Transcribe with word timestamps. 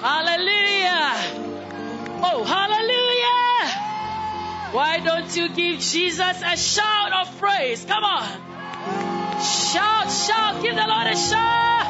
Hallelujah. 0.00 1.12
Oh, 2.22 2.42
hallelujah. 2.44 3.40
Why 4.72 4.98
don't 5.00 5.36
you 5.36 5.50
give 5.50 5.80
Jesus 5.80 6.42
a 6.42 6.56
shout 6.56 7.12
of 7.12 7.38
praise? 7.38 7.84
Come 7.84 8.04
on. 8.04 8.26
Shout, 9.42 10.10
shout. 10.10 10.62
Give 10.62 10.74
the 10.74 10.86
Lord 10.86 11.06
a 11.06 11.16
shout. 11.16 11.89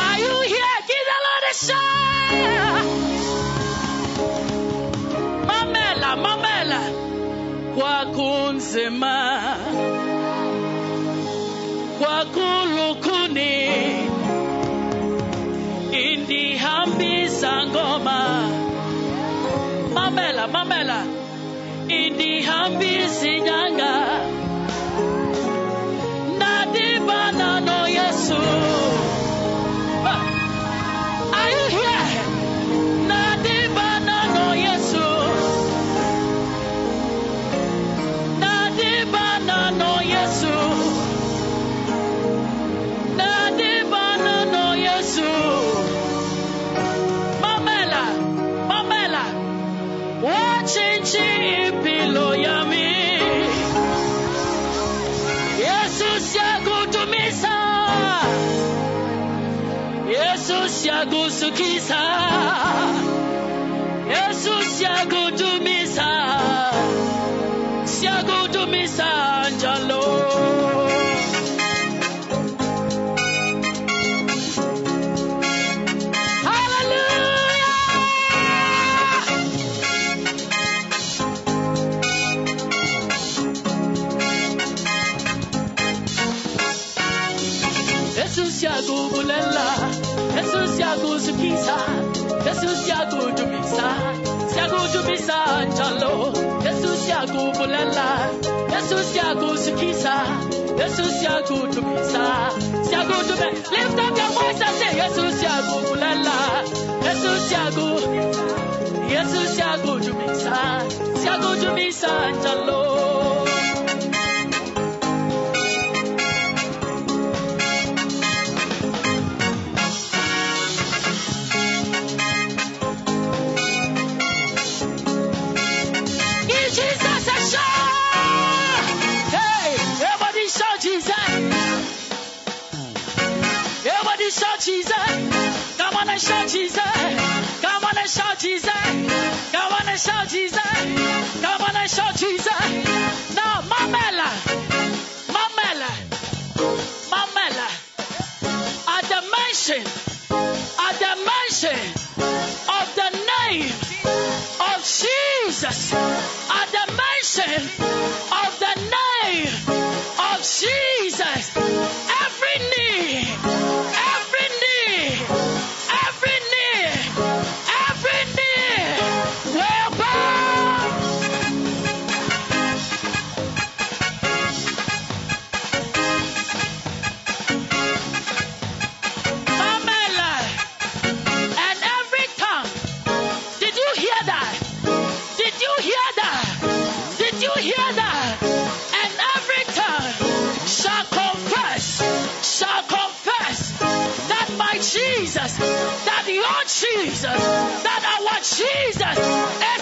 Are 0.00 0.18
you 0.18 0.34
here? 0.52 0.78
Give 0.88 1.06
the 1.10 1.18
Lord 1.26 1.44
a 1.50 1.54
shout. 1.66 2.86
Mamela, 5.48 6.10
mamela. 6.24 6.82
Mamela, 19.94 20.44
mamela. 20.54 21.00
Indihambisa 21.88 23.26
inyanga. 23.28 23.92
No 28.30 28.91
Yesus 60.82 60.86
yakusukisa. 60.86 61.94
Yesus 61.94 63.11
Jesus 93.02 93.14
yakudumisa, 93.14 93.88
yakudumisa 94.56 95.64
njalo. 95.64 96.32
Jesus 96.62 97.08
yakubulela, 97.08 98.30
Jesus 98.70 99.16
yakusukisa, 99.16 100.14
Jesus 100.78 101.22
yakudumisa, 101.22 102.24
yakudume. 102.92 103.48
Lift 103.70 103.98
up 103.98 104.16
your 104.16 104.30
voice 104.30 104.60
and 104.60 104.76
say, 104.78 104.96
Jesus 107.02 107.52
yaku, 107.52 107.86
Jesus 109.08 109.58
yakudumisa, 109.58 110.56
yakudumisa 111.26 112.30
njalo. 112.30 112.82
Give 113.22 113.31
and 136.12 136.20
shout 136.20 136.46
Jesus! 136.46 136.76
Come 137.62 137.84
on 137.84 137.96
and 137.96 138.08
shout 138.08 138.38
Jesus! 138.38 138.70
Come 139.50 139.72
on 139.72 139.88
and 139.88 139.98
shout 139.98 140.28
Jesus! 140.28 140.60
Come 141.40 141.62
on 141.62 141.76
and 141.76 141.90
shout 141.90 142.14
Jesus! 142.16 143.34
Now, 143.34 143.62
Mamela! 143.62 144.28
Mamela! 145.32 145.92
Mamela! 147.12 147.68
At 148.94 149.04
the 149.08 149.20
mention, 149.36 149.84
at 150.86 150.96
the 151.00 151.14
mention 151.32 151.80
of 152.68 152.86
the 153.00 153.10
name 153.32 153.72
of 154.60 154.78
Jesus 154.84 155.92
at 155.94 156.68
the 156.76 156.86
mention 157.02 157.62
of 158.42 158.50
the 158.64 158.74
name 158.98 159.52
of 160.18 160.38
Jesus. 160.42 161.56
Every 161.56 162.56
knee, 162.70 162.91
Jesus, 197.02 197.42
that 197.82 198.02
our 198.22 198.38
Jesus 198.38 199.18
is 199.18 199.81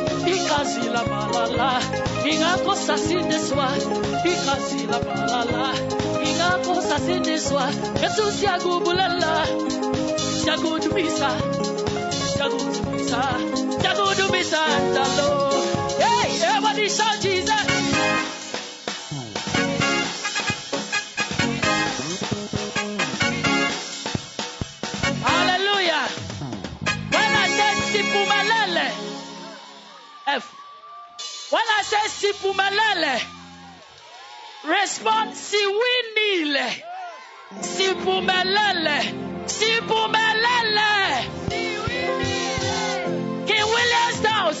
ikazi 0.51 0.89
la 0.89 1.03
balala 1.03 1.81
ingako 2.31 2.75
sasindiswa 2.75 3.67
ikazi 4.31 4.87
la 4.91 4.99
balala 4.99 5.73
ingako 6.29 6.81
sasindiswa 6.81 7.63
yesus 8.03 8.43
yakubulela 8.43 9.47
yakudumisa 10.47 11.29
yakudumisa 12.39 13.21
yakudumisa 13.83 14.59
ntalo 14.91 15.29
hey 16.03 16.27
everybody 16.43 16.89
shout 16.89 17.25
Sivumelele. 32.41 33.21
Respond 34.63 35.33
siwinile. 35.35 36.83
Sivumelele. 37.61 38.97
Sivumelele. 39.45 40.91
We 43.47 43.63
Williams 43.63 44.19
down. 44.21 44.53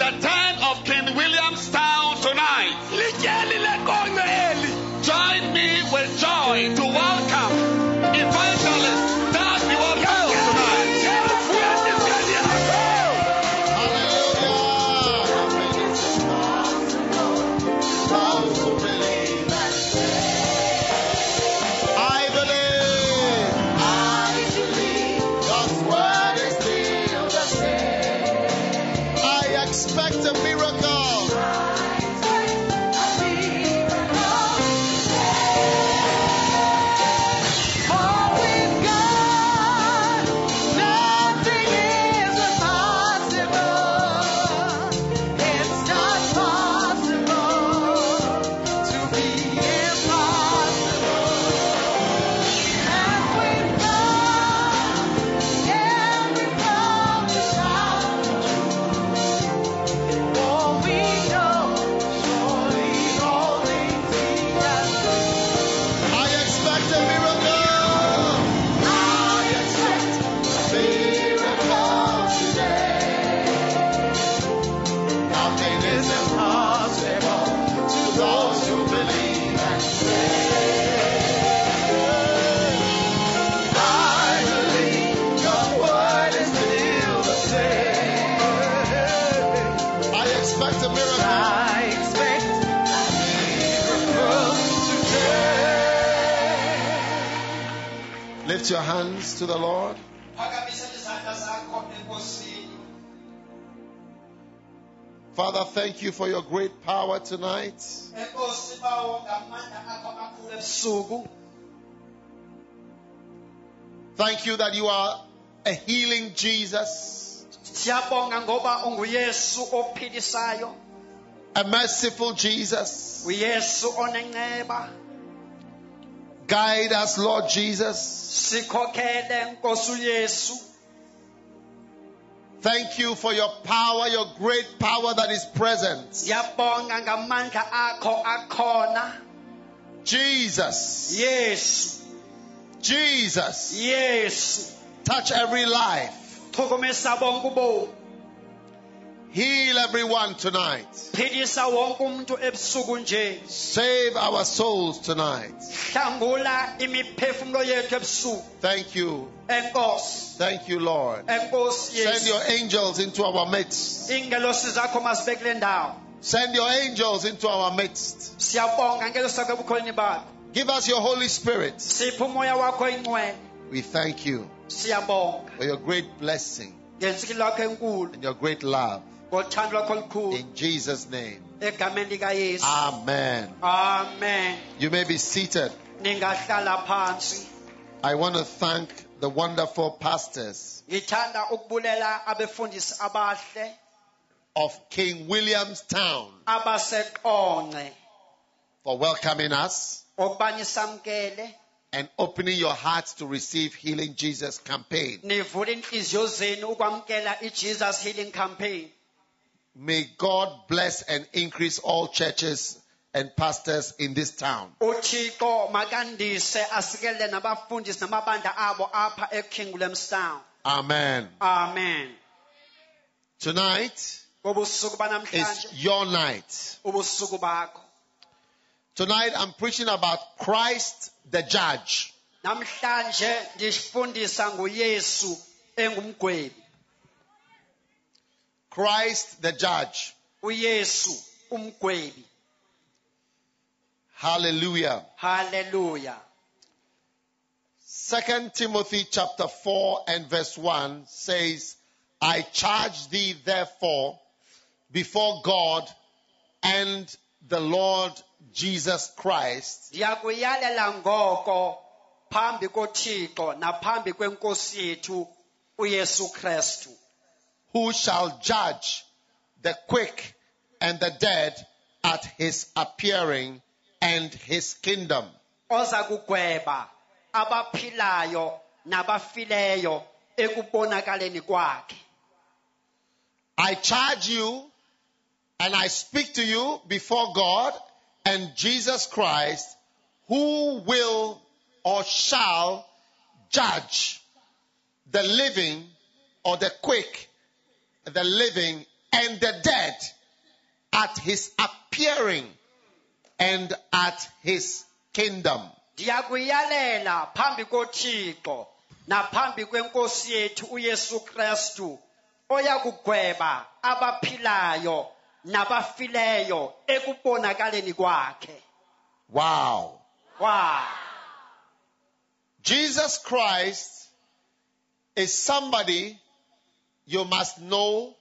that 0.00 0.29
thank 106.00 106.06
you 106.06 106.12
for 106.12 106.28
your 106.28 106.40
great 106.40 106.82
power 106.82 107.20
tonight. 107.20 107.78
Thank 114.16 114.46
you 114.46 114.56
that 114.56 114.74
you 114.74 114.86
are 114.86 115.22
a 115.66 115.74
healing 115.74 116.32
Jesus. 116.34 117.44
A 121.54 121.64
merciful 121.64 122.32
Jesus. 122.32 123.26
Guide 126.46 126.92
us, 126.92 127.18
Lord 127.18 127.44
Jesus. 127.50 128.56
Thank 132.62 132.98
you 132.98 133.14
for 133.14 133.32
your 133.32 133.48
power, 133.64 134.06
your 134.08 134.26
great 134.38 134.78
power 134.78 135.14
that 135.14 135.30
is 135.30 135.44
present. 135.54 136.10
siyabonga 136.12 137.00
ngamandla 137.02 137.64
akho 137.72 138.22
akhona 138.24 139.12
Jesus, 140.04 141.14
Yes. 141.18 142.02
Jesus, 142.82 143.74
Yes. 143.80 144.72
touch 145.04 145.30
every 145.32 145.66
life. 145.66 146.12
Chukumisa 149.34 149.34
bonke 149.34 149.34
ubomi 149.34 149.34
Heal 149.34 149.78
everyone 149.78 150.34
tonight. 150.34 150.86
philisa 151.12 151.66
wonke 151.66 152.02
umuntu 152.04 152.38
ebusuku 152.42 153.06
Save 153.48 154.16
our 154.16 154.44
souls 154.44 154.98
tonight. 155.00 155.54
Thank 158.60 158.94
you. 158.94 159.28
Thank 160.38 160.68
you, 160.68 160.80
Lord. 160.80 161.24
Send 161.28 162.26
your 162.26 162.42
angels 162.48 162.98
into 162.98 163.24
our 163.24 163.46
midst. 163.50 164.10
ingelosi 164.10 164.70
zakho 164.70 165.00
masibeke 165.00 165.38
kule 165.40 165.54
ndawo 165.54 165.94
Send 166.22 166.54
your 166.54 166.68
angels 166.68 167.24
into 167.24 167.48
our 167.48 167.72
midst. 167.74 168.38
siyabonga 168.40 169.10
ngelosi 169.10 169.36
zakho 169.36 169.52
ebukholini 169.52 169.92
bakho 169.92 170.24
Give 170.52 170.68
us 170.68 170.88
your 170.88 171.00
Holy 171.00 171.28
Spirit. 171.28 171.74
siphe 171.80 172.24
umoya 172.24 172.56
wakho 172.56 172.88
ingcwele 172.88 173.34
We 173.72 173.82
thank 173.82 174.26
you 174.26 174.48
for 175.56 175.64
your 175.66 175.76
great 175.78 176.18
blessing 176.20 176.72
ngensiki 177.00 177.34
lakho 177.34 177.62
enkulu 177.62 178.14
and 178.14 178.24
your 178.24 178.34
great 178.34 178.62
love. 178.62 179.02
Ngothando 179.30 179.72
lwakho 179.72 179.92
olukhulu 179.92 180.38
In 180.38 180.54
Jesus' 180.54 181.08
name. 181.08 181.40
Amen. 182.62 183.54
amen 183.62 184.58
You 184.78 184.90
may 184.90 185.04
be 185.04 185.18
seated. 185.18 185.72
I 188.02 188.14
want 188.14 188.34
to 188.36 188.44
thank 188.44 188.88
the 189.20 189.28
wonderful 189.28 189.90
pastors 189.92 190.82
ngithanda 190.90 191.50
ukubulela 191.50 192.26
abefundisi 192.26 192.94
abahle 193.00 193.72
of 194.56 194.88
King 194.88 195.28
Williamstown 195.28 196.32
abaseqonce 196.46 197.90
for 198.82 198.98
welcoming 198.98 199.52
us 199.52 200.02
and 201.92 202.08
opening 202.18 202.58
your 202.58 202.72
hearts 202.74 203.14
to 203.14 203.26
receive 203.26 203.74
Healing 203.74 204.14
Jesus 204.14 204.58
campaign. 204.58 205.20
May 209.74 210.10
God 210.18 210.68
bless 210.68 211.02
and 211.02 211.26
increase 211.32 211.78
all 211.78 212.08
churches 212.08 212.78
and 213.14 213.30
pastors 213.36 213.94
in 213.98 214.14
this 214.14 214.36
town. 214.36 214.72
uthixo 214.80 215.70
makandise 215.70 216.64
asikelele 216.70 217.28
nabafundisi 217.30 218.00
namabandla 218.00 218.56
abo 218.56 218.90
apha 218.92 219.28
eking 219.32 219.72
williamstown 219.72 220.40
Amen. 220.64 221.28
amen 221.40 222.10
Tonight 223.40 224.20
is 225.32 225.66
your 225.82 226.04
night. 226.04 226.76
Tonight 228.94 229.32
I'm 229.34 229.52
preaching 229.54 229.88
about 229.88 230.18
Christ 230.38 231.10
the 231.30 231.42
judge. 231.42 232.12
Christ 238.70 239.42
the 239.42 239.52
judge. 239.52 240.14
uyesu 240.42 241.22
umgwebi 241.50 242.24
Hallelujah. 244.14 245.04
haleluya 245.16 246.16
Second 247.86 248.52
Timothy 248.54 249.04
chapter 249.10 249.46
4 249.48 250.04
and 250.08 250.26
verse 250.30 250.56
1 250.58 251.06
says, 251.06 251.76
I 252.20 252.42
charge 252.42 253.08
thee 253.08 253.34
therefore 253.44 254.18
before 254.92 255.40
God 255.44 255.88
and 256.62 257.16
the 257.48 257.60
Lord 257.60 258.12
Jesus 258.52 259.12
Christ, 259.16 259.92
ndiyakuyalela 259.92 260.94
ngoko 260.98 261.78
phambi 262.30 262.68
kothixo 262.68 263.52
naphambi 263.58 264.12
kwenkosi 264.12 264.88
yethu 264.88 265.28
uyesu 265.78 266.28
kristu 266.28 266.90
who 267.72 267.92
shall 267.92 268.38
judge 268.42 269.04
the 269.62 269.76
quick 269.88 270.34
and 270.80 270.98
the 271.00 271.10
dead 271.18 271.54
at 272.02 272.24
his 272.38 272.68
appearing 272.76 273.60
and 274.00 274.32
his 274.32 274.74
kingdom. 274.74 275.24
oza 275.70 276.04
kugweba 276.04 276.88
abaphilayo 277.32 278.60
nabafileyo 278.86 280.02
ekubonakaleni 280.36 281.40
kwakhe 281.40 281.96
I 283.58 283.74
charge 283.74 284.28
you 284.28 284.64
and 285.58 285.74
I 285.74 285.88
speak 285.88 286.32
to 286.34 286.42
you 286.44 286.80
before 286.88 287.34
God 287.34 287.74
and 288.24 288.54
Jesus 288.56 289.06
Christ, 289.06 289.68
who 290.28 290.78
will 290.86 291.40
or 291.84 292.02
shall 292.04 292.86
judge 293.50 294.22
the 295.10 295.22
living 295.22 295.84
or 296.44 296.56
the 296.56 296.70
quick, 296.82 297.28
the 298.04 298.24
living 298.24 298.86
and 299.12 299.40
the 299.40 299.52
dead 299.62 299.94
at 300.92 301.18
his 301.18 301.52
appearing 301.58 302.46
and 303.38 303.74
at 303.92 304.28
his 304.42 304.84
kingdom. 305.12 305.60
ndiyakuyalela 305.96 307.26
phambi 307.34 307.64
kothixo 307.64 308.66
naphambi 309.06 309.64
kwenkosi 309.64 310.32
yethu 310.32 310.66
uyesu 310.66 311.20
kristu 311.20 311.98
oya 312.48 312.78
kugweba 312.78 313.66
abaphilayo 313.82 315.08
nabafileyo 315.44 316.74
ekubonakaleni 316.86 317.92
kwakhe 317.92 318.62
Wow. 319.32 320.00
wow 320.40 320.82
Jesus 322.62 323.18
Christ 323.22 324.08
is 325.16 325.32
somebody 325.46 326.18
you 327.10 327.24
must 327.24 327.58
know 327.58 328.14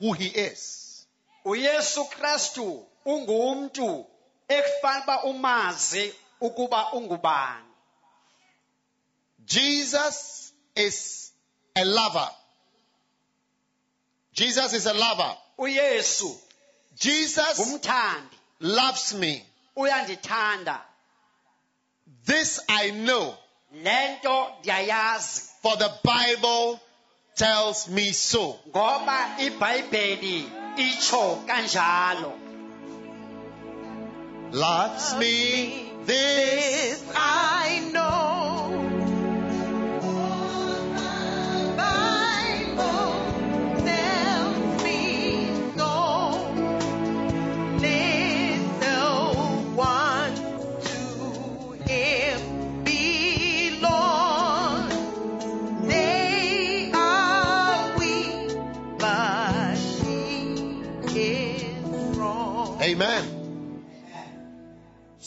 who 0.00 0.12
he 0.12 0.26
is. 0.26 1.06
uyesu 1.44 2.04
kristu 2.04 2.86
ungumntu 3.04 4.06
ekufanele 4.48 5.02
uba 5.02 5.22
umazi 5.22 6.14
ukuba 6.40 6.92
ungubani 6.92 7.64
Jesus 9.46 10.52
is 10.74 11.32
a 11.76 11.84
lover. 11.84 12.30
Jesus 14.32 14.72
is 14.72 14.86
a 14.86 14.92
lover. 14.94 15.36
uyesu 15.58 16.40
Jesus 16.96 17.60
ngumthandi 17.60 18.36
loves 18.60 19.12
me. 19.14 19.46
uyandithanda 19.76 20.80
This 22.26 22.60
I 22.68 22.90
know, 22.90 23.26
le 23.26 23.32
nto 23.32 23.38
ndiyayazi 23.38 23.43
for 25.62 25.76
the 25.76 25.90
Bible 26.02 26.80
tells 27.36 27.88
me 27.88 28.12
so. 28.12 28.58
ngoba 28.70 29.36
ibhayibheli 29.38 30.46
itsho 30.76 31.36
kanjalo 31.46 32.32
Loves 34.54 35.16
me. 35.18 35.90
This 36.06 37.02
I 37.16 37.90
know. 37.92 38.63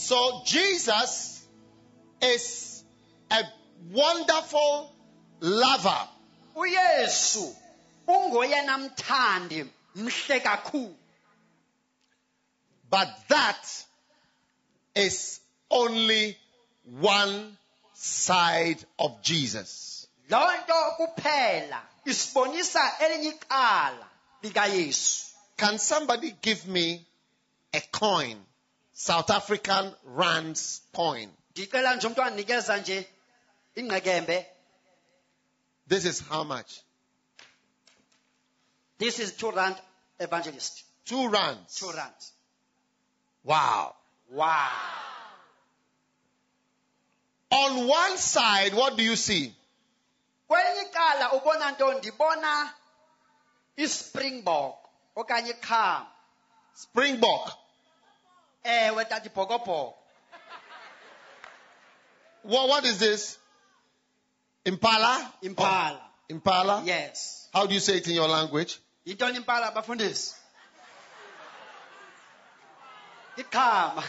So 0.08 0.40
Jesus 0.46 1.46
is 2.22 2.82
a 3.30 3.42
wonderful 3.92 4.90
lover. 5.40 6.08
uyesu 6.56 7.56
ungoyena 8.06 8.78
mthandi 8.78 9.66
mhle 9.94 10.40
kakhulu 10.40 10.94
But 12.90 13.08
that 13.28 13.84
is 14.94 15.40
only 15.70 16.38
one 17.00 17.56
side 17.94 18.78
of 18.98 19.20
Jesus. 19.22 20.06
loo 20.30 20.52
nto 20.64 20.90
kuphela 20.96 21.82
isibonisa 22.04 22.98
elinye 22.98 23.28
icala 23.28 24.08
likayesu 24.42 25.24
Can 25.56 25.78
somebody 25.78 26.30
give 26.42 26.66
me 26.66 27.06
a 27.74 27.80
coin? 27.92 28.44
South 29.00 29.30
African 29.30 29.94
rands 30.04 30.80
coin. 30.92 31.30
ndicela 31.54 31.94
nje 31.94 32.06
umntu 32.06 32.22
andinikeza 32.22 32.76
nje 32.76 33.08
ingqekembe 33.74 34.46
This 35.88 36.04
is 36.04 36.20
how 36.28 36.44
much? 36.44 36.80
This 38.98 39.18
is 39.18 39.36
two 39.36 39.50
rand 39.50 39.76
evangelist. 40.18 40.84
Two 41.04 41.28
rands. 41.28 41.78
Two 41.78 41.92
rand. 41.92 42.14
Wow. 43.44 43.94
Wow. 44.30 44.68
On 47.50 47.86
one 47.88 48.18
side, 48.18 48.74
what 48.74 48.96
do 48.96 49.02
you 49.02 49.16
see? 49.16 49.54
kwelinye 50.48 50.82
icala 50.82 51.32
ubona 51.32 51.70
nto 51.70 51.94
ndibona 51.94 52.72
ispringbok 53.76 54.76
okanye 55.16 55.54
Springbok. 56.74 57.67
Eh, 58.64 58.86
ewe 58.86 59.04
ibhokobhoko 59.26 59.94
What, 62.42 62.68
what 62.68 62.84
is 62.84 62.98
this? 62.98 63.38
Impala? 64.64 65.32
impala 65.42 66.00
Oh, 66.00 66.10
impala? 66.28 66.82
yes 66.84 67.48
How 67.52 67.66
do 67.66 67.74
you 67.74 67.80
say 67.80 67.96
it 67.96 68.06
in 68.08 68.14
your 68.14 68.28
language? 68.28 68.78
yintoni 69.06 69.36
impala 69.36 69.70
bafundisi 69.70 70.34
ikhama 73.36 74.02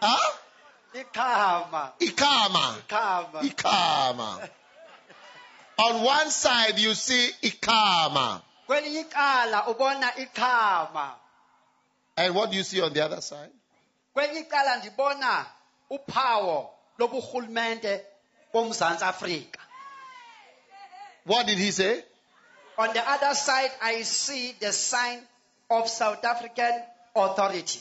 Huh? 0.00 0.32
ikhama 0.94 1.92
Ikama. 1.98 2.76
ikhama 2.78 3.40
Ikama. 3.42 4.48
On 5.78 6.02
one 6.04 6.30
side, 6.30 6.78
you 6.78 6.94
see 6.94 7.30
Ikama. 7.42 8.42
kwelinye 8.66 9.00
icala 9.00 9.66
ubona 9.66 10.16
ikhama 10.16 11.14
And 12.16 12.34
what 12.34 12.50
do 12.50 12.56
you 12.56 12.62
see 12.64 12.80
on 12.80 12.92
the 12.92 13.04
other 13.04 13.20
side? 13.20 13.50
kwelinye 14.14 14.40
icala 14.40 14.76
ndibona 14.76 15.46
uphawo 15.90 16.70
loburhulumente 16.98 18.04
bomzantsi 18.52 19.04
afrika 19.04 19.60
What 21.26 21.46
did 21.46 21.58
he 21.58 21.72
say? 21.72 22.04
on 22.78 22.92
the 22.92 23.00
other 23.08 23.34
side 23.34 23.72
i 23.80 24.02
see 24.04 24.52
the 24.52 24.72
sign 24.72 25.26
of 25.70 25.88
south 25.88 26.24
african 26.24 26.82
authority 27.14 27.80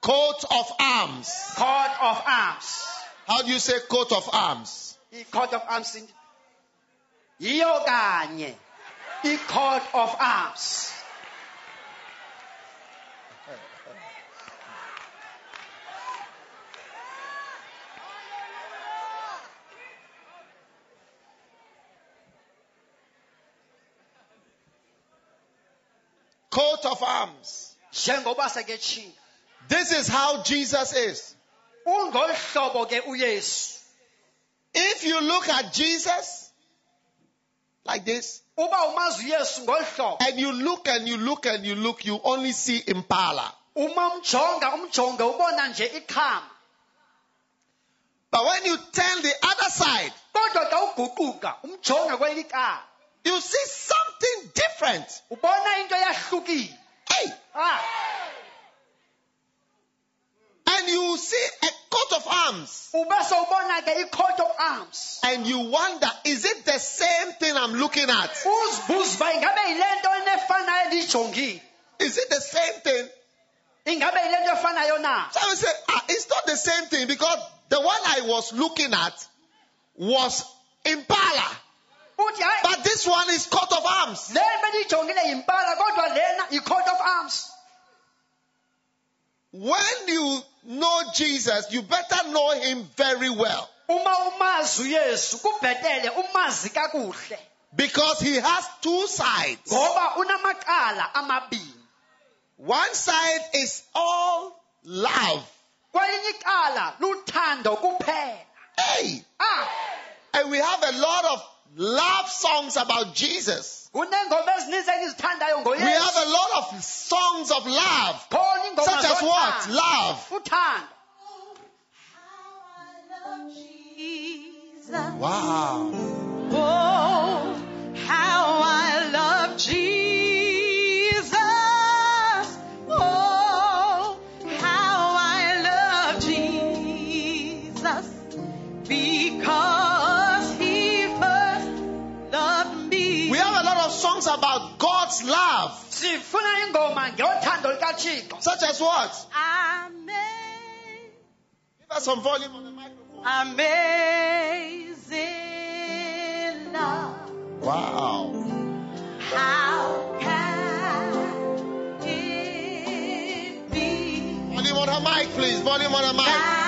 Coat 0.00 0.44
of 0.50 0.72
arms. 0.78 1.28
court 1.56 1.92
of 2.00 2.22
arms 2.26 2.84
How 3.26 3.42
do 3.42 3.48
you 3.52 3.58
say 3.58 3.78
coat 3.88 4.12
of 4.12 4.28
arms? 4.32 4.98
i-court 5.12 5.52
of 5.54 5.62
arms 5.68 5.94
in- 5.96 6.08
yiyo 7.40 7.84
kanye 7.84 8.54
i-court 9.24 9.82
of 9.94 10.16
arms 10.20 10.92
Coat 26.50 26.84
of 26.84 27.02
arms. 27.02 27.74
njengoba 27.92 27.97
seketshilo 27.97 27.97
This 29.68 29.92
is 29.92 30.08
how 30.08 30.42
Jesus 30.42 30.92
is. 30.94 31.34
ungolu 31.86 32.34
hlobo 32.34 32.86
ke 32.86 33.00
uyesu 33.06 33.78
If 34.74 35.04
you 35.04 35.20
look 35.20 35.48
at 35.48 35.72
Jesus 35.72 36.50
like 37.84 38.04
this, 38.04 38.42
uba 38.56 38.76
umazi 38.86 39.24
uyesu 39.24 40.16
and 40.20 40.38
you 40.38 40.52
look 40.52 40.88
and 40.88 41.08
you 41.08 41.16
look 41.16 41.46
and 41.46 41.64
you 41.64 41.74
look, 41.74 42.04
you 42.04 42.20
only 42.22 42.52
see 42.52 42.82
impala. 42.86 43.52
uma 43.74 44.10
umjonga 44.14 44.74
umjonge 44.74 45.22
ubona 45.22 45.68
nje 45.68 45.86
ikhama 45.86 46.50
But 48.30 48.44
when 48.44 48.64
you 48.66 48.76
turn 48.76 49.22
the 49.22 49.34
other 49.42 49.70
side, 49.70 50.12
kodwa 50.32 50.70
xa 50.70 50.82
uguquka 50.82 51.54
umjonge 51.62 52.16
kweli 52.16 52.40
icala 52.40 52.88
you 53.24 53.40
see 53.40 53.64
something 53.66 54.50
different. 54.54 55.22
Ubona 57.08 57.24
into 57.24 57.28
yahlukile 57.28 57.32
Hey, 57.32 57.32
ah. 57.54 57.84
And 60.70 60.88
you 60.88 61.16
see 61.16 61.46
a 61.62 61.70
coat 61.90 62.12
of 62.16 62.26
arms, 62.26 62.90
ube 62.94 63.08
sowubona 63.08 63.80
ke 63.82 64.04
i-court 64.04 64.40
of 64.40 64.50
arms. 64.60 65.20
And 65.24 65.46
you 65.46 65.58
wonder, 65.70 66.10
is 66.24 66.44
it 66.44 66.64
the 66.64 66.78
same 66.78 67.32
thing 67.40 67.56
I'm 67.56 67.72
looking 67.74 68.08
at? 68.10 68.30
uzibuza 68.30 69.16
uba 69.16 69.32
ingabe 69.32 69.60
yile 69.68 69.84
nto 70.00 70.10
nefanayo 70.24 70.84
endiyijongile 70.84 71.62
Is 72.00 72.16
it 72.18 72.28
the 72.30 72.40
same 72.40 72.80
thing? 72.84 73.08
ingabe 73.86 74.20
yile 74.20 74.38
nto 74.44 74.52
efanayo 74.52 74.98
na? 75.00 75.30
So 75.32 75.40
I 75.42 75.54
say, 75.54 75.72
ah, 75.88 76.04
it's 76.08 76.28
not 76.28 76.46
the 76.46 76.56
same 76.56 76.86
thing 76.86 77.06
because 77.06 77.38
the 77.70 77.80
one 77.80 78.00
I 78.04 78.20
was 78.22 78.52
looking 78.52 78.92
at 78.94 79.26
was 79.96 80.44
impala, 80.84 81.50
but 82.62 82.84
this 82.84 83.06
one 83.06 83.30
is 83.30 83.46
coat 83.46 83.72
of 83.72 83.86
arms. 83.86 84.34
le 84.34 84.40
bendiyijongile 84.62 85.20
yimpala 85.28 85.76
kodwa 85.76 86.08
lena 86.08 86.46
yi-court 86.50 86.88
of 86.88 87.00
arms. 87.00 87.50
When 89.52 90.08
you 90.08 90.42
know 90.64 91.02
Jesus, 91.14 91.72
you 91.72 91.82
better 91.82 92.28
know 92.30 92.60
him 92.60 92.84
very 92.96 93.30
well. 93.30 93.70
Uma 93.88 94.16
umazi 94.18 94.82
uyesu 94.82 95.38
kubhetele 95.38 96.10
umazi 96.10 96.70
kakuhle. 96.70 97.38
Because 97.74 98.20
he 98.20 98.40
has 98.40 98.64
two 98.80 99.06
sides. 99.06 99.72
ngoba 99.72 100.16
unamacala 100.16 101.14
amabini 101.14 101.74
One 102.56 102.94
side 102.94 103.44
is 103.54 103.82
all 103.94 104.52
love. 104.84 105.42
kwelinye 105.92 106.30
icala 106.30 106.94
luthando 107.00 107.76
kuphela. 107.76 108.38
Hey, 108.76 109.24
ah! 109.40 109.68
And 110.34 110.50
we 110.50 110.58
have 110.58 110.82
a 110.82 110.92
lot 110.98 111.24
of 111.24 111.42
love 111.76 112.28
songs 112.30 112.76
about 112.76 113.14
Jesus. 113.14 113.88
kuneengoma 113.92 114.56
ezininzi 114.56 114.90
endizithandayo 114.90 115.64
We 115.64 115.78
have 115.78 116.16
a 116.16 116.28
lot 116.28 116.50
of 116.58 116.82
songs 116.84 117.50
of 117.50 117.66
love, 117.66 118.16
such 118.84 119.04
as 119.04 119.22
what? 119.22 119.54
zothando. 119.54 119.74
Love. 119.74 120.18
uthando 120.30 120.98
Wow. 125.18 125.92
God's 145.08 145.24
love, 145.24 145.72
sifuna 145.88 146.60
ingoma 146.66 147.08
ngothando 147.16 147.72
likathixo 147.72 148.42
such 148.42 148.62
as 148.62 148.78
what? 148.78 149.26
Amen. 149.34 150.12
Give 151.80 151.96
us 151.96 152.04
some 152.04 152.20
volume 152.20 152.54
on 152.54 152.64
the 152.64 152.70
microphone. 152.70 153.24
Amazing 153.24 153.64
love. 156.74 157.30
Wow. 157.62 158.34
How 159.32 160.16
can 160.20 161.14
it 162.02 163.70
be 163.72 164.20
Volume 164.54 164.76
on 164.76 164.88
her 164.88 165.00
mic, 165.00 165.28
please. 165.30 165.60
Volume 165.62 165.94
on 165.94 166.04
her 166.04 166.12
mic. 166.12 166.67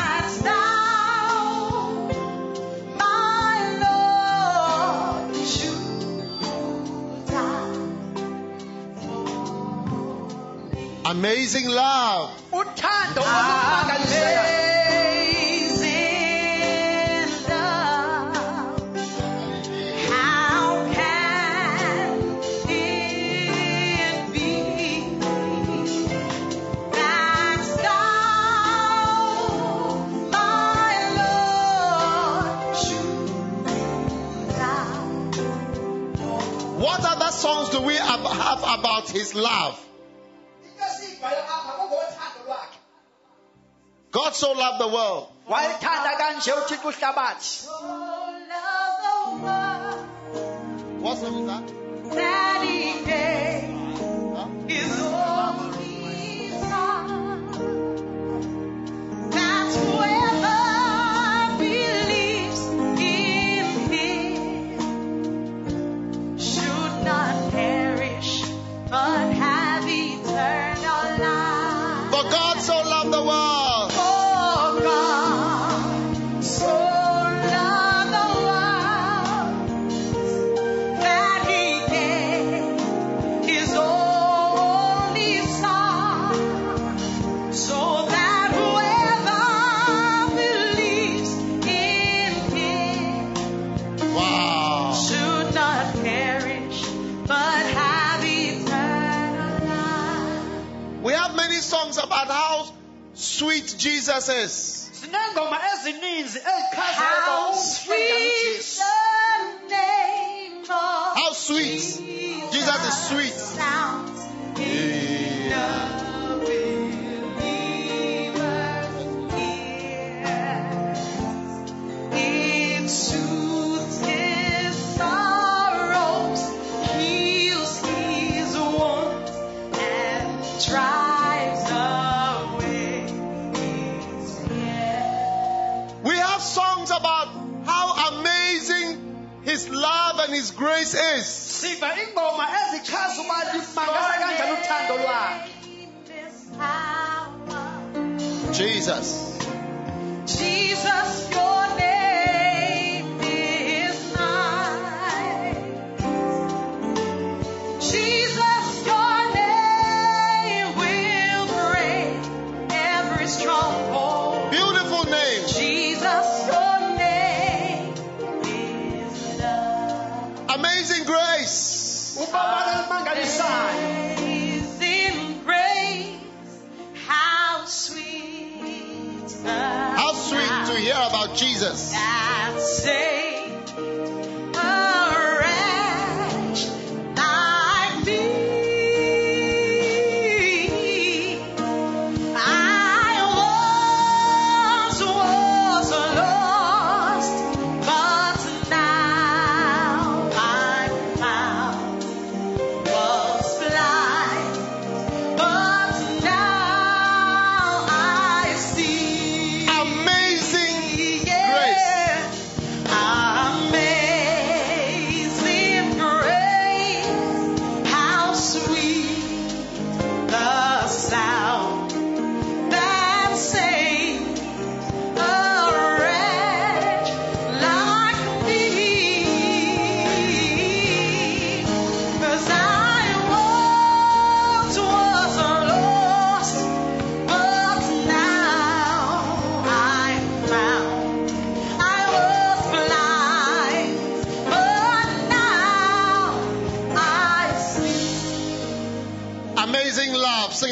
Amazing 11.10 11.68
love. 11.68 12.30
uthando 12.52 13.20
olumangalisayo 13.22 14.42
Amazing 15.80 17.48
love. 17.48 18.36
How 20.08 20.86
can 20.94 22.20
it 22.68 24.32
be 24.32 24.54
that 26.92 27.62
thou, 27.82 29.18
my 30.30 30.94
Lord, 31.18 32.76
should 32.82 34.48
die? 34.58 35.02
What 36.78 37.00
other 37.04 37.32
songs 37.32 37.68
do 37.70 37.80
we 37.80 37.94
have 37.96 38.20
have 38.20 38.62
about 38.78 39.10
his 39.10 39.34
love? 39.34 39.76
God 44.10 44.34
so 44.34 44.52
loved 44.52 44.80
the 44.80 44.88
world. 44.88 45.28
wayethanda 45.48 46.16
kanje 46.18 46.52
uthixo 46.52 46.88
uhlabathi 46.88 47.44
So 47.44 47.70
love 48.52 48.96
the 49.06 49.14
world 49.44 50.04
What 51.02 51.18
song 51.18 51.36
is 51.40 51.46
that? 51.46 51.66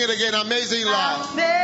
it 0.09 0.15
again. 0.17 0.35
Amazing 0.35 0.87
love. 0.87 1.33
Amazing 1.33 1.58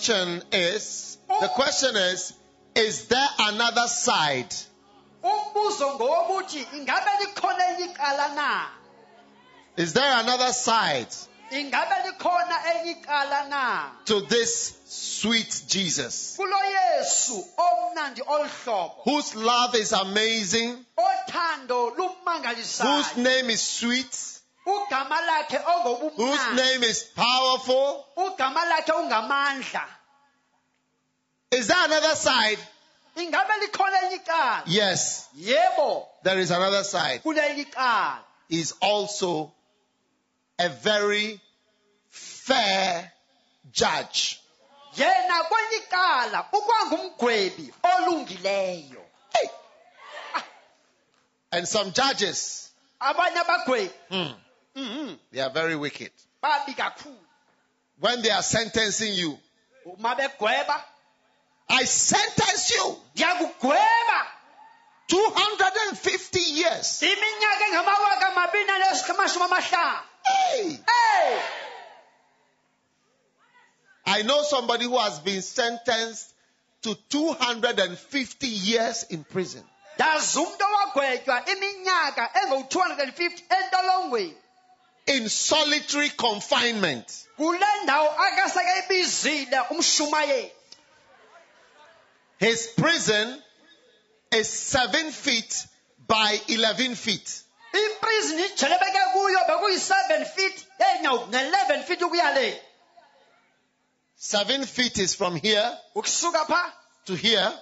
question 0.00 0.42
is, 0.50 1.18
the 1.28 1.48
question 1.48 1.94
is, 1.96 2.32
is 2.74 3.06
there 3.08 3.28
another 3.38 3.86
side? 3.86 4.54
Is 9.76 9.92
there 9.92 10.20
another 10.20 10.52
side? 10.52 11.08
to 14.06 14.20
this 14.20 14.78
sweet 14.86 15.62
Jesus, 15.68 16.36
whose 19.04 19.34
love 19.34 19.74
is 19.74 19.92
amazing, 19.92 20.86
whose 22.78 23.16
name 23.16 23.50
is 23.50 23.60
sweet, 23.60 24.39
whose 26.16 26.56
name 26.56 26.82
is 26.82 27.02
powerful. 27.16 28.04
Is 31.50 31.66
there 31.66 31.84
another 31.84 32.14
side? 32.14 32.58
Yes. 34.66 35.28
There 36.22 36.38
is 36.38 36.50
another 36.50 36.84
side. 36.84 37.20
Is 38.48 38.74
also 38.80 39.52
a 40.58 40.68
very 40.68 41.40
fair 42.10 43.12
judge. 43.72 44.40
yena 44.96 45.44
ukwangumgwebi 46.52 47.74
olungileyo 47.82 49.02
ah. 50.34 50.42
and 51.52 51.66
some 51.68 51.90
judges 51.92 52.70
abanye 53.00 53.38
abagwebi 53.38 53.90
hmm. 54.08 54.34
Mm-hmm. 54.76 55.14
They 55.32 55.40
are 55.40 55.50
very 55.50 55.76
wicked. 55.76 56.10
When 58.00 58.22
they 58.22 58.30
are 58.30 58.42
sentencing 58.42 59.14
you, 59.14 59.38
I 61.68 61.84
sentence 61.84 62.70
you 62.74 62.96
250 65.08 66.40
years. 66.40 67.02
Hey. 70.24 70.70
Hey. 70.72 71.40
I 74.06 74.22
know 74.22 74.42
somebody 74.42 74.84
who 74.84 74.98
has 74.98 75.18
been 75.20 75.42
sentenced 75.42 76.32
to 76.82 76.96
250 77.10 78.46
years 78.46 79.04
in 79.10 79.24
prison 79.24 79.62
in 85.10 85.28
solitary 85.28 86.08
confinement. 86.10 87.26
His 92.38 92.66
prison 92.76 93.42
is 94.32 94.48
seven 94.48 95.10
feet 95.10 95.66
by 96.06 96.40
11 96.48 96.94
feet. 96.94 97.42
In 97.74 97.90
prison, 98.00 98.38
seven 99.78 100.24
feet 100.24 100.66
and 100.78 101.06
eleven 101.06 101.82
feet 101.82 102.02
7 104.16 104.66
feet 104.66 104.98
is 104.98 105.14
from 105.14 105.36
here 105.36 105.78
to 107.06 107.14
here 107.16 107.52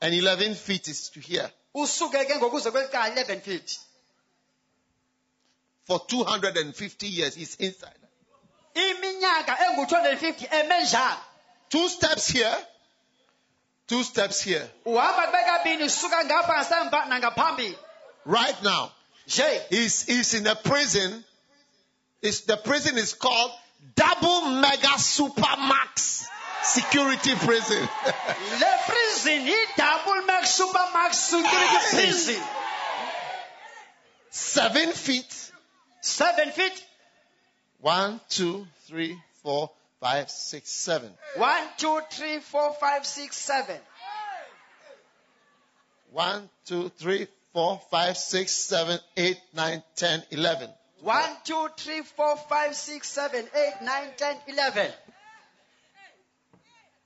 and 0.00 0.14
11 0.14 0.54
feet 0.54 0.88
is 0.88 1.10
to 1.10 1.20
here 1.20 1.50
11 1.74 3.40
feet 3.40 3.78
for 5.86 6.00
250 6.08 7.06
years, 7.06 7.34
he's 7.34 7.54
inside. 7.56 7.94
iminyaka 8.74 9.58
engu-250 9.66 10.46
eme 10.54 10.82
njalo 10.82 11.16
Two 11.68 11.88
steps 11.88 12.28
here, 12.28 12.56
two 13.88 14.02
steps 14.04 14.40
here. 14.42 14.68
uhamba 14.84 15.26
kube 15.26 15.44
kabini 15.44 15.84
usuka 15.84 16.24
ngapha 16.24 16.52
ngasemva 16.54 17.04
nangaphambili 17.08 17.78
Right 18.26 18.62
now, 18.62 18.90
nje 19.28 19.60
he's, 19.70 20.02
he's 20.06 20.34
in 20.34 20.46
a 20.46 20.54
prison. 20.56 21.24
It's, 22.22 22.40
the 22.40 22.56
prison 22.56 22.98
is 22.98 23.14
called 23.14 23.50
Double 23.94 24.40
Mega 24.60 24.98
Super 24.98 25.56
Max 25.58 26.26
Security 26.64 27.34
Prison. 27.36 27.78
le 28.60 28.72
prison 28.88 29.46
yi-double 29.46 30.26
max 30.26 30.50
super 30.54 30.86
max 30.92 31.18
security 31.18 31.96
prison 31.96 32.42
Seven 34.30 34.92
feet. 34.92 35.35
7 36.06 36.50
feet 36.52 36.84
One, 37.80 38.20
two, 38.28 38.66
three, 38.86 39.18
four, 39.42 39.70
five, 40.00 40.30
six, 40.30 40.70
seven. 40.70 41.10
1 41.36 41.68
2 41.76 42.00
3 42.10 42.38
4 42.38 42.72
5 42.72 43.06
6 43.06 43.36
7 43.36 43.76
One, 46.12 46.48
two, 46.64 46.88
three, 46.96 47.26
four, 47.52 47.80
five, 47.90 48.16
six, 48.16 48.52
seven, 48.52 48.98
eight, 49.16 49.38
nine, 49.54 49.82
ten, 49.94 50.22
eleven. 50.30 50.70
1 51.02 51.22
2 51.44 51.68
3 51.76 52.02
4 52.02 52.36
5 52.36 52.74
6 52.74 53.08
7 53.08 53.44
8 53.54 53.72
9 53.82 54.08
10 54.16 54.36
11 54.48 54.92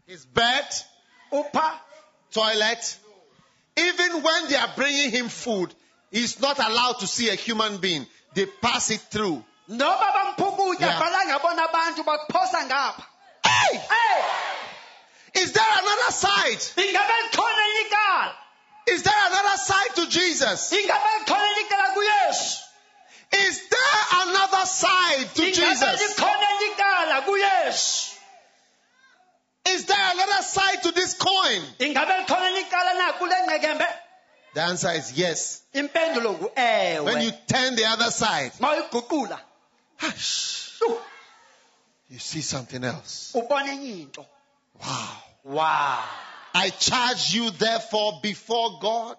His 0.06 0.24
bed, 0.26 0.64
upha 1.32 1.72
toilet. 2.32 2.98
Even 3.76 4.22
when 4.22 4.48
they 4.48 4.56
are 4.56 4.72
bringing 4.76 5.10
him 5.10 5.28
food, 5.28 5.74
he's 6.10 6.40
not 6.40 6.58
allowed 6.58 7.00
to 7.00 7.06
see 7.06 7.28
a 7.30 7.34
human 7.34 7.78
being. 7.78 8.06
They 8.34 8.46
pass 8.46 8.90
it 8.90 9.00
through. 9.10 9.44
noba 9.68 10.12
bampha 10.14 10.44
ukutya 10.50 10.86
Yeah. 10.86 11.26
ngabona 11.28 11.62
abantu 11.68 12.02
bakuphosa 12.04 12.64
ngapha 12.66 13.02
Hey! 13.44 13.76
hey 13.76 14.22
Is 15.42 15.52
there 15.52 15.72
another 15.82 16.12
side? 16.12 16.60
ingabe 16.76 17.14
likhona 17.22 17.62
elinye 17.66 17.86
icala 17.86 18.34
Is 18.86 19.02
there 19.02 19.22
another 19.26 19.56
side 19.58 19.94
to 19.96 20.06
Jesus? 20.08 20.72
ingabe 20.72 21.08
likhona 21.18 21.44
elinye 21.50 21.66
icala 21.66 21.88
kuyesu 21.94 22.58
Is 23.32 23.68
there 23.70 24.02
another 24.22 24.66
side 24.66 25.26
to 25.34 25.42
ingabe 25.42 25.54
Jesus? 25.54 26.00
likhona 26.02 26.46
elinye 26.50 26.74
icala 26.74 27.22
kuyesu 27.22 28.10
Is 29.66 29.84
there 29.86 30.06
another 30.14 30.42
side 30.42 30.82
to 30.82 30.90
this 30.92 31.14
coin? 31.14 31.62
ingabe 31.78 32.12
likhona 32.20 32.46
elinye 32.48 32.60
icala 32.66 32.94
na 32.94 33.12
kule 33.12 33.34
ngqekembe 33.46 33.86
The 34.54 34.62
answer 34.62 34.90
is 34.90 35.12
yes. 35.12 35.62
impendulo 35.74 36.34
ngu 36.38 37.04
When 37.04 37.22
you 37.22 37.32
turn 37.46 37.76
the 37.76 37.84
other 37.86 38.10
side, 38.10 38.52
hush, 39.96 40.80
you 42.08 42.18
see 42.18 42.40
something 42.40 42.82
else. 42.84 43.32
ubona 43.34 43.68
enye 43.72 44.00
into 44.02 44.24
Wow. 44.80 45.16
wow 45.44 46.04
I 46.54 46.70
charge 46.70 47.32
you 47.34 47.50
therefore 47.50 48.18
before 48.22 48.78
God 48.80 49.16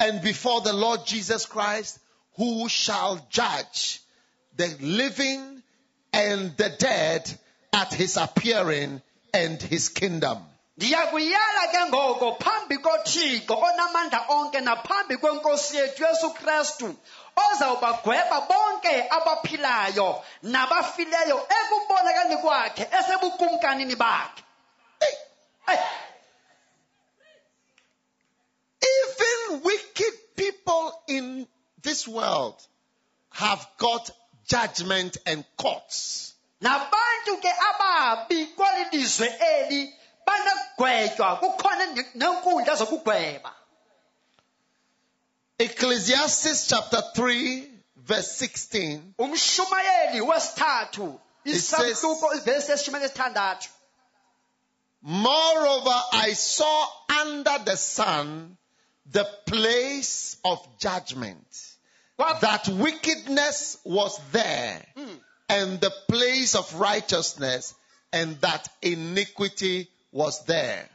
and 0.00 0.22
before 0.22 0.62
the 0.62 0.72
Lord 0.72 1.04
Jesus 1.04 1.44
Christ, 1.44 1.98
who 2.36 2.68
shall 2.68 3.26
judge 3.30 4.00
the 4.56 4.74
living 4.80 5.62
and 6.12 6.56
the 6.56 6.70
dead 6.70 7.30
at 7.72 7.92
his 7.92 8.16
appearing 8.16 9.02
and 9.34 9.60
his 9.60 9.90
kingdom. 9.90 10.38
Ndiyakuyala 10.76 11.62
ke 11.72 11.80
ngoko 11.88 12.26
phambi 12.42 12.76
kothixo 12.78 13.54
onamandla 13.68 14.20
onke 14.28 14.60
naphambi 14.60 15.16
kwenkosi 15.16 15.76
yethu 15.76 16.04
yesu 16.04 16.30
krestu 16.30 16.88
ozawubagweba 17.44 18.40
bonke 18.40 19.08
abaphilayo 19.16 20.24
nabafileyo 20.42 21.38
ekubonakani 21.58 22.36
kwakhe 22.36 22.84
esebukumkanini 22.98 23.96
bakhe 23.96 24.42
Even 28.96 29.62
wicked 29.62 30.14
people 30.36 31.02
in 31.08 31.46
this 31.82 32.06
world 32.06 32.54
have 33.30 33.66
got 33.78 34.10
judgment 34.48 35.16
and 35.26 35.44
courts. 35.56 36.34
nabantu 36.60 37.36
ke 37.42 37.52
ababi 37.70 38.46
kweli 38.46 38.84
lizwe 38.92 39.28
eli 39.40 39.94
banokugwetywa 40.26 41.36
kukhona 41.36 41.84
nenkundla 42.14 42.74
zokugweba. 42.76 43.52
Ecclesiastes 45.58 46.66
chapter 46.68 47.02
3 47.14 47.68
verse 47.96 48.46
16 48.46 49.00
umshumayeli 49.18 50.20
wesithathu 50.20 51.20
It 51.44 51.54
says- 51.54 51.90
isahluko 51.90 52.34
ivesi 52.34 52.72
esishumela 52.72 53.04
esithandathu 53.04 53.68
Moreover, 55.02 56.02
I 56.12 56.32
saw 56.32 56.88
under 57.22 57.58
the 57.64 57.76
sun 57.76 58.56
the 59.12 59.24
place 59.46 60.36
of 60.44 60.58
judgment, 60.78 61.46
that 62.18 62.66
wickedness 62.66 63.78
was 63.84 64.18
there, 64.32 64.84
hmm. 64.96 65.14
and 65.48 65.80
the 65.80 65.92
place 66.08 66.56
of 66.56 66.74
righteousness, 66.74 67.72
and 68.12 68.40
that 68.40 68.68
iniquity 68.82 69.88
was 70.12 70.44
there. 70.44 70.88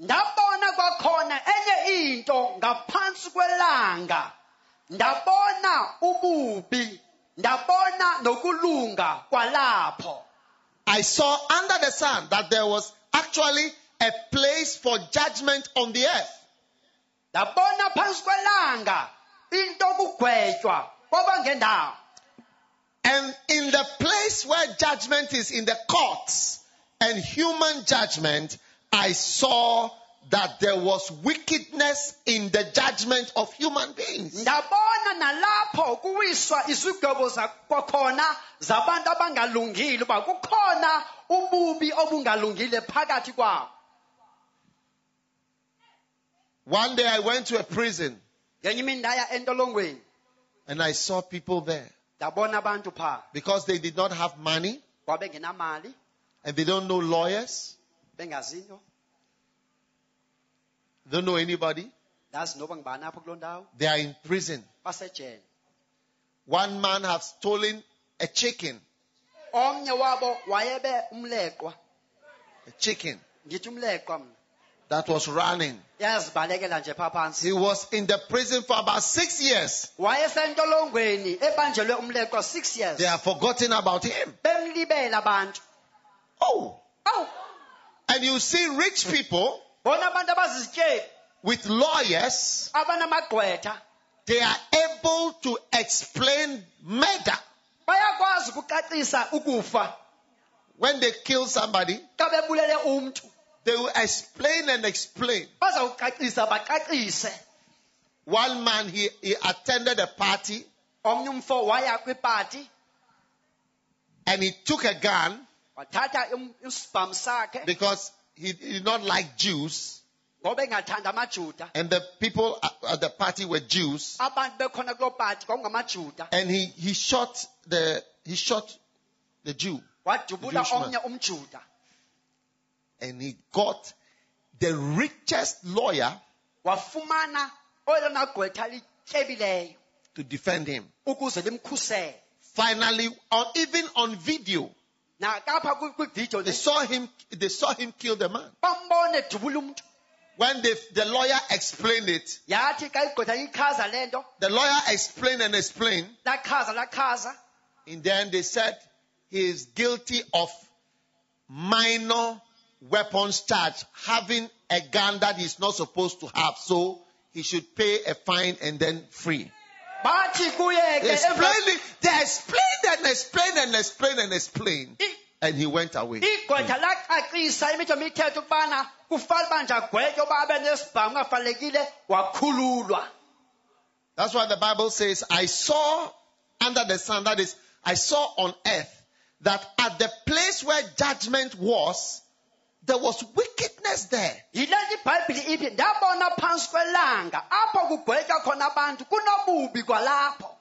ndabona 0.00 0.72
kwakhona 0.72 1.40
enye 1.54 2.10
into 2.10 2.50
ngaphantsi 2.58 3.30
kwelanga 3.30 4.32
ndabona 4.90 5.94
ububi 6.00 7.00
ndabona 7.36 8.18
nokulunga 8.22 9.20
kwalapho 9.30 10.22
I 10.86 11.02
saw 11.02 11.38
under 11.58 11.78
the 11.78 11.90
sun 11.92 12.28
that 12.30 12.50
there 12.50 12.66
was 12.66 12.92
actually 13.12 13.72
a 14.00 14.10
place 14.32 14.76
for 14.76 14.98
judgment 15.12 15.68
on 15.76 15.92
the 15.92 16.06
earth. 16.06 16.34
ndabona 17.34 17.90
phantsi 17.94 18.22
kwelanga 18.22 19.08
into 19.50 19.84
kugwetywa 19.86 20.90
kwabangendawo 21.10 21.92
And 23.04 23.34
in 23.48 23.70
the 23.70 23.84
place 23.98 24.46
where 24.46 24.66
judgment 24.78 25.32
is 25.32 25.50
in 25.50 25.64
the 25.64 25.76
courts 25.88 26.61
and 27.02 27.18
human 27.24 27.84
judgment, 27.84 28.58
I 28.92 29.12
saw 29.12 29.90
that 30.30 30.60
there 30.60 30.76
was 30.76 31.10
wickedness 31.10 32.14
in 32.26 32.48
the 32.50 32.64
judgment 32.72 33.32
of 33.36 33.52
human 33.54 33.92
beings. 33.92 34.34
ndabona 34.42 35.14
nalapho 35.18 35.96
kuwiswa 35.96 36.68
izigwebo 36.70 37.28
za- 37.28 37.48
kwakhona 37.68 38.24
zabantu 38.60 39.10
abangalungile 39.10 40.02
uba 40.02 40.20
kukhona 40.22 41.04
ububi 41.28 41.92
obungalungile 41.92 42.80
phakathi 42.80 43.32
kwabo. 43.32 43.68
One 46.64 46.94
day 46.96 47.06
I 47.06 47.18
went 47.18 47.46
to 47.48 47.58
a 47.58 47.62
prison. 47.64 48.20
Ngenye 48.64 48.80
imini 48.80 48.98
ndaya 49.00 49.30
entolongweni. 49.34 50.00
And 50.68 50.80
I 50.82 50.92
saw 50.92 51.20
people 51.22 51.60
there. 51.62 51.90
Ndabona 52.20 52.58
abantu 52.58 52.92
phaa. 52.92 53.22
Because 53.32 53.66
they 53.66 53.78
did 53.78 53.96
not 53.96 54.12
have 54.12 54.38
money 54.38 54.80
and 56.44 56.56
they 56.56 56.64
don't 56.64 56.86
know 56.88 56.98
lawyers, 56.98 57.76
they 58.16 58.26
don't 61.10 61.24
know 61.24 61.36
anybody. 61.36 61.88
ndazi 62.32 62.58
noba 62.58 62.76
ngibani 62.76 63.04
apho 63.04 63.20
kuloo 63.20 63.36
ndawo 63.36 63.66
They 63.78 63.88
are 63.88 63.98
in 64.00 64.14
prison. 64.22 64.64
basejele 64.84 65.40
One 66.46 66.80
man 66.80 67.04
has 67.04 67.28
stolen 67.38 67.82
a 68.20 68.26
chicken, 68.26 68.80
omnye 69.52 69.92
wabo 69.92 70.36
wayebe 70.46 70.92
umleqwa 71.12 71.74
a 72.66 72.70
chicken 72.78 73.18
ndithi 73.46 73.68
umleqwa 73.68 74.18
mna 74.18 74.30
that 74.88 75.08
was 75.08 75.28
running. 75.28 75.78
yazibalekela 75.98 76.80
nje 76.80 76.94
phaa 76.94 77.10
phantsi 77.10 77.46
He 77.46 77.52
was 77.52 77.86
in 77.92 78.06
the 78.06 78.18
prison 78.18 78.62
for 78.62 78.76
about 78.78 79.02
six 79.02 79.40
years. 79.40 79.88
wayesentolongweni 79.98 81.32
ebanjelwe 81.40 81.94
umleqwa 81.96 82.42
six 82.42 82.76
years 82.76 82.96
They 82.98 83.06
have 83.06 83.22
forgotten 83.22 83.72
about 83.72 84.04
him. 84.04 84.34
abantu 85.14 85.60
Oh, 86.42 86.80
awu 87.04 87.26
and 88.08 88.24
you 88.24 88.38
see 88.38 88.66
rich 88.76 89.06
people 89.08 89.60
bona 89.84 90.10
abantu 90.10 90.32
abazizityebi 90.34 91.02
with 91.42 91.66
lawyers, 91.66 92.70
they 94.26 94.40
are 94.40 94.56
able 94.72 95.32
to 95.42 95.58
explain 95.72 96.64
murder. 96.84 97.38
bayakwazi 97.86 98.50
ukucacisa 98.50 99.28
ukufa. 99.32 99.92
When 100.78 101.00
they 101.00 101.12
kill 101.24 101.46
somebody, 101.46 101.98
xa 102.16 102.28
bebulele 102.30 102.76
umntu. 102.86 103.22
They 103.64 103.76
will 103.76 103.90
explain 103.94 104.68
and 104.68 104.84
explain. 104.84 105.46
One 108.24 108.64
man, 108.64 108.88
he, 108.88 109.08
he 109.20 109.34
attended 109.34 109.98
a 110.00 110.06
party 110.06 110.64
omnye 111.04 111.28
umfo 111.28 111.66
waya 111.66 111.98
and 114.26 114.42
he 114.42 114.52
took 114.64 114.84
a 114.84 114.94
gun 114.94 115.46
wathatha 115.76 116.30
im- 116.34 116.54
isibhamu 116.66 117.14
sakhe 117.14 117.64
because 117.66 118.12
he 118.34 118.52
did 118.52 118.84
not 118.84 119.02
like 119.02 119.36
Jews. 119.36 119.98
ngoba 120.44 120.64
engathanda 120.64 121.10
amajuda 121.14 121.70
And 121.74 121.90
the 121.90 122.00
people 122.20 122.58
at- 122.62 123.00
the 123.00 123.08
party 123.10 123.44
were 123.44 123.60
Jews. 123.60 124.16
abantu 124.18 124.58
bekhona 124.58 124.94
kuloo 124.94 125.10
pati 125.16 125.46
kwakungamajuda 125.46 126.28
And 126.32 126.50
he, 126.50 126.66
he 126.66 126.92
shot 126.94 127.46
the, 127.68 128.02
he 128.24 128.34
shot 128.36 128.76
the 129.44 129.54
Jew. 129.54 129.80
Jewish 130.52 130.72
man. 130.72 130.92
And 133.00 133.22
he 133.22 133.36
got 133.52 133.92
the 134.58 134.74
richest 134.76 135.64
lawyer 135.64 136.20
to 140.14 140.22
defend 140.24 140.66
him. 140.68 140.84
Finally, 142.54 143.08
or 143.32 143.46
even 143.56 143.88
on 143.96 144.16
video, 144.16 144.62
nakapha 144.62 144.70
kwi- 144.70 144.70
kwividiyo 144.70 144.70
they 145.22 146.50
eh? 146.50 146.52
saw 146.52 146.80
him, 146.80 147.08
they 147.30 147.48
saw 147.48 147.74
him 147.74 147.92
kill 147.98 148.16
the 148.16 148.28
man. 148.28 148.44
bambone 148.62 149.22
edubula 149.22 149.56
umntu 149.62 149.82
When 150.36 150.62
the, 150.62 150.78
the 150.94 151.04
lawyer 151.04 151.38
explained 151.50 152.08
it, 152.08 152.38
yathi 152.48 152.90
xa 152.90 153.14
igqwetha 153.14 153.36
lichaza 153.36 153.92
le 153.92 154.06
nto 154.06 154.24
the 154.40 154.50
lawyer 154.50 154.80
explained 154.88 155.42
and 155.42 155.54
explained. 155.54 156.08
And 157.86 158.02
then 158.02 158.30
they 158.30 158.42
said 158.42 158.78
he 159.30 159.48
is 159.48 159.66
guilty 159.66 160.22
of 160.32 160.50
minor 161.48 162.40
weapons 162.88 163.42
charge, 163.42 163.84
having 164.06 164.48
a 164.70 164.80
gun 164.80 165.20
that 165.20 165.36
he's 165.36 165.58
not 165.60 165.74
supposed 165.74 166.20
to 166.20 166.30
have. 166.34 166.56
So 166.56 167.00
he 167.32 167.42
should 167.42 167.76
pay 167.76 168.04
a 168.04 168.14
fine 168.14 168.56
and 168.62 168.78
then 168.78 169.04
free. 169.10 169.50
Explained 170.04 171.68
it. 171.68 171.80
They 172.00 172.20
explained 172.20 172.98
and 172.98 173.06
explained 173.06 173.58
and 173.58 173.74
explained 173.74 174.18
and 174.18 174.32
explained. 174.32 175.00
And 175.40 175.54
he 175.54 175.66
went 175.66 175.94
away. 175.96 176.20
igqwetha 176.20 176.74
hmm. 176.74 176.84
lacacisa 176.84 177.72
imitho 177.72 177.96
mithetho 177.96 178.40
ukubana 178.40 178.86
kufanele 179.08 179.46
uba 179.46 179.62
nje 179.62 179.74
agwetywe 179.74 180.22
uba 180.22 180.38
abe 180.38 180.58
nesibhamu 180.58 181.14
kungafanelekile 181.14 181.86
wakhululwa 182.08 183.08
That's 184.16 184.34
why 184.34 184.46
the 184.46 184.56
Bible 184.56 184.90
says, 184.90 185.24
I 185.30 185.46
saw 185.46 186.08
under 186.60 186.84
the 186.86 186.98
sun, 186.98 187.24
that 187.24 187.40
is, 187.40 187.56
I 187.84 187.94
saw 187.94 188.24
on 188.36 188.54
earth 188.66 189.02
that 189.40 189.66
at 189.78 189.98
the 189.98 190.10
place 190.26 190.62
where 190.62 190.82
judgment 190.96 191.58
was, 191.58 192.21
there 192.86 192.98
was 192.98 193.24
wickedness 193.36 194.04
there. 194.10 194.44
yile 194.54 194.76
ibhayibhile 194.94 195.54
ithi 195.54 195.70
ndabona 195.70 196.30
phantsi 196.30 196.68
kwelanga 196.70 197.42
apho 197.50 197.78
kugwetywa 197.88 198.40
khona 198.40 198.66
abantu 198.66 199.04
kunobubi 199.04 199.82
kwalapho 199.82 200.56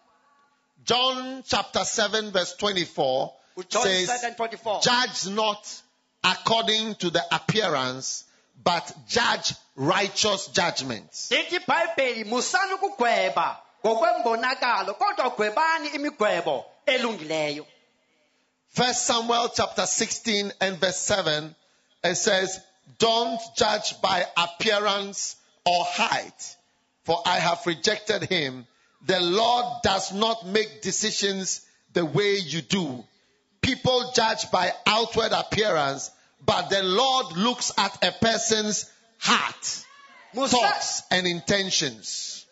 John 0.83 1.43
chapter 1.43 1.81
7 1.81 2.31
verse 2.31 2.55
24 2.59 3.29
John 3.69 3.83
says, 3.83 4.09
7:24. 4.09 4.81
judge 4.81 5.27
not 5.35 5.81
according 6.23 6.95
to 6.95 7.09
the 7.09 7.23
appearance, 7.35 8.23
but 8.63 8.93
judge 9.07 9.53
righteous 9.75 10.47
judgments. 10.47 11.31
lithi 11.31 11.55
ibhayibheli 11.55 12.23
musani 12.23 12.73
ukugweba 12.73 13.57
ngokwembonakalo 13.85 14.93
kodwa 14.93 15.29
gwebani 15.29 15.87
imigwebo 15.89 16.65
elungileyo 16.85 17.65
First 18.73 19.05
Samuel 19.05 19.49
chapter 19.49 19.85
16 19.85 20.53
and 20.61 20.77
verse 20.77 20.97
7, 20.97 21.53
it 22.03 22.15
says, 22.15 22.59
Don't 22.97 23.39
judge 23.57 24.01
by 24.01 24.25
appearance 24.37 25.35
or 25.65 25.85
height, 25.85 26.55
for 27.03 27.21
I 27.25 27.39
have 27.39 27.65
rejected 27.65 28.23
him. 28.23 28.65
The 29.05 29.19
Lord 29.19 29.65
does 29.83 30.11
not 30.13 30.45
make 30.45 30.81
decisions 30.81 31.61
the 31.93 32.05
way 32.05 32.37
you 32.37 32.61
do. 32.61 33.03
People 33.61 34.11
judge 34.15 34.49
by 34.51 34.73
outward 34.85 35.31
appearance, 35.31 36.11
but 36.45 36.69
the 36.69 36.83
Lord 36.83 37.37
looks 37.37 37.71
at 37.77 38.03
a 38.03 38.11
person's 38.11 38.89
heart, 39.19 39.85
thoughts, 40.33 41.03
and 41.11 41.27
intentions. 41.27 42.45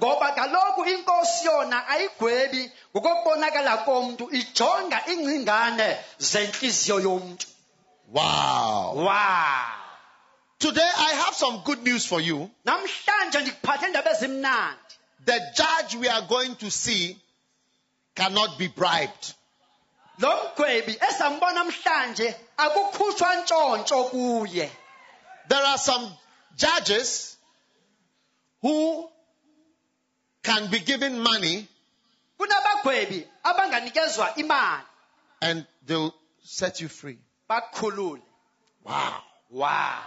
Musani 0.00 0.30
ukugweba 0.30 0.32
ngokwembonakalo 0.32 0.32
ngoba 0.32 0.32
kaloku 0.32 0.84
inkosi 0.84 1.46
yona 1.46 1.88
ayigwebi 1.88 2.72
ngokokubonakala 2.96 3.76
komntu 3.84 4.24
ijonga 4.30 4.98
ingcingane 5.06 5.96
zentliziyo 6.18 7.00
yomntu 7.00 7.46
Wow. 8.12 8.94
wow 9.04 9.72
Today 10.58 10.90
I 10.98 11.12
have 11.24 11.34
some 11.34 11.60
good 11.64 11.82
news 11.82 12.06
for 12.06 12.20
you. 12.20 12.50
namhlanje 12.64 13.40
ndikuphathe 13.40 13.86
iindaba 13.86 14.10
ezimnandi 14.10 14.94
The 15.24 15.40
judge 15.56 15.96
we 16.00 16.08
are 16.08 16.22
going 16.28 16.54
to 16.56 16.70
see 16.70 17.16
cannot 18.14 18.58
be 18.58 18.68
bribed. 18.68 19.34
lo 20.18 20.30
mgwebi 20.44 20.98
esambona 21.08 21.52
namhlanje 21.64 22.36
akukhutshwa 22.56 23.36
ntshontsho 23.36 24.04
kuye 24.04 24.70
There 25.48 25.64
are 25.66 25.78
some 25.78 26.10
judges 26.56 27.36
who 28.62 29.10
can 30.46 30.70
be 30.70 30.78
given 30.78 31.20
money 31.20 31.66
kunabagwebi 32.38 33.26
abanganikezwa 33.42 34.34
imali 34.36 34.82
and 35.40 35.66
they'll 35.86 36.14
set 36.44 36.80
you 36.80 36.88
free. 36.88 37.18
Wow. 38.84 39.22
wow 39.50 40.00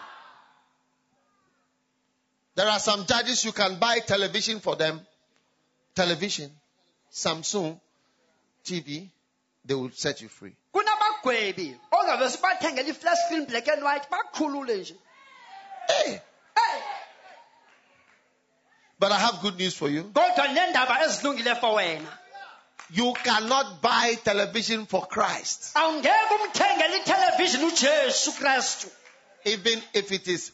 There 2.55 2.67
are 2.67 2.79
some 2.79 3.05
judges 3.05 3.45
you 3.45 3.51
can 3.53 3.79
buy 3.79 3.99
television 3.99 4.59
for 4.59 4.75
them. 4.75 4.99
Television, 5.95 6.51
Samsung, 7.09 7.79
TV, 8.65 9.07
they 9.65 9.75
will 9.75 9.91
set 9.93 10.21
you 10.21 10.27
free. 10.29 10.55
kunabagwebi 10.73 11.77
ongavese 11.91 12.37
bathengele 12.41 12.89
i-flash 12.89 13.17
film 13.29 13.45
black 13.45 13.67
and 13.67 13.83
white 13.83 14.07
nje 14.69 14.95
Hey, 15.87 16.11
hey 16.55 16.81
but 18.99 19.11
I 19.11 19.19
have 19.19 19.41
good 19.41 19.57
news 19.57 19.73
for 19.75 19.89
you. 19.89 20.03
kodwa 20.03 20.47
neendaba 20.47 21.03
ezilungile 21.05 21.55
for 21.59 21.75
wena 21.75 22.07
You 22.91 23.13
cannot 23.13 23.81
buy 23.81 24.15
television 24.23 24.85
for 24.87 25.07
Christ, 25.07 25.71
awungeke 25.75 26.33
umthengele 26.43 26.97
ithelevishini 26.97 27.65
ujesu 27.65 28.31
kristu 28.31 28.87
even 29.45 29.81
if 29.93 30.11
it 30.11 30.27
is 30.27 30.51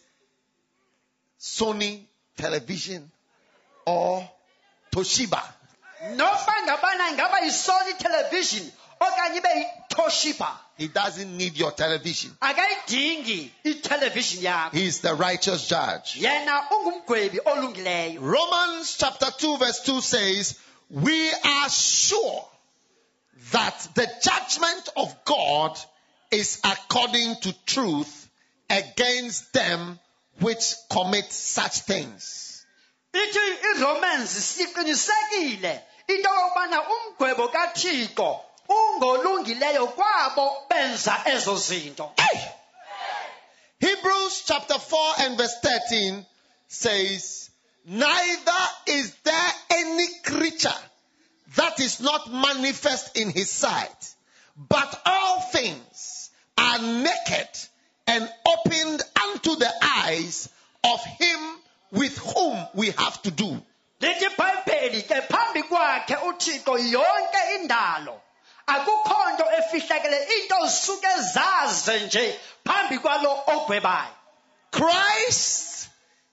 Sony 1.39 2.01
television 2.37 3.11
or 3.85 4.29
Toshiba. 4.91 5.41
Noba 9.97 10.11
ngabana 10.11 10.19
ingaba 10.27 10.35
yisony 10.35 10.35
television 10.35 10.41
okanye 10.41 10.45
ibe 10.45 10.45
yitoshiba 10.45 10.59
He 10.77 10.87
doesn't 10.89 11.37
need 11.37 11.57
your 11.57 11.71
television. 11.71 12.31
akayidingi 12.41 13.51
yakho 14.43 14.73
He 14.73 14.85
is 14.85 14.99
the 14.99 15.13
righteous 15.15 15.67
judge. 15.67 16.15
yena 16.17 16.69
ungumgwebi 16.71 17.39
olungileyo 17.45 18.21
Romans 18.21 18.97
chapter 18.97 19.31
2 19.31 19.57
verse 19.57 19.79
2 19.85 20.01
says, 20.01 20.59
we 20.89 21.31
are 21.31 21.69
sure 21.69 22.45
that 23.51 23.87
the 23.95 24.07
judgment 24.21 24.89
of 24.97 25.15
God 25.25 25.77
is 26.31 26.59
according 26.63 27.35
to 27.41 27.53
truth 27.65 28.29
against 28.69 29.53
them 29.53 29.99
which 30.41 30.75
commit 30.89 31.31
such 31.31 31.79
things. 31.85 32.65
ithi 33.13 33.57
iromans 33.75 34.29
siqinisekile 34.29 35.81
into 36.07 36.29
yokubana 36.29 36.81
umgwebo 36.83 37.47
kathixo 37.47 38.39
ungolungileyo 38.69 39.87
kwabo 39.87 40.57
benza 40.69 41.21
ezo 41.25 41.57
zinto. 41.57 42.11
Hebrews 43.79 44.43
chapter 44.45 44.79
4 44.79 45.13
and 45.19 45.37
verse 45.37 45.55
13 45.61 46.25
says, 46.67 47.49
Neither 47.85 48.67
is 48.87 49.13
there 49.23 49.51
any 49.69 50.07
creature 50.23 50.81
that 51.55 51.79
is 51.79 51.99
not 51.99 52.31
manifest 52.31 53.17
in 53.17 53.29
his 53.29 53.49
sight, 53.49 54.15
but 54.57 55.01
all 55.05 55.41
things 55.41 56.31
are 56.57 56.79
naked 56.79 57.49
and 58.07 58.27
opened 58.47 59.01
unto 59.23 59.55
the 59.55 59.71
eyes 59.81 60.49
of 60.83 61.03
him 61.03 61.39
with 61.91 62.17
whom 62.17 62.57
we 62.73 62.87
have 62.91 63.21
to 63.23 63.31
do. 63.31 63.61
lithi 64.01 64.25
ibhayibheli 64.25 65.01
ke 65.01 65.21
phambi 65.29 65.63
kwakhe 65.63 66.15
uthixo 66.29 66.77
yonke 66.77 67.41
indalo 67.55 68.21
akukho 68.67 69.29
nto 69.33 69.45
efihlakele 69.57 70.27
into 70.35 70.67
zisuke 70.67 71.07
zaze 71.33 71.99
nje 71.99 72.39
phambi 72.65 72.99
kwalo 72.99 73.43
ogwebayo 73.47 74.13
Christ 74.71 75.87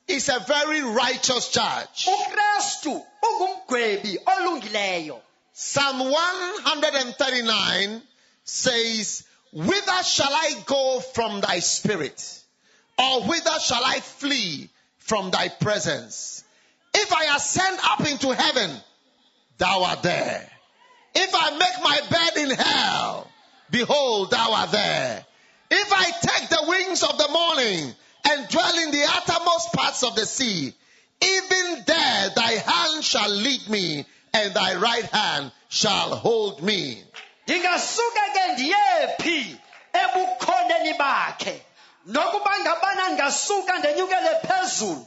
is 0.09 0.29
a 0.29 0.39
very 0.41 0.83
righteous 0.83 1.49
judge. 1.51 2.07
ukrestu 2.07 3.07
ungumgwebi 3.23 4.19
olungileyo 4.27 5.21
Psalm 5.55 6.01
139 6.01 8.03
says, 8.45 9.25
Whither 9.53 10.03
shall 10.03 10.33
I 10.33 10.55
go 10.65 11.01
from 11.01 11.43
thy 11.43 11.59
spirit? 11.59 12.41
Or 12.99 13.23
whither 13.25 13.61
shall 13.61 13.85
I 13.85 14.01
flee 14.01 14.71
from 14.99 15.31
thy 15.31 15.49
presence? 15.49 16.43
If 16.95 17.13
I 17.13 17.37
ascend 17.37 17.79
up 17.85 18.01
into 18.09 18.33
heaven, 18.35 18.71
thou 19.59 19.85
art 19.85 20.03
there. 20.03 20.49
If 21.15 21.35
I 21.35 21.51
make 21.59 21.83
my 21.83 22.01
bed 22.11 22.37
in 22.45 22.51
hell, 22.57 23.31
behold, 23.71 24.31
thou 24.31 24.53
art 24.55 24.71
there. 24.73 25.25
If 25.71 25.93
I 25.93 26.11
take 26.11 26.49
the 26.49 26.65
wings 26.69 27.03
of 27.03 27.17
the 27.19 27.29
morning 27.29 27.95
and 28.31 28.49
dwell 28.49 28.79
in 28.79 28.91
the 28.91 29.05
uttermost 29.17 29.73
parts 29.73 30.03
of 30.03 30.15
the 30.15 30.27
sea, 30.27 30.75
even 31.23 31.83
there 31.87 32.31
thy 32.35 32.53
hand 32.53 33.05
shall 33.05 33.31
lead 33.31 33.69
me 33.69 34.05
and 34.35 34.55
thy 34.55 34.75
right 34.77 35.05
hand 35.05 35.53
shall 35.69 36.17
hold 36.17 36.63
me. 36.63 37.05
ndingasuke 37.47 38.25
ke 38.35 38.53
ndiyephi 38.53 39.57
ebukhoneni 39.93 40.93
bakhe 40.99 41.63
nokuba 42.07 42.61
ngabana 42.61 43.09
ndingasuka 43.09 43.79
ndenyukele 43.79 44.31
phezulu 44.49 45.07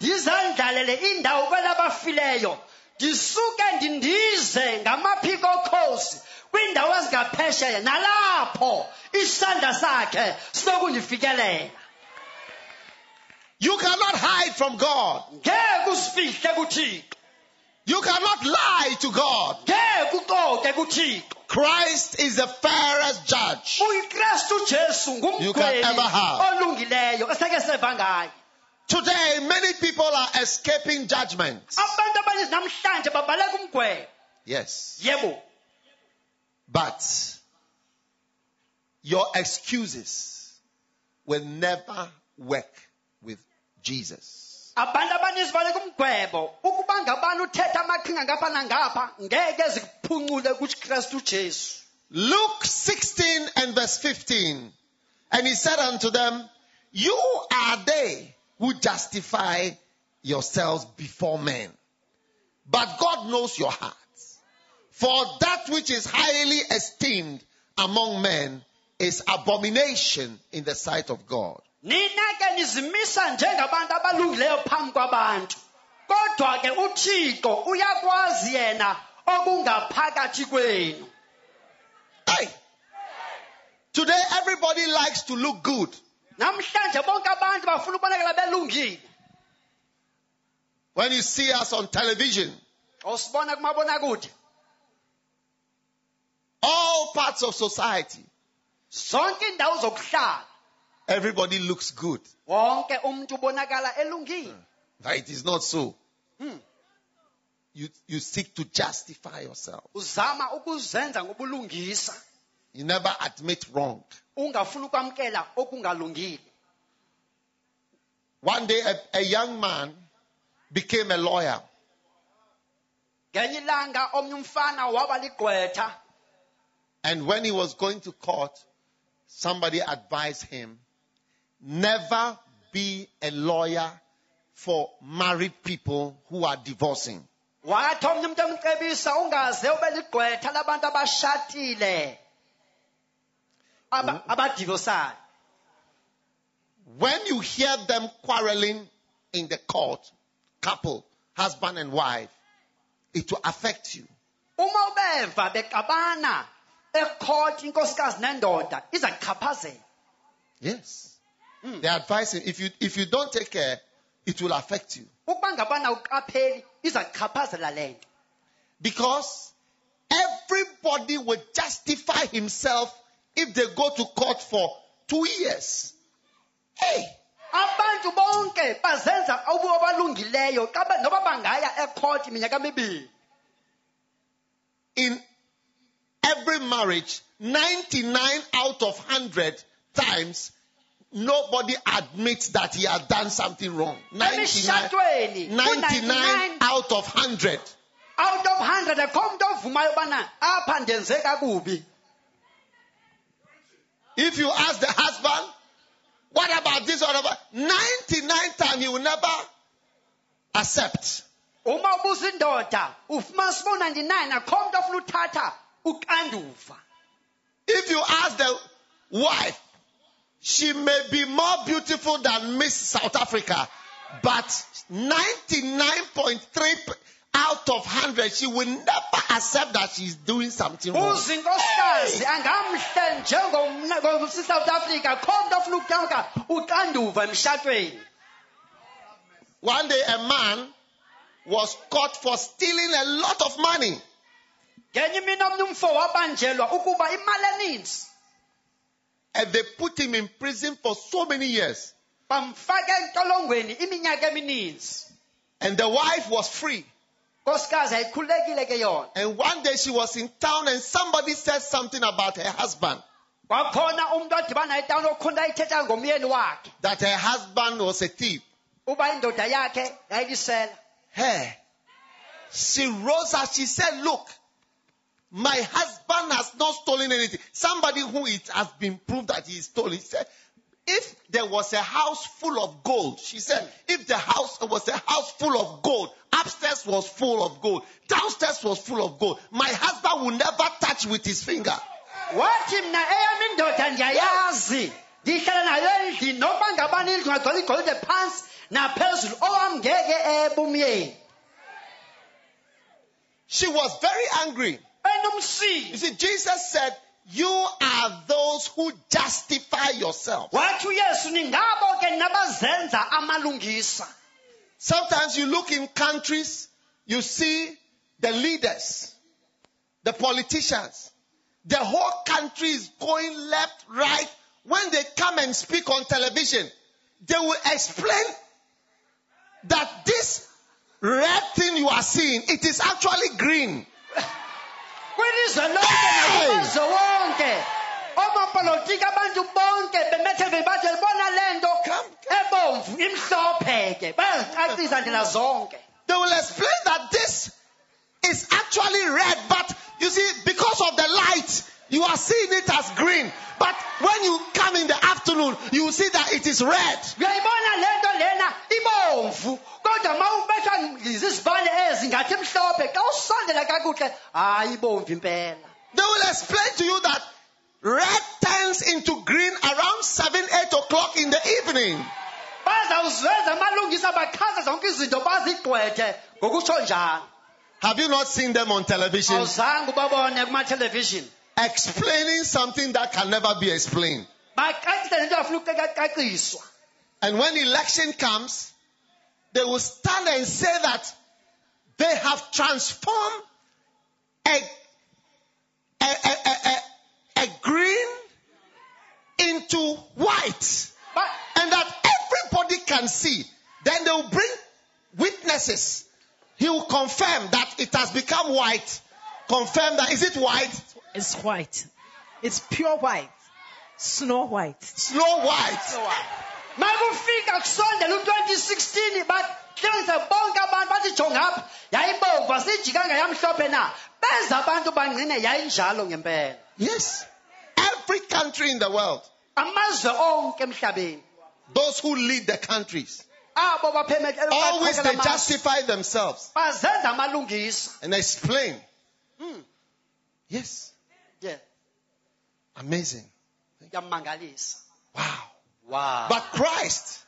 ndizandlalele 0.00 0.94
indawo 0.94 1.46
kwelabafileyo 1.46 2.58
ndisuke 3.00 3.62
ndindize 3.76 4.78
ngamaphiko 4.82 5.46
okhosi 5.56 6.16
kwiindawo 6.50 6.94
ezingaphesheya 6.98 7.80
nalapho 7.80 8.86
isandla 9.12 9.74
sakhe 9.74 10.34
sinokundifikelela 10.52 11.70
You 13.60 13.78
cannot 13.78 14.16
hide 14.16 14.54
from 14.54 14.76
God. 14.76 15.22
ngeke 15.34 15.90
usifihle 15.90 16.54
kuthixo 16.54 17.02
You 17.86 18.00
cannot 18.02 18.44
lie 18.44 18.94
to 19.00 19.10
God. 19.10 19.56
ngeke 19.64 20.16
ucoke 20.16 20.72
kuthixo 20.72 21.22
Christ 21.48 22.18
is 22.20 22.36
the 22.36 22.46
fairest 22.46 23.26
judge. 23.26 23.78
You 25.42 25.52
can 25.52 25.74
ever 25.84 26.00
have. 26.02 26.38
Today, 28.92 29.38
many 29.48 29.72
people 29.80 30.04
are 30.04 30.28
escaping 30.42 31.06
judgment. 31.06 31.62
abantu 31.76 32.18
abaninzi 32.18 32.50
namhlanje 32.50 33.10
babaleka 33.10 33.56
umgwebo 33.58 34.06
Yes. 34.44 35.00
But 36.68 37.02
your 39.02 39.26
excuses 39.34 40.52
will 41.24 41.44
never 41.44 42.08
work 42.36 42.72
with 43.22 43.38
Jesus. 43.82 44.72
abantu 44.76 45.14
abaninzi 45.14 45.52
baleka 45.52 45.78
umgwebo 45.80 46.50
ukuba 46.62 47.02
ngabani 47.02 47.40
uthetha 47.40 47.80
amaqhinga 47.84 48.24
ngapha 48.24 48.50
nangapha 48.50 49.10
ngeke 49.22 49.68
zikuphuncule 49.70 50.54
kuKristu 50.54 51.20
Jesu 51.24 51.82
Luke 52.10 52.66
16 52.66 53.48
and 53.56 53.74
verse 53.74 53.96
15. 54.02 54.70
And 55.30 55.46
he 55.46 55.54
said 55.54 55.78
unto 55.78 56.10
them, 56.10 56.44
You 56.90 57.18
are 57.50 57.78
they 57.86 58.34
who 58.62 58.72
justify 58.74 59.70
yourselves 60.22 60.84
before 60.96 61.36
men. 61.36 61.68
But 62.70 62.96
God 63.00 63.28
knows 63.28 63.58
your 63.58 63.72
hearts. 63.72 64.38
For 64.92 65.24
that 65.40 65.64
which 65.68 65.90
is 65.90 66.06
highly 66.08 66.58
esteemed 66.70 67.42
among 67.76 68.22
men 68.22 68.62
is 69.00 69.20
abomination 69.26 70.38
in 70.52 70.62
the 70.62 70.76
sight 70.76 71.10
of 71.10 71.26
God. 71.26 71.60
nina 71.82 72.26
ke 72.38 72.50
nizimisa 72.56 73.30
njengabantu 73.34 73.94
abalungileyo 73.94 74.58
phambi 74.58 74.92
kwabantu 74.92 75.56
kodwa 76.06 76.58
ke 76.58 76.70
uthixo 76.70 77.54
uyakwazi 77.54 78.54
yena 78.54 78.96
okungaphakathi 79.26 80.44
kwenu 80.44 81.06
Hey! 82.26 82.48
Today 83.92 84.22
everybody 84.40 84.86
likes 84.86 85.22
to 85.22 85.34
look 85.34 85.62
good. 85.64 85.88
Namhlanje 86.38 87.02
bonke 87.06 87.28
abantu 87.28 87.66
bafuna 87.66 87.96
ukubonakala 87.96 88.34
belungile 88.34 89.00
When 90.94 91.10
you 91.12 91.22
see 91.22 91.50
us 91.52 91.72
on 91.72 91.88
television, 91.88 92.52
kumabonakude 93.02 94.28
all 96.62 97.12
parts 97.14 97.42
of 97.42 97.54
society, 97.54 98.24
zonke 98.90 99.44
iindawo 99.46 99.80
zokuhlala 99.80 100.44
everybody 101.08 101.58
looks 101.58 101.90
good. 101.94 102.20
wonke 102.46 102.98
umuntu 102.98 103.34
ubonakala 103.34 103.96
elungile 103.96 104.54
But 105.00 105.16
it 105.16 105.28
is 105.30 105.44
not 105.44 105.64
so. 105.64 105.94
Hmm. 106.38 106.58
You, 107.74 107.88
you 108.06 108.20
seek 108.20 108.54
to 108.54 108.64
justify 108.64 109.40
yourself. 109.40 109.82
uzama 109.94 110.52
ukuzenza 110.52 111.24
ngobulungisa 111.24 112.14
You 112.74 112.84
never 112.84 113.16
admit 113.20 113.66
wrong. 113.74 114.02
Ungafuni 114.36 114.84
ukwamkela 114.86 115.46
okungalungile 115.56 116.40
One 118.44 118.66
day, 118.66 118.80
a, 118.80 118.96
a 119.18 119.20
young 119.20 119.60
man 119.60 119.94
became 120.72 121.12
a 121.12 121.16
lawyer. 121.16 121.60
ngenye 123.34 123.58
ilanga 123.58 124.06
omnye 124.12 124.34
umfana 124.34 124.86
waba 124.86 125.18
ligqwetha 125.18 125.94
And 127.04 127.26
when 127.26 127.44
he 127.44 127.50
was 127.50 127.74
going 127.74 128.00
to 128.00 128.12
court, 128.12 128.56
somebody 129.26 129.80
advised 129.80 130.42
him 130.42 130.78
never 131.60 132.38
be 132.72 133.08
a 133.22 133.30
lawyer 133.30 133.90
for 134.54 134.90
married 135.02 135.52
people 135.62 136.16
who 136.28 136.44
are 136.44 136.56
divorcing. 136.56 137.22
wathi 137.64 138.06
omnye 138.06 138.26
umntu 138.26 138.42
emcebisa 138.42 139.16
ungaze 139.18 139.70
ube 139.70 139.90
ligqwetha 139.90 140.52
labantu 140.52 140.86
abashatile 140.86 142.18
aba- 143.92 144.12
hmm? 144.12 144.30
abadivosayo 144.30 145.16
When 146.98 147.26
you 147.26 147.40
hear 147.40 147.74
them 147.88 148.08
quarreling 148.22 148.88
in 149.32 149.48
the 149.48 149.56
court, 149.58 150.00
couple, 150.60 151.06
husband 151.34 151.78
and 151.78 151.90
wife, 151.92 152.28
it 153.14 153.30
will 153.30 153.40
affect 153.44 153.94
you. 153.94 154.06
uma 154.58 154.90
ubeva 154.90 155.50
bexabana 155.52 156.46
ekhoti 156.92 157.66
inkosikazi 157.66 158.20
nendoda 158.20 158.82
iza 158.92 159.08
kuchaphazela 159.12 159.80
Yes. 160.60 161.16
Hmm. 161.62 161.80
They 161.80 161.88
advise 161.88 162.32
him 162.32 162.42
if 162.44 162.60
you 162.60 162.70
if 162.80 162.96
you 162.96 163.06
don't 163.06 163.32
take 163.32 163.50
care, 163.50 163.80
it 164.26 164.40
will 164.42 164.52
affect 164.52 164.96
you. 164.96 165.06
ukuba 165.26 165.52
ngabana 165.52 165.90
uqapheli 165.92 166.64
iza 166.82 167.04
kuchaphazela 167.04 167.70
le 167.74 167.88
nto 167.88 168.06
Because 168.80 169.52
everybody 170.10 171.18
will 171.18 171.42
justify 171.54 172.26
himself 172.26 172.92
if 173.36 173.54
they 173.54 173.66
go 173.74 173.90
to 173.96 174.04
court 174.04 174.40
for 174.42 174.70
two 175.08 175.26
years. 175.40 175.92
Hey, 176.74 177.04
abantu 177.52 178.12
bonke 178.16 178.80
bazenza 178.82 179.44
ububo 179.54 179.74
abalungileyo 179.78 180.72
xa 180.72 181.02
noba 181.02 181.20
bangaya 181.20 181.70
ekhoti 181.84 182.30
minyaka 182.30 182.58
mibini 182.58 183.08
in 184.96 185.18
every 186.24 186.60
marriage, 186.60 187.20
99 187.40 188.40
out 188.54 188.82
of 188.82 188.98
100 189.08 189.62
times, 189.94 190.52
nobody 191.12 191.74
admits 191.86 192.48
that 192.48 192.74
he 192.74 192.86
has 192.86 193.02
done 193.02 193.30
something 193.30 193.74
wrong. 193.74 193.96
99, 194.12 194.90
99 195.56 196.50
out 196.60 196.92
of 196.92 197.14
100. 197.14 197.60
out 198.18 198.46
of 198.46 198.58
100 198.58 198.98
akho 198.98 199.22
mntu 199.30 199.44
ovumayo 199.52 199.92
ubana 199.92 200.28
apha 200.40 200.80
ndenze 200.80 201.14
kakubi 201.14 201.82
If 204.16 204.38
you 204.38 204.50
ask 204.50 204.80
the 204.80 204.92
husband, 204.92 205.52
what 206.32 206.50
about 206.60 206.86
this 206.86 207.02
or 207.02 207.10
about 207.10 207.36
99 207.52 208.28
times 208.58 208.82
he 208.82 208.88
will 208.88 209.00
never 209.02 209.28
accept. 210.54 211.22
uma 211.64 211.96
ubuza 211.96 212.28
indoda 212.30 212.94
ufumanisa 213.08 213.64
uba 213.70 213.86
u-99 213.86 214.32
akho 214.32 214.56
mntu 214.66 214.96
uthatha 214.96 215.52
uxanduva 215.84 216.76
If 217.66 217.90
you 217.90 218.00
ask 218.00 218.36
the 218.36 218.58
wife, 219.10 219.60
she 220.40 220.72
may 220.72 221.00
be 221.10 221.24
more 221.26 221.56
beautiful 221.66 222.18
than 222.18 222.58
Miss 222.58 222.74
South 222.74 223.14
Africa, 223.16 223.68
but 224.22 224.46
99.3 224.92 226.94
out 227.34 227.68
of 227.70 227.84
100, 227.86 228.32
she 228.32 228.46
will 228.46 228.66
never 228.66 229.22
accept 229.30 229.72
that 229.72 229.90
she's 229.90 230.14
doing 230.16 230.50
something 230.50 230.92
wrong. 230.92 231.12
uza 231.16 231.34
inkosikazi 231.34 232.26
angamhle 232.26 233.20
njengosisouth 233.20 234.68
africa 234.68 235.06
akho 235.06 235.32
mntu 235.46 235.56
ofuna 235.58 235.76
ukuthatha 235.76 236.24
uxanduva 236.48 237.24
emshatweni 237.24 238.00
One 239.62 239.88
day 239.88 240.02
a 240.08 240.18
man 240.18 240.68
was 241.46 241.76
caught 241.90 242.16
for 242.16 242.36
stealing 242.36 242.92
a 242.94 243.04
lot 243.04 243.40
of 243.44 243.58
money. 243.58 244.00
ngenye 244.96 245.18
imini 245.18 245.42
omnye 245.42 245.62
umfo 245.62 245.86
wabanjelwa 245.86 246.72
ukuba 246.72 247.12
imali 247.12 247.44
eninzi 247.64 248.06
And 249.34 249.50
they 249.52 249.62
put 249.78 249.98
him 249.98 250.14
in 250.14 250.28
prison 250.28 250.76
for 250.82 250.94
so 250.94 251.24
many 251.24 251.46
years. 251.46 251.94
bamfaka 252.28 252.98
entolongweni 252.98 253.72
iminyaka 253.72 254.28
emininzi 254.28 255.06
And 255.60 255.76
the 255.78 255.88
wife 255.88 256.28
was 256.30 256.48
free. 256.48 256.84
And 257.44 259.36
one 259.36 259.62
day 259.62 259.76
she 259.76 259.90
was 259.90 260.16
in 260.16 260.30
town 260.38 260.68
and 260.68 260.80
somebody 260.80 261.32
said 261.32 261.58
something 261.60 262.02
about 262.02 262.36
her 262.36 262.50
husband. 262.50 263.02
kwakhona 263.48 264.14
umuntu 264.14 264.34
adibana 264.34 264.78
etawuni 264.78 265.08
okhona 265.08 265.42
ayithetha 265.42 265.84
ngomyeni 265.84 266.24
wakhe 266.24 266.70
that 266.80 267.00
her 267.00 267.16
husband 267.16 267.80
was 267.80 268.00
a 268.02 268.08
thief. 268.08 268.40
uba 268.86 269.04
indoda 269.12 269.46
yakhe 269.46 269.92
yayilisela 270.10 270.68
She 272.52 272.86
rose 272.86 273.34
up. 273.34 273.52
She 273.52 273.66
said, 273.66 274.02
Look, 274.02 274.28
my 275.30 275.56
husband 275.72 276.32
has 276.32 276.54
not 276.58 276.74
stolen 276.74 277.10
anything. 277.10 277.40
Somebody 277.52 278.00
who 278.00 278.26
it 278.26 278.48
has 278.48 278.68
been 278.78 278.98
proved 279.06 279.28
that 279.28 279.46
he 279.46 279.60
stole. 279.60 279.88
He 279.88 279.98
said, 279.98 280.26
if 280.86 281.16
there 281.30 281.46
was 281.46 281.72
a 281.72 281.80
house 281.80 282.26
full 282.26 282.62
of 282.62 282.82
gold, 282.82 283.20
she 283.20 283.38
said, 283.38 283.66
if 283.88 284.06
the 284.06 284.16
house 284.16 284.60
was 284.60 284.88
a 284.88 284.96
house 285.06 285.30
full 285.32 285.58
of 285.60 285.82
gold, 285.82 286.10
upstairs 286.32 286.84
was 286.86 287.08
full 287.08 287.44
of 287.44 287.60
gold, 287.60 287.84
downstairs 288.08 288.62
was 288.64 288.78
full 288.78 289.04
of 289.04 289.18
gold, 289.18 289.38
my 289.50 289.68
husband 289.68 290.24
will 290.26 290.36
never 290.38 290.68
touch 290.80 291.06
with 291.06 291.24
his 291.24 291.42
finger. 291.44 291.76
wathi 292.34 292.76
mna 292.82 292.98
eyam 292.98 293.42
indoda 293.50 293.90
ndiyayazi 293.90 294.92
ndihlala 295.24 295.64
nayo 295.64 295.88
endlini 296.06 296.38
nokuba 296.38 296.72
ngabani 296.72 297.14
indlu 297.14 297.32
ngagcwala 297.32 297.58
igolide 297.58 297.94
phantsi 297.94 298.44
naphezulu 298.70 299.36
owam 299.40 299.76
ngeke 299.78 300.16
ebumyeni 300.44 301.16
She 303.46 303.68
was 303.68 303.98
very 304.00 304.48
angry. 304.48 304.78
You 305.34 305.40
see, 305.42 306.14
Jesus 306.14 306.70
said, 306.72 306.96
You 307.30 307.66
are 307.80 308.22
those 308.26 308.66
who 308.68 308.92
justify 309.10 309.90
yourself. 309.90 310.50
wathi 310.52 310.86
uyesu 310.88 311.30
ningabo 311.30 312.00
ke 312.00 312.10
nabazenza 312.16 313.10
amalungisa 313.10 314.06
Sometimes 314.78 315.38
you 315.38 315.46
look 315.46 315.70
in 315.70 315.86
countries, 315.86 316.68
you 317.06 317.22
see 317.22 317.72
the 318.18 318.32
leaders, 318.32 319.14
the 320.02 320.12
politicians. 320.12 321.12
The 321.66 321.76
whole 321.76 322.22
country 322.26 322.70
is 322.70 322.88
going 322.98 323.38
left, 323.48 323.84
right. 323.88 324.28
When 324.64 324.90
they 324.90 325.02
come 325.16 325.38
and 325.38 325.54
speak 325.54 325.88
on 325.88 326.04
television, 326.06 326.66
they 327.24 327.38
will 327.38 327.54
explain 327.72 328.24
that 329.68 330.04
this 330.04 330.48
red 331.00 331.42
thing 331.54 331.76
you 331.76 331.88
are 331.88 332.02
seeing, 332.02 332.42
it 332.48 332.64
is 332.64 332.80
actually 332.80 333.36
green. 333.38 333.86
Kwilizwe 335.22 335.68
lonke 335.68 335.86
Hey! 335.86 336.48
nakumazwe 336.48 336.82
wonke 336.82 337.52
oomapolitiki 338.16 339.04
abantu 339.04 339.42
bonke 339.54 339.98
bemethe 340.10 340.62
bathi 340.66 340.86
libona 340.94 341.30
le 341.36 341.46
nto 341.58 341.70
ebomvu 342.38 342.92
imhlophe 343.06 343.94
ke 344.00 344.12
bayazicacisa 344.18 345.00
ndlela 345.00 345.24
zonke 345.24 345.78
They 346.06 346.16
will 346.16 346.32
explain 346.32 346.78
that 346.84 347.10
this 347.10 347.52
is 348.30 348.46
actually 348.50 349.08
red, 349.08 349.38
but 349.48 349.72
you 350.00 350.10
see, 350.10 350.28
because 350.44 350.80
of 350.80 350.96
the 350.96 351.08
light, 351.08 351.62
you 351.92 352.02
are 352.02 352.16
seeing 352.16 352.52
it 352.58 352.68
as 352.78 352.90
green. 352.96 353.30
But 353.58 353.76
when 354.00 354.24
you 354.24 354.40
come 354.54 354.76
in 354.76 354.86
the 354.88 354.96
afternoon, 355.12 355.54
you 355.70 355.84
will 355.84 355.92
see 355.92 356.08
that 356.08 356.32
it 356.32 356.46
is 356.46 356.62
red. 356.62 356.98
uyayibona 357.20 357.72
le 357.82 357.88
nto 357.98 358.10
lena 358.18 358.48
ibomvu 358.78 359.58
kodwa 359.82 360.18
ma 360.18 360.26
ubethwa 360.38 360.98
zizibane 361.02 361.70
ezi 361.90 362.08
ngathi 362.08 362.34
mhlophe 362.36 362.88
xa 362.94 363.00
usondela 363.10 363.64
kakuhle 363.64 364.10
hayi 364.32 364.74
ibomvu 364.74 365.12
impela 365.12 365.68
They 365.94 366.04
will 366.04 366.28
explain 366.30 366.70
to 366.78 366.84
you 366.84 367.00
that 367.00 367.22
red 367.82 368.22
turns 368.40 368.82
into 368.82 369.20
green 369.24 369.52
around 369.62 370.02
7, 370.02 370.44
8 370.44 370.72
o'clock 370.72 371.16
in 371.16 371.30
the 371.30 371.40
evening. 371.58 372.04
bazawuzwenza 372.66 373.52
amalungisa 373.52 374.12
bachaza 374.12 374.62
zonke 374.64 374.86
izinto 374.88 375.20
bazigqwethe 375.20 376.14
ngokutsho 376.38 376.80
njalo 376.80 377.22
Have 377.82 377.98
you 378.02 378.08
not 378.08 378.26
seen 378.28 378.52
them 378.52 378.70
on 378.72 378.84
television 378.84 379.38
awuzange 379.38 379.90
ubabone 379.90 380.44
kumathelevishini 380.46 381.30
explaining 381.58 382.44
something 382.44 382.92
that 382.92 383.12
can 383.12 383.30
never 383.30 383.54
be 383.60 383.70
explained? 383.70 384.26
bacacisa 384.56 385.18
nento 385.18 385.36
afuna 385.36 385.58
ukucaciswa 385.58 386.62
And 387.22 387.38
when 387.38 387.56
election 387.56 388.12
comes, 388.14 388.72
they 389.52 389.62
will 389.62 389.78
stand 389.78 390.28
and 390.28 390.44
say 390.44 390.74
that 390.82 391.14
they 391.96 392.16
have 392.16 392.50
transformed 392.50 393.44
a, 394.48 394.58
a, 396.00 396.04
a, 396.04 397.42
a, 397.42 397.46
green 397.62 398.08
into 399.38 399.94
white. 400.16 400.90
And 401.56 401.70
that 401.70 401.94
everybody 402.04 402.78
can 402.86 403.06
see. 403.06 403.44
Then 403.84 404.04
they 404.04 404.10
will 404.10 404.28
bring 404.30 404.50
witnesses. 405.16 406.04
He 406.56 406.68
will 406.68 406.84
confirm 406.86 407.50
that 407.52 407.74
it 407.78 407.94
has 407.94 408.10
become 408.10 408.52
white. 408.52 409.00
Confirm 409.48 409.96
that, 409.96 410.12
is 410.12 410.22
it 410.22 410.36
white? 410.36 410.82
It's 411.14 411.34
white. 411.42 411.86
It's 412.42 412.60
pure 412.60 412.96
white. 412.98 413.28
Snow 413.96 414.46
white. 414.46 414.82
Snow 414.82 415.38
white. 415.44 415.78
makufika 416.78 417.60
kusondela 417.60 418.14
u-2016 418.16 419.24
bahlengise 419.24 420.18
bonke 420.30 420.60
abantu 420.60 420.90
bathi 420.90 421.10
jonga 421.10 421.40
apha 421.40 421.62
yayibomvu 421.92 422.52
asijikanga 422.52 423.14
yamhlophe 423.14 423.68
na 423.68 423.90
benza 424.22 424.58
abantu 424.58 424.92
bangqine 424.92 425.42
yayinjalo 425.42 426.06
ngempela 426.06 426.56
Yes. 426.78 427.24
Every 427.76 428.20
country 428.20 428.70
in 428.70 428.78
the 428.78 428.90
world, 428.90 429.20
amazwe 429.56 430.10
onke 430.10 430.62
emhlabeni 430.62 431.22
those 431.74 432.00
who 432.00 432.16
lead 432.16 432.46
the 432.46 432.56
countries, 432.56 433.22
always 433.56 435.02
they 435.02 435.16
justify 435.16 435.82
themselves 435.82 436.50
and 438.02 438.14
explain. 438.14 438.74
Hmm. 439.42 439.58
Yes. 440.48 440.92
Yeah, 441.40 441.56
Amazing. 442.76 443.24
Wow. 445.14 445.38
wow 445.88 446.26
But 446.28 446.42
Christ 446.52 447.24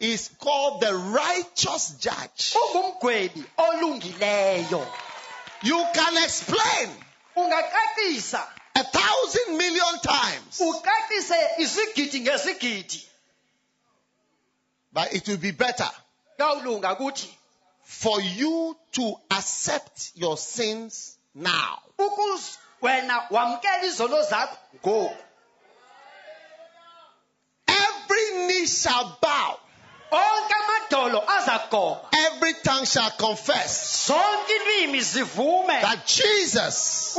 is 0.00 0.28
called 0.38 0.82
the 0.82 0.94
righteous 0.94 1.96
judge. 1.98 2.54
You 5.62 5.86
can 5.94 6.16
explain 6.22 6.88
a 8.76 8.84
thousand 8.84 9.56
million 9.56 9.98
times, 10.02 10.60
ucacise 10.60 11.48
izigidi 11.58 12.20
ngezigidi 12.20 13.04
but 14.92 15.12
it 15.14 15.26
will 15.28 15.38
be 15.38 15.52
better 15.52 15.90
for 17.88 18.20
you 18.20 18.76
to 18.92 19.14
accept 19.30 20.12
your 20.14 20.36
sins 20.36 21.16
now. 21.34 21.78
ukuze 21.98 22.58
wena 22.82 23.26
wamkela 23.30 23.84
izono 23.84 24.22
zakho 24.22 24.56
ngoku 24.76 25.16
Every 27.66 28.46
knee 28.46 28.66
shall 28.66 29.18
bow, 29.22 29.58
onke 30.12 30.54
amadolo 30.54 31.22
azagoba 31.28 32.08
every 32.12 32.54
tongue 32.62 32.84
shall 32.86 33.10
confess 33.10 34.06
zonke 34.06 34.52
ilwimi 34.56 35.00
zivume 35.00 35.80
that 35.80 36.06
Jesus 36.06 37.16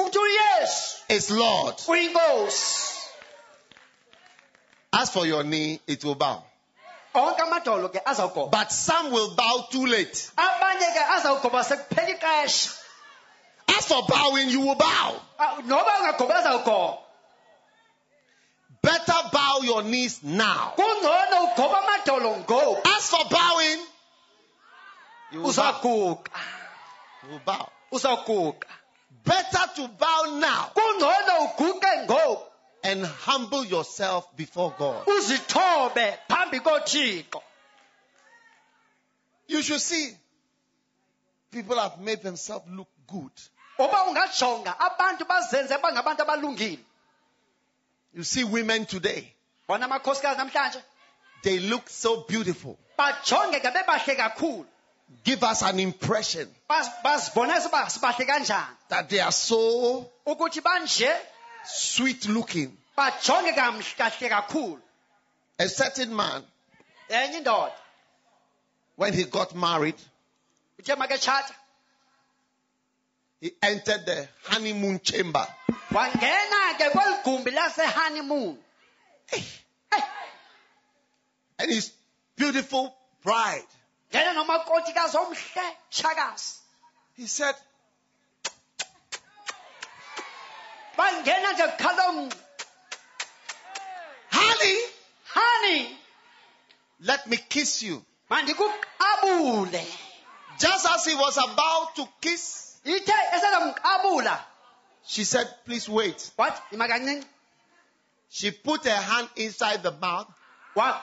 is 1.10 1.32
Lord. 1.32 1.76
As 4.94 5.10
for 5.12 5.26
your 5.26 5.44
knee, 5.44 5.80
it 5.88 6.04
will 6.04 6.16
bow. 6.16 6.44
onke 6.44 6.46
amadolo 6.46 6.46
ke 6.46 6.46
azawugoba 6.46 6.99
But 7.14 8.72
some 8.72 9.12
will 9.12 9.36
bow 9.36 9.68
too 9.72 9.86
late. 9.86 10.32
abanye 10.38 10.94
ke 10.94 11.02
azawugoba 11.16 11.64
sekuphela 11.64 12.10
ixesha 12.20 12.78
As 13.68 13.86
for 13.88 14.02
bowing, 14.08 14.50
you 14.50 14.62
will 14.62 14.76
bow. 14.76 15.16
Noba 15.66 15.92
ungagoba 16.00 16.36
azawugoba 16.44 16.98
Better 18.82 19.30
bow 19.32 19.60
your 19.64 19.84
knees 19.84 20.24
now. 20.24 20.74
kungcono 20.78 21.54
ugoba 21.54 21.84
amadolo 21.84 22.36
ngoku 22.46 22.82
As 22.86 23.10
for 23.10 23.26
bowing, 23.30 23.80
you 25.32 25.42
will 25.42 25.54
bow. 25.54 26.20
You 27.24 27.30
will 27.32 27.40
bow. 27.46 27.70
Better 29.26 29.66
to 29.76 29.88
bow 29.88 30.38
now 30.40 30.72
kungcono 30.76 31.54
uguqe 31.58 32.06
ngoku 32.06 32.49
and 32.84 33.06
humble 33.06 33.66
yourself 33.66 34.26
before 34.36 34.74
God. 34.78 35.06
uzithobe 35.08 36.18
phambi 36.30 36.60
kothixo 36.60 37.42
You 39.48 39.62
should 39.64 39.82
see 39.82 40.14
people 41.52 41.78
have 41.80 42.00
made 42.00 42.22
themselves 42.22 42.66
look 42.70 42.88
good. 43.08 43.32
uba 43.80 44.04
ungajonga 44.08 44.76
abantu 44.80 45.26
bazenze 45.26 45.78
bangabantu 45.82 46.22
abalungile 46.24 46.80
You 48.14 48.24
see 48.24 48.44
women 48.44 48.86
today, 48.86 49.34
bona 49.68 49.86
amakhosikazi 49.86 50.38
namhlanje 50.38 50.82
they 51.44 51.60
look 51.60 51.90
so 51.90 52.26
beautiful. 52.28 52.78
bajongeka 52.98 53.72
bebahle 53.72 54.16
kakhulu 54.16 54.66
Give 55.24 55.44
us 55.44 55.64
an 55.64 55.80
impression 55.80 56.48
Bas- 56.70 56.90
bazibona 57.04 57.60
siba 57.62 57.90
sibahle 57.90 58.26
kanjani 58.26 58.68
that 58.90 59.10
they 59.10 59.20
are 59.20 59.32
so 59.32 60.10
sweet 61.66 62.28
looking. 62.28 62.78
bajonge 62.98 63.54
kamhle 63.54 63.96
kahle 63.98 64.30
kakhulu 64.30 64.80
A 65.60 65.68
certain 65.68 66.16
man, 66.16 66.44
when 68.96 69.14
he 69.14 69.26
got 69.26 69.54
married, 69.56 69.96
he 73.42 73.52
entered 73.62 74.06
the 74.06 74.28
honeymoon 74.44 75.00
chamber. 75.02 75.46
wangena 75.92 76.78
ke 76.78 76.92
kweli 76.92 77.24
gumbi 77.24 77.52
lase-honeymoon 77.52 78.58
And 81.60 81.72
his 81.72 81.92
beautiful 82.38 82.96
bride, 83.24 83.68
ngena 84.14 84.34
nomakotikazi 84.34 85.18
shakazi 91.00 91.26
he 91.26 91.26
said, 91.26 91.26
bangena 91.26 91.54
nje 91.54 91.68
kukhala 91.68 92.34
Honey, 94.32 94.78
honey 95.34 95.98
let 97.02 97.28
me 97.28 97.38
kiss 97.38 97.84
you. 97.84 98.04
mandikuqabule 98.30 99.86
Just 100.60 100.86
as 100.86 101.06
he 101.06 101.16
was 101.16 101.38
about 101.38 101.96
to 101.96 102.08
kiss, 102.22 102.76
ithe 102.86 103.14
esezamqabula 103.34 104.40
she 105.08 105.24
said, 105.24 105.48
Please 105.66 105.90
wait. 105.90 106.30
what? 106.36 106.62
She 108.30 108.52
put 108.52 108.84
her 108.86 108.92
hand 108.96 109.28
inside 109.38 109.82
the 109.82 109.92
mouth 109.92 110.28
wa- 110.76 111.02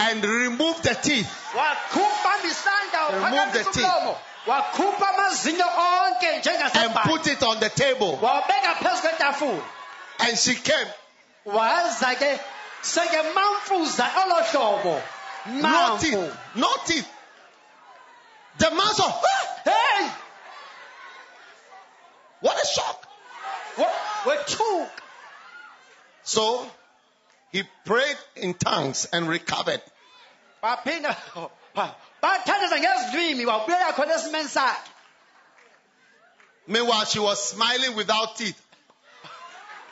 and 0.00 0.22
removed 0.22 0.82
the 0.82 0.94
teeth. 0.94 1.54
Remove 1.54 3.52
the 3.52 3.64
phakathi 3.64 4.16
kumlomo 4.46 4.62
wakhupha 4.62 5.08
amazinyo 5.08 5.66
onke 5.66 6.74
and 6.74 6.94
put 7.04 7.26
it 7.26 7.42
on 7.42 7.60
the 7.60 7.68
table. 7.70 8.18
wawabeka 8.22 8.74
phezu 8.80 9.02
kwetafula 9.02 9.62
And 10.20 10.38
she 10.38 10.54
came. 10.54 10.86
waza 11.46 12.14
ke 12.18 12.40
seke 12.82 13.22
mamfuza 13.34 14.10
olo 14.24 14.42
hlobo 14.42 15.02
No 15.46 15.62
mamfu 15.68 16.00
teeth. 16.00 16.36
No 16.54 16.68
teeth. 16.86 17.08
The 18.58 18.70
man 18.70 18.94
saw, 18.94 19.08
"Ah, 19.08 19.60
hey 19.64 20.10
what 22.40 22.62
a 22.62 22.66
shock. 22.66 23.06
wa- 23.78 23.92
wethuka 24.24 24.90
So 26.24 26.70
he 27.52 27.62
prayed 27.84 28.18
in 28.36 28.54
tongues 28.54 29.06
and 29.12 29.28
recovered. 29.28 29.80
bathandaza 32.22 32.78
ngezilwimi 32.80 33.46
wabuyela 33.46 33.92
khona 33.92 34.14
esimeni 34.14 34.48
sakhe 34.48 34.90
Meanwhile, 36.66 37.04
she 37.06 37.18
was 37.18 37.42
smiling 37.50 37.96
without 37.96 38.36
teeth. 38.36 38.60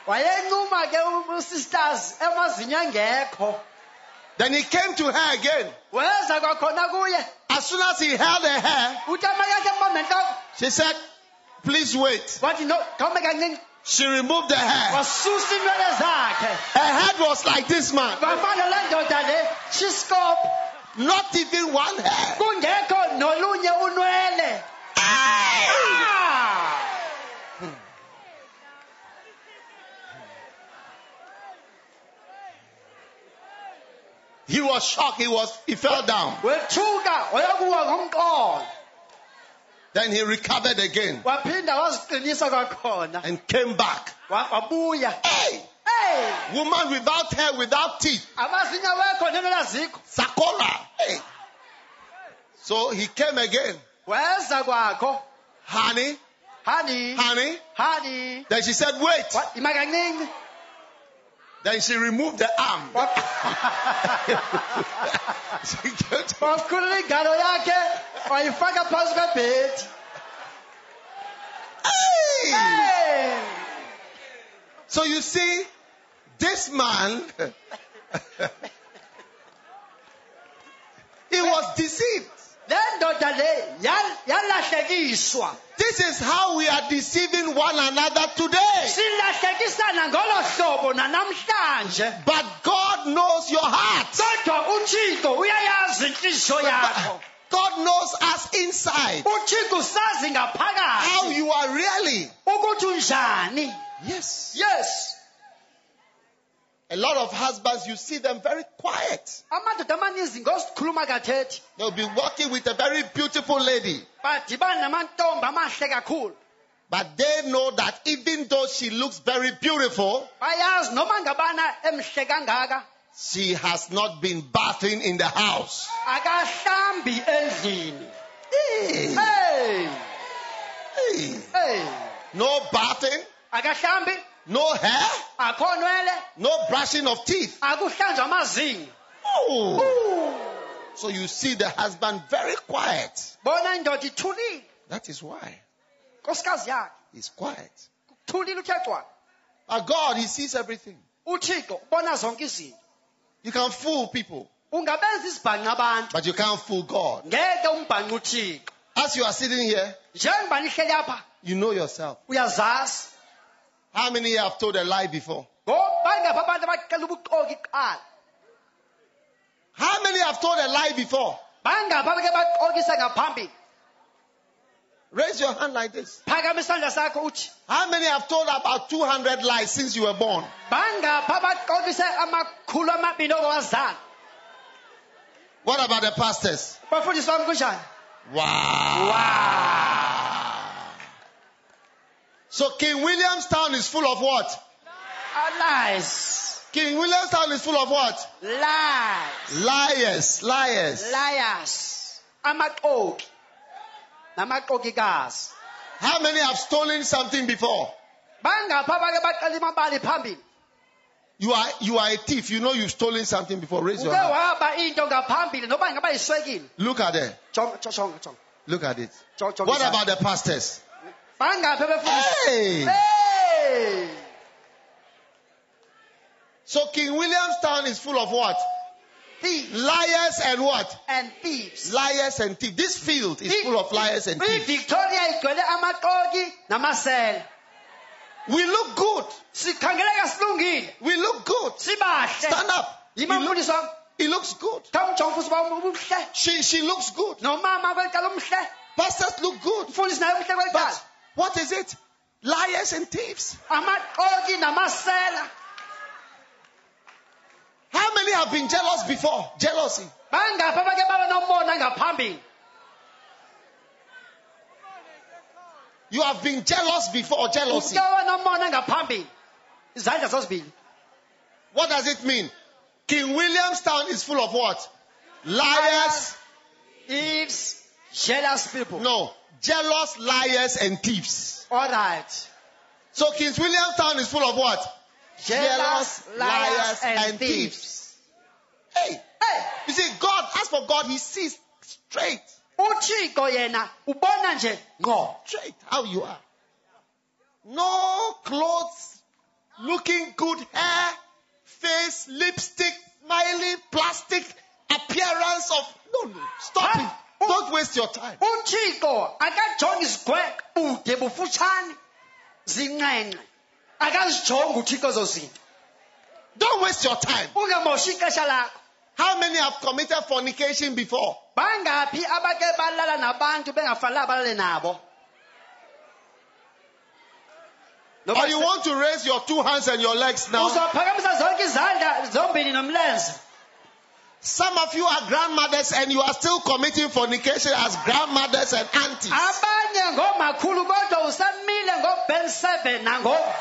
wayencuma 0.07 0.87
ke 0.87 0.97
usisters 1.37 2.13
emazinyo 2.21 2.79
engekho 2.83 3.59
Then 4.37 4.53
he 4.53 4.63
came 4.63 4.95
to 4.95 5.11
her 5.11 5.33
again. 5.33 5.67
weza 5.91 6.39
kwakhona 6.41 6.87
kuye 6.89 7.25
As 7.49 7.65
soon 7.65 7.81
as 7.81 7.99
he 7.99 8.15
held 8.15 8.43
her 8.43 8.59
hair, 8.59 9.01
uthi 9.07 9.25
amakakhe 9.25 9.71
mbambe 9.77 9.99
entloko 9.99 10.35
she 10.59 10.69
said, 10.69 10.95
Please 11.63 11.97
wait. 11.97 12.39
wathi 12.41 12.65
no 12.65 12.77
khawume 12.97 13.21
kancinci 13.21 13.59
She 13.83 14.05
removed 14.05 14.49
the 14.49 14.55
hair. 14.57 14.93
wasusa 14.95 15.55
inwele 15.55 15.89
zakhe 15.99 16.47
Her 16.73 16.93
head 17.01 17.19
was 17.19 17.45
like 17.45 17.67
this 17.67 17.91
man. 17.93 18.17
wafana 18.21 18.69
le 18.69 18.87
ndoda 18.87 19.21
le 19.27 19.47
shiskop 19.71 20.37
Not 20.97 21.35
even 21.35 21.73
one 21.73 21.97
hair. 21.97 22.35
kungekho 22.37 23.17
nolunye 23.19 23.71
unwele 23.81 24.63
Ah! 24.97 26.85
He 34.47 34.61
was 34.61 34.83
shocked. 34.83 35.21
He 35.21 35.27
was 35.27 35.55
he 35.67 35.75
fell 35.75 36.01
down. 36.03 36.33
wethuka 36.41 37.31
wayakuwa 37.33 37.85
ngomqolo 37.85 38.65
Then 39.93 40.11
he 40.11 40.21
recovered 40.23 40.79
again 40.79 41.21
waphinda 41.23 41.75
waziqinisa 41.79 42.49
kwakhona 42.49 43.21
and 43.23 43.45
came 43.47 43.75
back. 43.75 44.13
Hey! 44.29 45.68
Hey 45.99 46.55
Woman 46.57 46.89
without 46.91 47.33
hair, 47.33 47.53
without 47.57 47.99
teeth. 47.99 48.25
amazinyo 48.37 48.89
wekho 48.99 49.29
nenwele 49.31 49.55
azikho 49.55 49.99
Sakola. 50.15 50.69
Hey. 50.97 51.19
So 52.63 52.89
he 52.91 53.07
came 53.07 53.37
again. 53.37 53.75
kwakho 54.05 55.19
Honey, 55.65 56.17
hani 56.65 57.15
honey. 57.15 57.57
hani 57.77 58.45
Then 58.49 58.61
she 58.63 58.73
said, 58.73 58.95
wait. 59.01 59.25
Kancinci 59.31 60.27
Then 61.63 61.81
she 61.81 61.95
removed 61.95 62.37
the 62.39 62.49
arm. 62.61 62.89
She 65.65 65.89
kept- 65.89 66.39
wakhulula 66.41 66.99
ingalo 66.99 67.35
yakhe 67.35 67.73
wayifaka 68.29 68.85
phansi 68.85 69.13
kwebhedi 69.13 69.83
hey! 71.83 72.51
Hey! 72.51 73.41
So 74.87 75.03
you 75.03 75.21
see, 75.21 75.63
this 76.39 76.71
man, 76.71 77.21
he 81.29 81.41
was 81.41 81.75
deceived. 81.75 82.25
le 82.69 82.75
ndoda 82.97 83.31
le 83.37 83.77
yal- 83.81 84.17
yalahlekiswa 84.27 85.55
This 85.77 85.99
is 86.01 86.19
how 86.19 86.57
we 86.57 86.67
are 86.67 86.89
deceiving 86.89 87.55
one 87.55 87.79
another 87.79 88.27
today. 88.35 88.85
silahlekisana 88.87 90.07
ngolo 90.07 90.43
hlobo 90.55 90.93
nanamhlanje 90.93 92.25
But 92.25 92.45
God 92.63 93.05
knows 93.07 93.49
your 93.51 93.63
heart. 93.65 94.07
kodwa 94.17 94.67
uthixo 94.75 95.33
uyayazi 95.33 96.05
inhliziyo 96.05 96.61
yakho 96.61 97.19
God 97.51 97.73
knows 97.83 98.13
us 98.35 98.53
inside. 98.53 99.23
How 101.01 101.29
you 101.31 101.51
are 101.51 101.73
really. 101.73 102.29
Yes. 104.07 104.51
yes 104.55 105.08
A 106.91 106.97
lot 106.97 107.17
of 107.17 107.31
husbands, 107.31 107.85
you 107.85 107.95
see 107.95 108.17
them 108.17 108.41
very 108.41 108.63
quiet. 108.79 109.43
amadoda 109.51 109.95
amaninzi 109.95 110.41
ngosikhuluma 110.41 111.05
kathethi. 111.05 111.61
They'll 111.77 111.91
be 111.91 112.05
walking 112.17 112.51
with 112.51 112.65
a 112.65 112.73
very 112.73 113.03
beautiful 113.13 113.61
lady. 113.63 114.01
badibana 114.23 114.89
namantombi 114.89 115.43
amahle 115.43 115.87
kakhulu. 115.89 116.33
But 116.89 117.15
they 117.17 117.43
know 117.45 117.69
that 117.71 118.01
even 118.05 118.47
though 118.47 118.65
she 118.65 118.89
looks 118.89 119.19
very 119.19 119.51
beautiful, 119.61 120.27
bayazi 120.41 120.95
noma 120.95 121.21
ngabana 121.23 121.75
emhle 121.85 122.25
kangaka. 122.25 122.81
she 123.15 123.53
has 123.53 123.91
not 123.91 124.19
been 124.21 124.41
bathing 124.41 125.01
in 125.01 125.17
the 125.17 125.27
house. 125.27 125.87
Hey, 128.51 129.13
hey. 129.13 129.89
Hey. 131.53 131.89
No 132.33 132.59
bathing, 132.71 133.21
no 134.49 134.73
hair, 134.73 135.09
akho 135.37 135.75
nwele 135.75 136.11
no 136.37 136.49
brushing 136.69 137.07
of 137.07 137.23
teeth. 137.25 137.57
akuhlanjwa 137.61 138.25
amazinyo 138.25 138.87
oh. 139.25 139.79
oh. 139.81 140.35
So 140.95 141.07
you 141.07 141.27
see 141.27 141.53
the 141.55 141.69
husband 141.69 142.21
very 142.29 142.55
quiet. 142.67 143.37
bona 143.43 143.75
indoda 143.75 144.01
ithulile 144.03 144.63
That 144.89 145.07
is 145.09 145.21
why 145.23 145.59
nkosikazi 146.23 146.69
yakhe 146.69 146.91
he's 147.13 147.29
quiet. 147.35 147.71
kuthulile 148.07 148.59
uthe 148.59 148.73
cwaka 148.85 149.05
But 149.67 149.85
God, 149.85 150.17
he 150.17 150.27
sees 150.27 150.55
everything. 150.55 150.97
uthixo 151.27 151.75
ubona 151.91 152.15
zonke 152.15 152.43
izinto 152.43 152.77
You 153.43 153.51
can 153.51 153.71
fool 153.71 154.07
people, 154.07 154.47
ungabenza 154.73 155.27
izibhanqa 155.27 155.71
abantu 155.71 156.11
but 156.13 156.25
you 156.25 156.33
can't 156.33 156.59
fool 156.59 156.83
God. 156.83 157.25
ngeke 157.25 157.67
umbhanqa 157.67 158.15
uthixo 158.15 158.61
As 158.95 159.15
you 159.15 159.23
are 159.23 159.33
sitting 159.33 159.69
here, 159.69 159.95
njengoba 160.15 160.59
nihleli 160.59 160.91
apha 160.91 161.21
you 161.43 161.55
know 161.55 161.71
yourself. 161.71 162.17
uyazazi 162.27 163.07
How 163.93 164.11
many 164.11 164.35
have 164.37 164.57
told 164.59 164.75
a 164.75 164.83
lie 164.83 165.07
before? 165.07 165.47
ngobangapha 165.67 166.43
abantu 166.45 166.65
abaqela 166.67 167.05
ubuxoki 167.07 167.57
How 169.73 170.03
many 170.03 170.19
have 170.19 170.39
told 170.41 170.57
a 170.59 170.67
lie 170.67 170.93
before? 170.95 171.39
bangapha 171.65 172.15
bake 172.15 172.31
baxokisa 172.33 172.97
ngaphambili 172.97 173.49
Raise 175.11 175.39
your 175.41 175.53
hand 175.53 175.73
like 175.73 175.91
this. 175.91 176.21
phakama 176.27 176.59
isandla 176.61 176.91
sakho 176.91 177.23
uthi 177.25 177.49
How 177.67 177.89
many 177.89 178.05
have 178.05 178.27
told 178.27 178.47
about 178.47 178.89
200 178.89 179.43
lies 179.43 179.71
since 179.71 179.95
you 179.95 180.03
were 180.03 180.13
born? 180.13 180.43
bangapha 180.71 181.39
baxokise 181.41 182.03
amakhulu 182.03 182.91
amabini 182.91 183.33
okwazana 183.33 183.95
What 185.63 185.79
about 185.85 186.01
the 186.01 186.11
pastors? 186.11 186.77
kunjani 186.89 187.79
Wow. 188.33 188.45
So 192.49 192.71
King 192.71 193.01
Williamstown 193.03 193.75
is 193.75 193.87
full 193.87 194.05
of 194.11 194.21
what? 194.21 194.65
lies 195.59 196.61
King 196.71 196.97
Williamstown 196.97 197.51
is 197.51 197.61
full 197.61 197.77
of 197.77 197.89
what? 197.89 198.27
lies 198.41 199.63
Liars, 199.63 200.43
liars. 200.43 201.11
liars 201.11 202.19
amaxoki 202.43 203.25
namaqokikazi 204.37 205.49
How 205.99 206.19
many 206.21 206.39
have 206.39 206.57
stolen 206.57 207.03
something 207.03 207.45
before? 207.45 207.93
bangapha 208.43 208.99
bake 208.99 209.21
baqela 209.21 210.37
You 211.37 211.53
are 211.53 211.67
you 211.81 211.97
are 211.97 212.11
a 212.11 212.17
thief. 212.17 212.49
You 212.49 212.59
know 212.59 212.73
you've 212.73 212.91
stolen 212.91 213.25
something 213.25 213.59
before. 213.59 213.81
Raise 213.83 214.03
your 214.03 214.13
hand. 214.13 214.33
waba 214.33 214.77
into 214.77 215.01
ngaphambili 215.01 215.67
noba 215.67 215.89
ingaba 215.89 216.11
yiswekile 216.11 216.69
Look 216.77 216.99
at 216.99 217.15
it. 217.15 217.35
Look 218.67 218.83
at 218.83 218.99
it. 218.99 219.11
What 219.39 219.81
about 219.81 220.07
the 220.07 220.17
pastors? 220.17 220.81
Hey! 221.39 222.85
hey 222.85 224.09
So 226.65 226.85
King 226.93 227.13
Williamstown 227.17 227.85
is 227.87 227.99
full 227.99 228.19
of 228.19 228.31
what? 228.31 228.57
thieves 229.41 229.73
Liars 229.73 230.41
and 230.45 230.61
what? 230.61 230.97
and 231.07 231.31
thieves 231.41 231.93
Liars 231.93 232.39
and 232.41 232.59
thieves. 232.59 232.75
This 232.75 232.97
field 232.97 233.41
is 233.41 233.53
full 233.63 233.79
of 233.79 233.91
liars 233.93 234.27
and 234.27 234.41
thieves. 234.41 234.63
i-victoria 234.69 235.19
igcwele 235.31 235.61
amaxoki 235.61 236.51
namasela 236.69 237.41
We 238.49 238.65
look 238.65 238.95
good. 238.95 239.25
sikhangeleka 239.53 240.27
silungile 240.27 240.89
We 241.01 241.15
look 241.15 241.45
good. 241.45 241.73
sibahle 241.77 242.29
Stand 242.47 242.69
up. 242.69 242.95
He, 243.15 243.25
look, 243.25 243.57
he 244.17 244.27
looks 244.27 244.53
good. 244.55 244.83
khawumjonga 244.91 245.35
umfundisi 245.35 245.49
wami 245.51 246.27
She, 246.33 246.61
she 246.63 246.81
looks 246.81 247.11
good. 247.11 247.37
nomama 247.39 247.93
kwelicala 247.95 248.29
umhle 248.29 248.67
Pastors 248.97 249.39
look 249.41 249.61
good. 249.61 249.87
umfundisi 249.87 250.19
naye 250.19 250.33
umhle 250.33 250.45
kwelicala 250.55 250.73
But 250.73 251.01
what 251.39 251.57
is 251.57 251.71
it? 251.71 251.95
Liars 252.43 252.91
and 252.93 253.07
thieves. 253.07 253.57
How 253.69 253.81
many 258.13 258.33
have 258.33 258.51
been 258.51 258.67
jealous 258.67 259.03
before? 259.07 259.49
Jealousy. 259.57 260.03
bangaphi 260.33 260.79
abake 260.79 261.07
baba 261.07 261.27
nomona 261.33 261.75
ngaphambili 261.79 262.39
You 266.11 266.23
have 266.23 266.43
been 266.43 266.63
jealous 266.65 267.09
before. 267.13 267.49
Jealousy. 267.49 267.95
uke 267.95 268.03
waba 268.03 268.23
nomona 268.25 268.69
ngaphambili 268.69 269.27
izandla 269.95 270.27
zozibili 270.27 270.71
What 271.73 271.89
does 271.89 272.07
it 272.07 272.23
mean? 272.23 272.51
King 273.07 273.33
Williamstown 273.35 274.07
is 274.09 274.23
full 274.23 274.41
of 274.41 274.53
what? 274.53 274.89
Liars. 275.45 276.35
thieves 277.07 277.75
jealous 278.13 278.71
people 278.73 278.99
No. 278.99 279.31
Jealous 279.61 280.17
liars 280.19 280.77
and 280.77 280.99
thieves. 281.01 281.67
all 281.71 281.89
right 281.89 282.49
So 283.11 283.31
King 283.31 283.51
Williamstown 283.57 284.19
is 284.19 284.27
full 284.27 284.43
of 284.49 284.55
what? 284.55 284.79
jealous 285.45 286.23
liars 286.37 286.99
and 287.03 287.39
thieves 287.39 288.15
Hey, 288.95 289.11
hey 289.13 289.65
you 289.87 289.93
see, 289.93 290.09
God, 290.19 290.45
as 290.61 290.67
for 290.67 290.85
God, 290.87 291.05
He 291.05 291.17
sees 291.17 291.57
straight, 291.81 292.41
uthixo 292.77 293.49
yena 293.49 293.89
ubona 294.07 294.53
nje 294.55 294.77
ngqo 295.01 295.35
straight 295.45 295.75
how 295.89 296.03
you 296.03 296.23
are. 296.23 296.37
No 297.65 298.35
clothes, 298.43 299.21
looking 299.81 300.33
good 300.35 300.59
hair, 300.73 301.13
face, 301.65 302.27
lipstick, 302.29 302.93
smiling, 303.25 303.77
plastic 303.91 304.43
appearance 304.89 305.71
of. 305.71 305.95
No, 306.13 306.29
no, 306.31 306.41
stop 306.59 306.95
it. 306.95 307.11
Don't 307.39 307.71
waste 307.71 307.95
your 307.95 308.07
time. 308.11 308.37
uthixo 308.41 309.31
akajongi 309.39 310.03
izigweke 310.05 310.61
bude 310.75 311.15
bufutshane 311.15 311.95
zinqenqe 312.65 313.39
akazijongi 313.99 314.79
uthixo 314.79 315.07
ezo 315.09 315.25
zinto 315.25 315.59
Don't 316.57 316.81
waste 316.81 317.05
your 317.07 317.17
time. 317.19 317.49
ungamoshi 317.55 318.11
ixesha 318.11 318.45
lakho 318.47 318.79
How 319.17 319.37
many 319.39 319.57
have 319.57 319.75
committed 319.81 320.23
fornication 320.27 320.95
before? 320.95 321.37
bangaphi 321.57 322.25
abake 322.25 322.65
balala 322.77 323.17
nabantu 323.17 323.73
bengafanelanga 323.73 324.27
balale 324.27 324.53
nabo 324.55 324.99
Or 328.27 328.47
you 328.47 328.59
want 328.59 328.83
to 328.83 328.95
raise 328.95 329.25
your 329.25 329.41
two 329.41 329.63
hands 329.63 329.87
and 329.87 330.01
your 330.01 330.15
legs 330.15 330.51
now? 330.51 330.67
uzophakamisa 330.67 331.37
zonke 331.39 331.63
izandla 331.63 332.29
zombili 332.31 332.71
nomlenze 332.71 333.33
Some 334.41 334.77
of 334.77 334.93
you 334.95 335.05
are 335.05 335.27
grandmothers 335.27 335.91
and 335.91 336.11
you 336.13 336.21
are 336.21 336.33
still 336.33 336.61
committing 336.61 337.09
fornication 337.09 337.71
as 337.75 337.95
grandmothers 338.05 338.73
and 338.73 338.87
aunties. 338.93 339.31
abanye 339.31 340.11
ngomakhulu 340.13 340.85
kodwa 340.85 341.27
usamile 341.27 341.93
ngoben 341.99 342.45
7 342.49 343.03
nangoku 343.03 343.53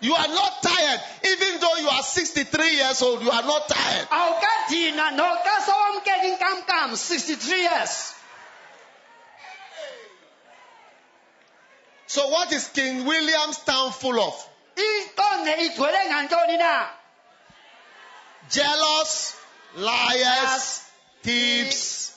You 0.00 0.14
are 0.14 0.28
not 0.28 0.62
tired. 0.62 1.00
Even 1.24 1.58
though 1.60 1.74
you 1.74 1.88
are 1.88 2.02
63 2.04 2.70
years 2.76 3.02
old, 3.02 3.20
you 3.20 3.30
are 3.32 3.42
not 3.42 3.68
tired. 3.68 4.06
awukadina 4.10 5.10
noka 5.10 5.60
sowamkela 5.66 6.24
inkamnkam 6.24 6.96
63 6.96 7.58
years 7.62 8.14
So 12.06 12.28
what 12.28 12.52
is 12.52 12.68
King 12.68 13.04
Williamstown 13.04 13.90
full 13.92 14.18
of? 14.20 14.48
Iqonge 14.86 15.52
igcwele 15.64 16.00
ngantoni 16.10 16.56
na 16.56 16.88
Jealous, 18.50 19.36
liars, 19.76 20.82
thieves, 21.22 22.12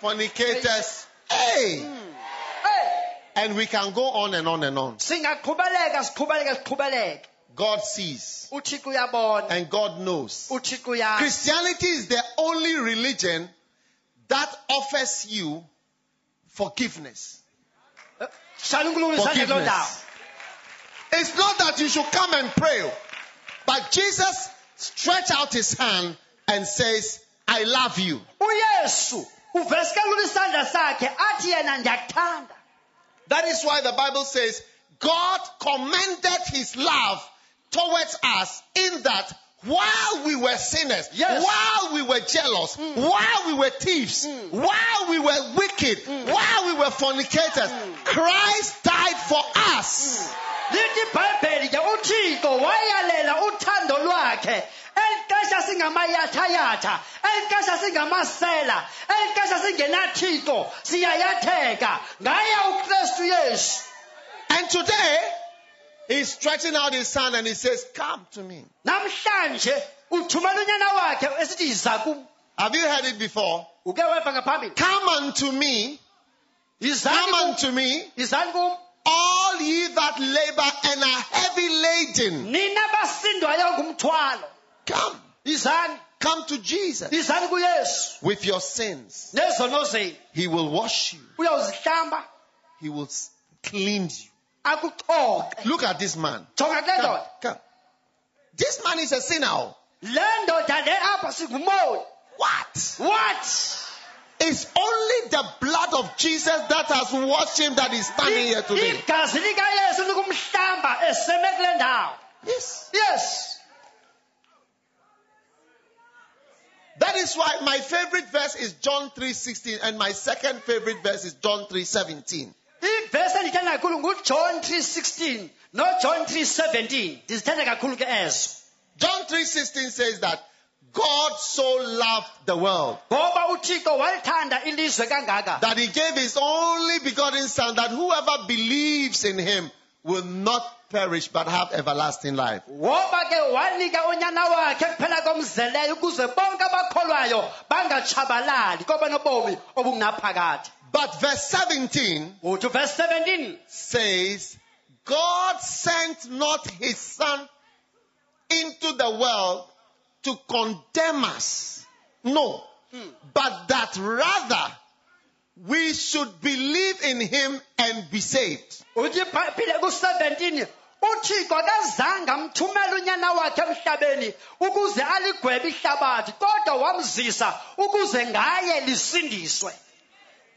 fornicators. 0.00 1.06
Hey! 1.30 1.78
hey 1.78 2.88
And 3.36 3.54
we 3.54 3.66
can 3.66 3.92
go 3.92 4.04
on 4.10 4.34
and 4.34 4.48
on 4.48 4.64
and 4.64 4.78
on. 4.78 4.96
singaqhubeleka 4.98 6.02
siqhubeleke 6.02 6.64
siqhubeleke 6.64 7.22
God 7.54 7.82
sees 7.82 8.48
and 8.52 9.70
God 9.70 10.00
knows. 10.00 10.46
Christianity 10.48 11.86
is 11.88 12.06
the 12.06 12.22
only 12.38 12.76
religion 12.76 13.48
that 14.28 14.48
offers 14.70 15.26
you 15.28 15.64
forgiveness. 16.48 17.42
hlala 18.70 18.90
unkulunkulu 18.90 19.16
isandla 19.22 19.46
kuloo 19.46 19.60
ndawo 19.60 19.84
Forgiveness. 19.84 20.07
It's 21.12 21.36
not 21.36 21.58
that 21.58 21.80
you 21.80 21.88
should 21.88 22.06
come 22.12 22.34
and 22.34 22.48
pray, 22.50 22.82
oh. 22.82 22.92
but 23.66 23.90
Jesus 23.90 24.48
stretch 24.76 25.30
out 25.30 25.52
his 25.52 25.72
hand 25.74 26.16
and 26.48 26.66
says, 26.66 27.20
I 27.46 27.64
love 27.64 27.98
you. 27.98 28.20
uyesu 28.40 29.26
uvesikelula 29.54 30.22
isandla 30.24 30.66
sakhe 30.66 31.10
athi 31.30 31.50
yena 31.50 31.78
ndiyakuthanda 31.78 32.54
That 33.28 33.44
is 33.44 33.62
why 33.62 33.80
the 33.82 33.92
Bible 33.92 34.24
says 34.24 34.62
God 35.00 35.40
commended 35.60 36.42
his 36.52 36.76
love 36.76 37.22
towards 37.70 38.18
us 38.22 38.62
in 38.74 39.02
that 39.02 39.32
while 39.64 40.24
we 40.24 40.36
were 40.36 40.56
sinners, 40.56 41.08
Yes. 41.12 41.44
while 41.44 41.94
we 41.94 42.02
were 42.02 42.20
jealous, 42.20 42.76
mm. 42.76 42.96
while 42.96 43.46
we 43.46 43.54
were 43.54 43.70
thieves, 43.70 44.26
mm. 44.26 44.50
while 44.52 45.10
we 45.10 45.18
were 45.18 45.54
wicked, 45.56 45.98
mm. 46.04 46.26
while 46.32 46.66
we 46.66 46.74
were 46.74 46.90
fornicators, 46.90 47.70
Christ 48.04 48.82
died 48.84 49.16
for 49.28 49.42
us. 49.76 50.32
lithi 50.70 51.00
oh, 51.00 51.08
ibhayibheli 51.08 51.68
ke 51.72 51.80
uthixo 51.80 52.50
wayalela 52.60 53.34
uthando 53.48 53.96
lwakhe 54.04 54.62
elixesha 55.02 55.62
singamayathayatha 55.62 57.00
elixesha 57.24 57.78
singamasela 57.78 58.84
singenathixo 59.62 60.66
siyayatheka 60.82 62.00
ngaye 62.22 62.56
oh, 62.64 62.78
ukristu 62.78 63.24
yesu 63.24 63.88
And 64.50 64.70
today, 64.70 65.18
he's 66.08 66.32
stretching 66.32 66.74
out 66.74 66.92
his 66.92 67.12
hand 67.14 67.34
and 67.36 67.46
he 67.46 67.54
says, 67.54 67.84
Come 67.94 68.26
to 68.32 68.42
me. 68.42 68.64
namhlanje 68.84 69.72
uthumela 70.10 70.60
unyana 70.60 70.94
wakhe 70.96 71.28
esithi 71.40 71.68
yiza 71.68 72.02
kum. 72.02 72.26
Have 72.58 72.74
you 72.74 72.88
heard 72.88 73.04
it 73.04 73.18
before? 73.18 73.66
uke 73.86 74.02
weva 74.02 74.32
ngaphambili. 74.32 74.74
Come 74.74 75.08
unto 75.08 75.52
me, 75.52 75.98
come 77.02 77.34
unto 77.34 77.70
me, 77.70 78.02
all 79.06 79.60
ye 79.60 79.88
that 79.94 80.18
labor 80.18 80.70
and 80.84 81.02
are 81.02 81.22
heavy 81.30 81.68
laden. 81.68 82.52
nina 82.52 82.80
basindwayo 82.92 83.78
ngumthwalo. 83.78 84.44
Come, 84.86 85.16
come 86.18 86.44
to 86.46 86.58
Jesus. 86.58 87.10
With 88.22 88.44
your 88.44 88.60
sins. 88.60 89.34
He 90.32 90.46
will 90.48 90.70
wash 90.70 91.14
you, 91.14 91.20
he 92.80 92.88
will 92.88 93.08
cleanse 93.62 94.24
you. 94.24 94.30
Akuxoxe 94.76 95.64
Look 95.64 95.82
at 95.82 95.98
this 95.98 96.16
man. 96.16 96.46
jonga 96.56 96.82
kule 96.82 96.96
Come, 96.96 97.04
ndoda 97.04 97.26
come. 97.42 97.56
This 98.56 98.82
man 98.84 98.98
is 98.98 99.12
a 99.12 99.20
sinner. 99.20 99.74
le 100.02 100.26
ndoda 100.44 100.84
le 100.86 100.96
apha 101.12 101.32
singumoli 101.32 102.00
What? 102.36 102.94
what 102.98 103.84
It's 104.40 104.66
only 104.76 105.28
the 105.30 105.44
blood 105.60 105.94
of 105.94 106.16
Jesus 106.16 106.60
that 106.68 106.86
has 106.86 107.12
washed 107.12 107.58
him 107.58 107.74
that 107.74 107.92
is 107.92 108.06
standing 108.06 108.46
here 108.46 108.62
today. 108.62 108.90
igazi 109.02 109.38
likayesu 109.40 110.04
likumhlamba 110.04 110.98
eseme 111.08 111.48
kule 111.56 111.74
ndawo 111.74 112.12
Yes. 112.46 112.90
yes 112.92 113.54
That 116.98 117.14
is 117.16 117.36
why 117.36 117.60
my 117.64 117.78
favorite 117.78 118.28
verse 118.32 118.56
is 118.56 118.72
John 118.74 119.10
3:16 119.10 119.78
and 119.82 119.98
my 119.98 120.10
second 120.12 120.60
favorite 120.64 121.00
verse 121.02 121.24
is 121.24 121.34
John 121.34 121.66
3:17. 121.66 122.52
Ivesi 122.82 123.38
endithanda 123.38 123.72
kakhulu 123.72 123.98
ngujohn 123.98 124.58
316 124.58 125.48
nojohn 125.72 126.22
317 126.24 127.18
ndizithanda 127.24 127.64
kakhulu 127.64 127.96
ke 127.96 128.06
ezo 128.24 128.48
John 128.96 129.22
3:16 129.22 129.90
says 129.90 130.20
that 130.20 130.40
God 130.92 131.32
so 131.38 131.76
loved 131.76 132.30
the 132.46 132.56
world 132.56 132.98
ngoba 133.12 133.48
uthixo 133.48 133.98
walithanda 133.98 134.64
ilizwe 134.64 135.06
kangaka. 135.06 135.60
that 135.60 135.78
he 135.78 135.86
gave 135.86 136.14
his 136.14 136.36
only 136.36 136.98
begotten 136.98 137.48
son 137.48 137.76
that 137.76 137.90
whoever 137.90 138.38
believes 138.46 139.24
in 139.24 139.38
him 139.38 139.70
will 140.04 140.24
not 140.24 140.62
perish 140.90 141.28
but 141.28 141.46
have 141.48 141.72
everlasting 141.72 142.34
life. 142.34 142.62
Woba 150.92 151.08
ke 151.08 151.26
wanika 151.26 151.38
unyana 151.38 152.12
wakhe 152.12 152.38
kuphela 152.38 152.38
komzeleyo 152.38 152.38
ukuze 152.38 152.38
bonke 152.38 152.38
abakholwayo 152.38 152.38
bangatshabalali 152.38 152.38
koba 152.38 152.38
nobomi 152.38 152.38
obungunaphakade 152.38 152.38
But 152.40 152.40
verse 152.40 152.40
17 152.40 152.40
uthi 152.42 152.72
verse 152.72 152.96
17 152.96 153.58
says, 153.66 154.56
God 155.04 155.60
sent 155.60 156.30
not 156.30 156.66
his 156.70 156.98
son 156.98 157.48
into 158.50 158.96
the 158.96 159.10
world 159.10 159.64
to 160.22 160.36
condemn 160.48 161.24
us. 161.24 161.86
No. 162.24 162.62
Hmm. 162.90 163.08
But 163.34 163.68
that 163.68 163.96
rather 163.98 164.72
we 165.66 165.92
should 165.92 166.40
believe 166.40 167.02
in 167.04 167.20
him 167.20 167.60
and 167.78 168.10
be 168.10 168.20
saved. 168.20 168.84
ku-17 168.94 170.66
uthixo 171.02 171.54
akazange 171.54 172.30
amthumela 172.30 172.94
unyana 172.94 173.32
wakhe 173.32 173.62
emhlabeni 173.62 174.34
ukuze 174.60 175.02
aligwebe 175.02 175.68
ihlabathi 175.68 176.32
kodwa 176.32 176.74
wamzisa 176.74 177.60
ukuze 177.76 178.26
ngaye 178.26 178.80
lisindiswe 178.80 179.72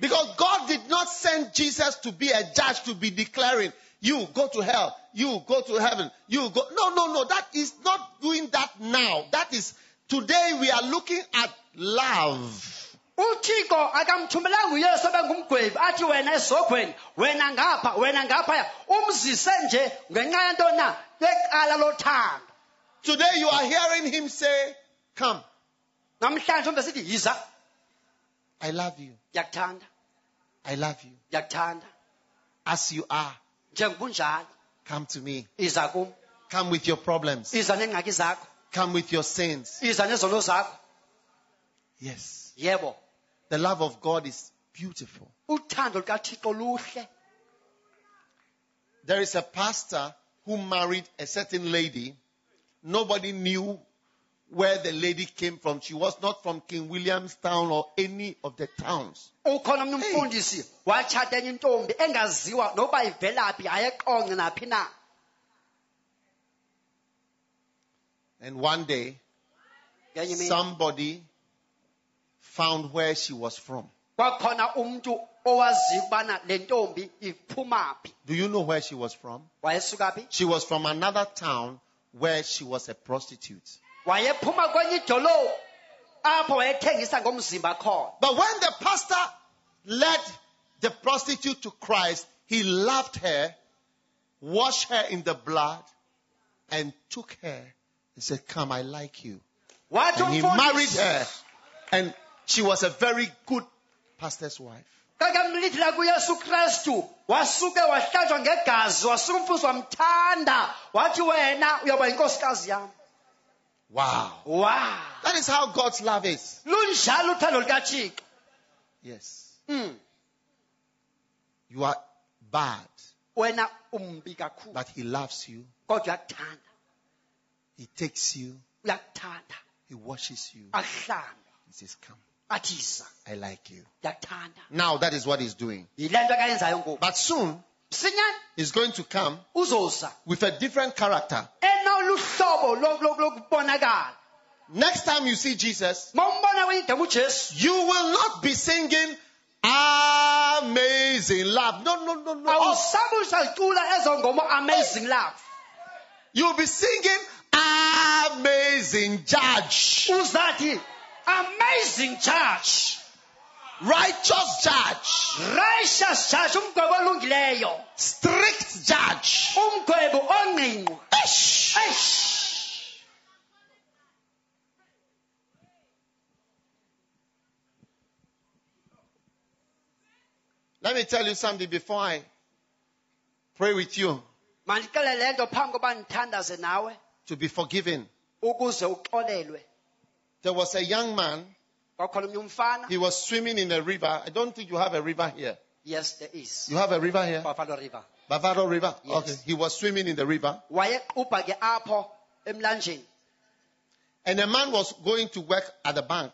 Because 0.01 0.35
God 0.35 0.67
did 0.67 0.89
not 0.89 1.07
send 1.07 1.53
Jesus 1.53 1.95
to 1.97 2.11
be 2.11 2.29
a 2.29 2.41
judge 2.55 2.81
to 2.83 2.95
be 2.95 3.11
declaring, 3.11 3.71
you 4.01 4.27
go 4.33 4.47
to 4.47 4.61
hell, 4.61 4.97
you 5.13 5.41
go 5.45 5.61
to 5.61 5.73
heaven, 5.75 6.09
you 6.27 6.49
go. 6.49 6.63
No, 6.75 6.89
no, 6.95 7.13
no. 7.13 7.23
That 7.25 7.45
is 7.53 7.71
not 7.85 8.19
doing 8.19 8.47
that 8.51 8.71
now. 8.79 9.25
That 9.31 9.53
is, 9.53 9.75
today 10.07 10.57
we 10.59 10.71
are 10.71 10.81
looking 10.81 11.21
at 11.35 11.53
love. 11.75 12.77
uthixo 13.17 13.91
akamthumelanga 13.93 14.73
uyesu 14.73 15.07
abengumgwebi 15.07 15.77
athi 15.77 16.03
wena 16.03 16.93
wena 17.17 17.51
ngapha 17.53 17.93
wena 17.97 18.25
ngaphaya 18.25 18.65
umzise 18.87 19.51
nje 19.65 19.91
ngenxa 20.11 20.41
yento 20.47 20.71
na 20.75 20.95
yeqala 21.19 21.77
lothando 21.77 22.47
Today 23.03 23.39
you 23.39 23.49
are 23.49 23.65
hearing 23.65 24.11
him 24.11 24.29
say, 24.29 24.75
come, 25.15 25.39
namhlanje 26.21 26.69
umbe 26.69 26.81
sithi 26.81 27.03
yiza 27.03 27.35
I 28.61 28.71
love 28.71 28.99
you. 28.99 29.13
ndiyakuthanda 29.33 29.85
I 30.65 30.75
love 30.75 30.97
you. 31.03 31.11
As 32.65 32.91
you 32.91 33.05
are, 33.09 33.35
come 34.85 35.05
to 35.07 35.19
me. 35.19 35.47
iza 35.57 35.89
kum 35.91 36.07
Come 36.49 36.69
with 36.69 36.87
your 36.87 36.97
problems. 36.97 37.53
iza 37.53 37.75
neengxaki 37.75 38.11
zakho 38.11 38.45
Come 38.71 38.93
with 38.93 39.11
your 39.11 39.23
sins. 39.23 39.79
iza 39.81 40.03
nezono 40.05 40.41
zakho 40.41 40.75
Yes. 41.99 42.53
yebo 42.57 42.95
The 43.49 43.57
love 43.57 43.81
of 43.81 43.99
God 44.01 44.27
is 44.27 44.51
beautiful. 44.73 45.31
uthando 45.49 45.99
lukathixo 46.01 46.53
luhle 46.53 47.07
There 49.05 49.21
is 49.21 49.35
a 49.35 49.41
pastor 49.41 50.13
who 50.45 50.57
married 50.57 51.05
a 51.17 51.25
certain 51.25 51.71
lady. 51.71 52.15
Nobody 52.83 53.31
knew 53.31 53.79
where 54.53 54.77
the 54.79 54.91
lady 54.91 55.25
came 55.25 55.57
from. 55.57 55.79
She 55.79 55.93
was 55.93 56.21
not 56.21 56.43
from 56.43 56.61
King 56.67 56.89
Williamstown 56.89 57.71
or 57.71 57.85
any 57.97 58.35
of 58.43 58.57
the 58.57 58.67
towns. 58.67 59.29
ukhona 59.45 59.83
omnye 59.83 59.95
umfundisi 59.95 60.65
watshata 60.85 61.37
enye 61.37 61.49
intombi 61.49 61.93
engaziwa 61.97 62.73
noba 62.75 63.03
ivelaphi 63.03 63.67
ayeqonce 63.67 64.35
naphi 64.35 64.65
na 64.65 64.87
And 68.43 68.59
one 68.59 68.85
day, 68.85 69.19
somebody 70.47 71.21
found 72.39 72.91
where 72.93 73.15
she 73.15 73.33
was 73.33 73.57
from. 73.57 73.87
kwakhona 74.17 74.75
umntu 74.75 75.19
owaziyo 75.45 76.01
ukubana 76.03 76.39
le 76.47 76.57
ntombi 76.57 77.09
iphuma 77.21 77.95
phi 78.03 78.13
Do 78.25 78.33
you 78.35 78.47
know 78.47 78.61
where 78.61 78.81
she 78.81 78.95
was 78.95 79.13
from? 79.13 79.41
She 80.29 80.45
was 80.45 80.63
from 80.65 80.85
another 80.85 81.25
town 81.35 81.79
where 82.19 82.43
she 82.43 82.63
was 82.63 82.89
a 82.89 82.93
prostitute. 82.93 83.77
Wayephuma 84.05 84.67
kwenye 84.67 84.95
idolophu 84.95 85.51
apho 86.23 86.55
wayethengisa 86.55 87.21
ngomzimba 87.21 87.75
khona 87.75 88.11
But 88.21 88.37
when 88.37 88.59
the 88.59 88.73
pastor 88.79 89.29
led 89.85 90.19
the 90.79 90.89
prostitute 90.89 91.61
to 91.61 91.71
Christ, 91.71 92.25
he 92.47 92.63
loved 92.63 93.15
her, 93.17 93.55
washed 94.41 94.89
her 94.89 95.05
in 95.09 95.23
the 95.23 95.33
blood, 95.33 95.83
and 96.69 96.93
took 97.09 97.37
her 97.41 97.73
and 98.15 98.23
said, 98.23 98.47
Come, 98.47 98.71
I 98.71 98.81
like 98.81 99.23
you. 99.25 99.39
wathi 99.91 100.23
And 100.23 100.33
he 100.33 100.41
married 100.41 100.89
umfundisi 100.89 100.97
her. 100.97 101.27
And 101.91 102.13
she 102.45 102.61
was 102.61 102.83
a 102.83 102.89
very 102.89 103.31
good 103.45 103.63
pastor's 104.17 104.59
wife. 104.59 104.85
kakamlithela 105.19 105.91
kuyesu 105.91 106.35
kristu 106.35 107.09
wasuke 107.27 107.79
wahlatshwa 107.79 108.39
ngegazi 108.39 109.07
wasuka 109.07 109.39
umfundisi 109.39 109.65
wamthanda 109.65 110.73
wathi 110.93 111.21
wena 111.21 111.81
uyawuba 111.83 112.07
yinkosikazi 112.07 112.69
yam 112.69 112.89
Wow. 113.91 114.31
wow 114.45 114.97
That 115.23 115.35
is 115.35 115.47
how 115.47 115.67
God's 115.67 116.01
love 116.01 116.25
is. 116.25 116.59
lunjalo 116.65 117.35
uthando 117.35 117.59
lukathixo 117.61 118.11
Yes. 119.03 119.47
Mm. 119.67 119.95
You 121.69 121.83
are 121.85 121.95
bad, 122.51 122.87
but 124.73 124.87
he 124.89 125.03
loves 125.03 125.49
you. 125.49 125.65
He 127.77 127.85
takes 127.95 128.35
you. 128.35 128.59
He 129.89 129.95
washes 129.95 130.51
you. 130.53 130.63
He 130.73 131.73
says, 131.73 131.95
Come, 132.01 132.17
I 132.49 133.35
like 133.35 133.71
you. 133.71 133.83
Now 134.69 134.97
that 134.97 135.13
is 135.13 135.25
what 135.25 135.39
he's 135.39 135.55
doing. 135.55 135.87
yile 135.97 136.19
nto 136.25 136.33
akayenzayo 136.33 136.77
ngoku 136.79 136.99
But 136.99 137.17
soon 137.17 137.63
he's 138.55 138.71
going 138.71 138.91
to 138.93 139.03
come 139.03 139.39
with 140.25 140.43
a 140.43 140.51
different 140.59 140.95
character. 140.95 141.47
Next 144.73 145.03
time 145.03 145.27
you 145.27 145.35
see 145.35 145.55
Jesus, 145.55 146.11
ma 146.13 146.23
umbona 146.29 146.65
kwenye 146.65 146.79
igama 146.79 147.03
ujesu 147.03 147.53
you 147.57 147.73
will 147.73 148.11
not 148.11 148.41
be 148.41 148.53
singing 148.53 149.17
amazing 149.63 151.45
love. 151.45 151.83
No, 151.83 152.05
no, 152.05 152.13
no, 152.13 152.33
no. 152.33 152.51
awusabe 152.51 153.15
usacula 153.21 153.81
ezo 153.97 154.19
ngoma 154.19 154.49
amazing 154.49 155.07
love 155.07 155.33
You'll 156.33 156.53
be 156.55 156.65
singing 156.65 157.19
amazing 157.53 159.25
judge, 159.25 160.09
uzathi 160.21 160.79
amazing 161.27 162.17
judge 162.21 163.00
righteous 163.81 164.49
judge, 164.63 165.09
righteous 165.55 166.31
judge 166.31 166.55
umgwebo 166.59 166.93
olungileyo 166.99 167.71
strict 167.95 168.69
judge. 168.89 169.31
umgwebo 169.57 170.19
ongqingqwa 170.39 170.99
Eish. 171.23 171.75
Eish. 171.77 173.01
Let 180.81 180.95
me 180.95 181.03
tell 181.03 181.25
you 181.27 181.35
something 181.35 181.69
before 181.69 181.99
I 181.99 182.23
pray 183.57 183.73
with 183.73 183.97
you 183.97 184.21
mandixele 184.67 185.15
le 185.17 185.33
nto 185.33 185.47
phambi 185.47 185.71
koba 185.73 185.93
ndithandaze 185.95 186.57
nawe 186.57 186.95
to 187.25 187.35
be 187.35 187.47
forgiven. 187.47 188.07
ukuze 188.41 188.85
uxolelwe 188.85 189.59
There 190.43 190.53
was 190.53 190.73
a 190.75 190.83
young 190.83 191.15
man, 191.15 191.45
kwakhona 191.45 191.45
omnye 191.45 191.45
umfana 191.45 191.60
he 192.89 192.97
was 192.97 193.15
swimming 193.25 193.57
in 193.57 193.71
a 193.71 193.81
river. 193.81 194.21
I 194.25 194.29
don't 194.29 194.55
think 194.55 194.69
you 194.69 194.77
have 194.77 194.93
a 194.93 195.01
river 195.01 195.31
here. 195.35 195.57
yes 195.83 196.13
there 196.19 196.29
is 196.33 196.67
You 196.69 196.77
have 196.77 196.91
a 196.91 196.99
river 196.99 197.25
here? 197.25 197.41
buffalo 197.41 197.77
river 197.77 198.03
Buffalo 198.29 198.65
River? 198.65 198.95
Yes. 199.03 199.17
Okay. 199.17 199.35
He 199.45 199.53
was 199.53 199.75
swimming 199.77 200.07
in 200.07 200.15
the 200.15 200.25
river. 200.25 200.61
wayequbha 200.71 201.43
ke 201.43 201.59
apho 201.59 202.05
emlanjeni 202.45 203.01
And 204.25 204.39
a 204.39 204.47
man 204.47 204.71
was 204.71 204.93
going 205.03 205.27
to 205.29 205.41
work 205.41 205.65
at 205.83 205.95
the 205.95 206.01
bank. 206.01 206.31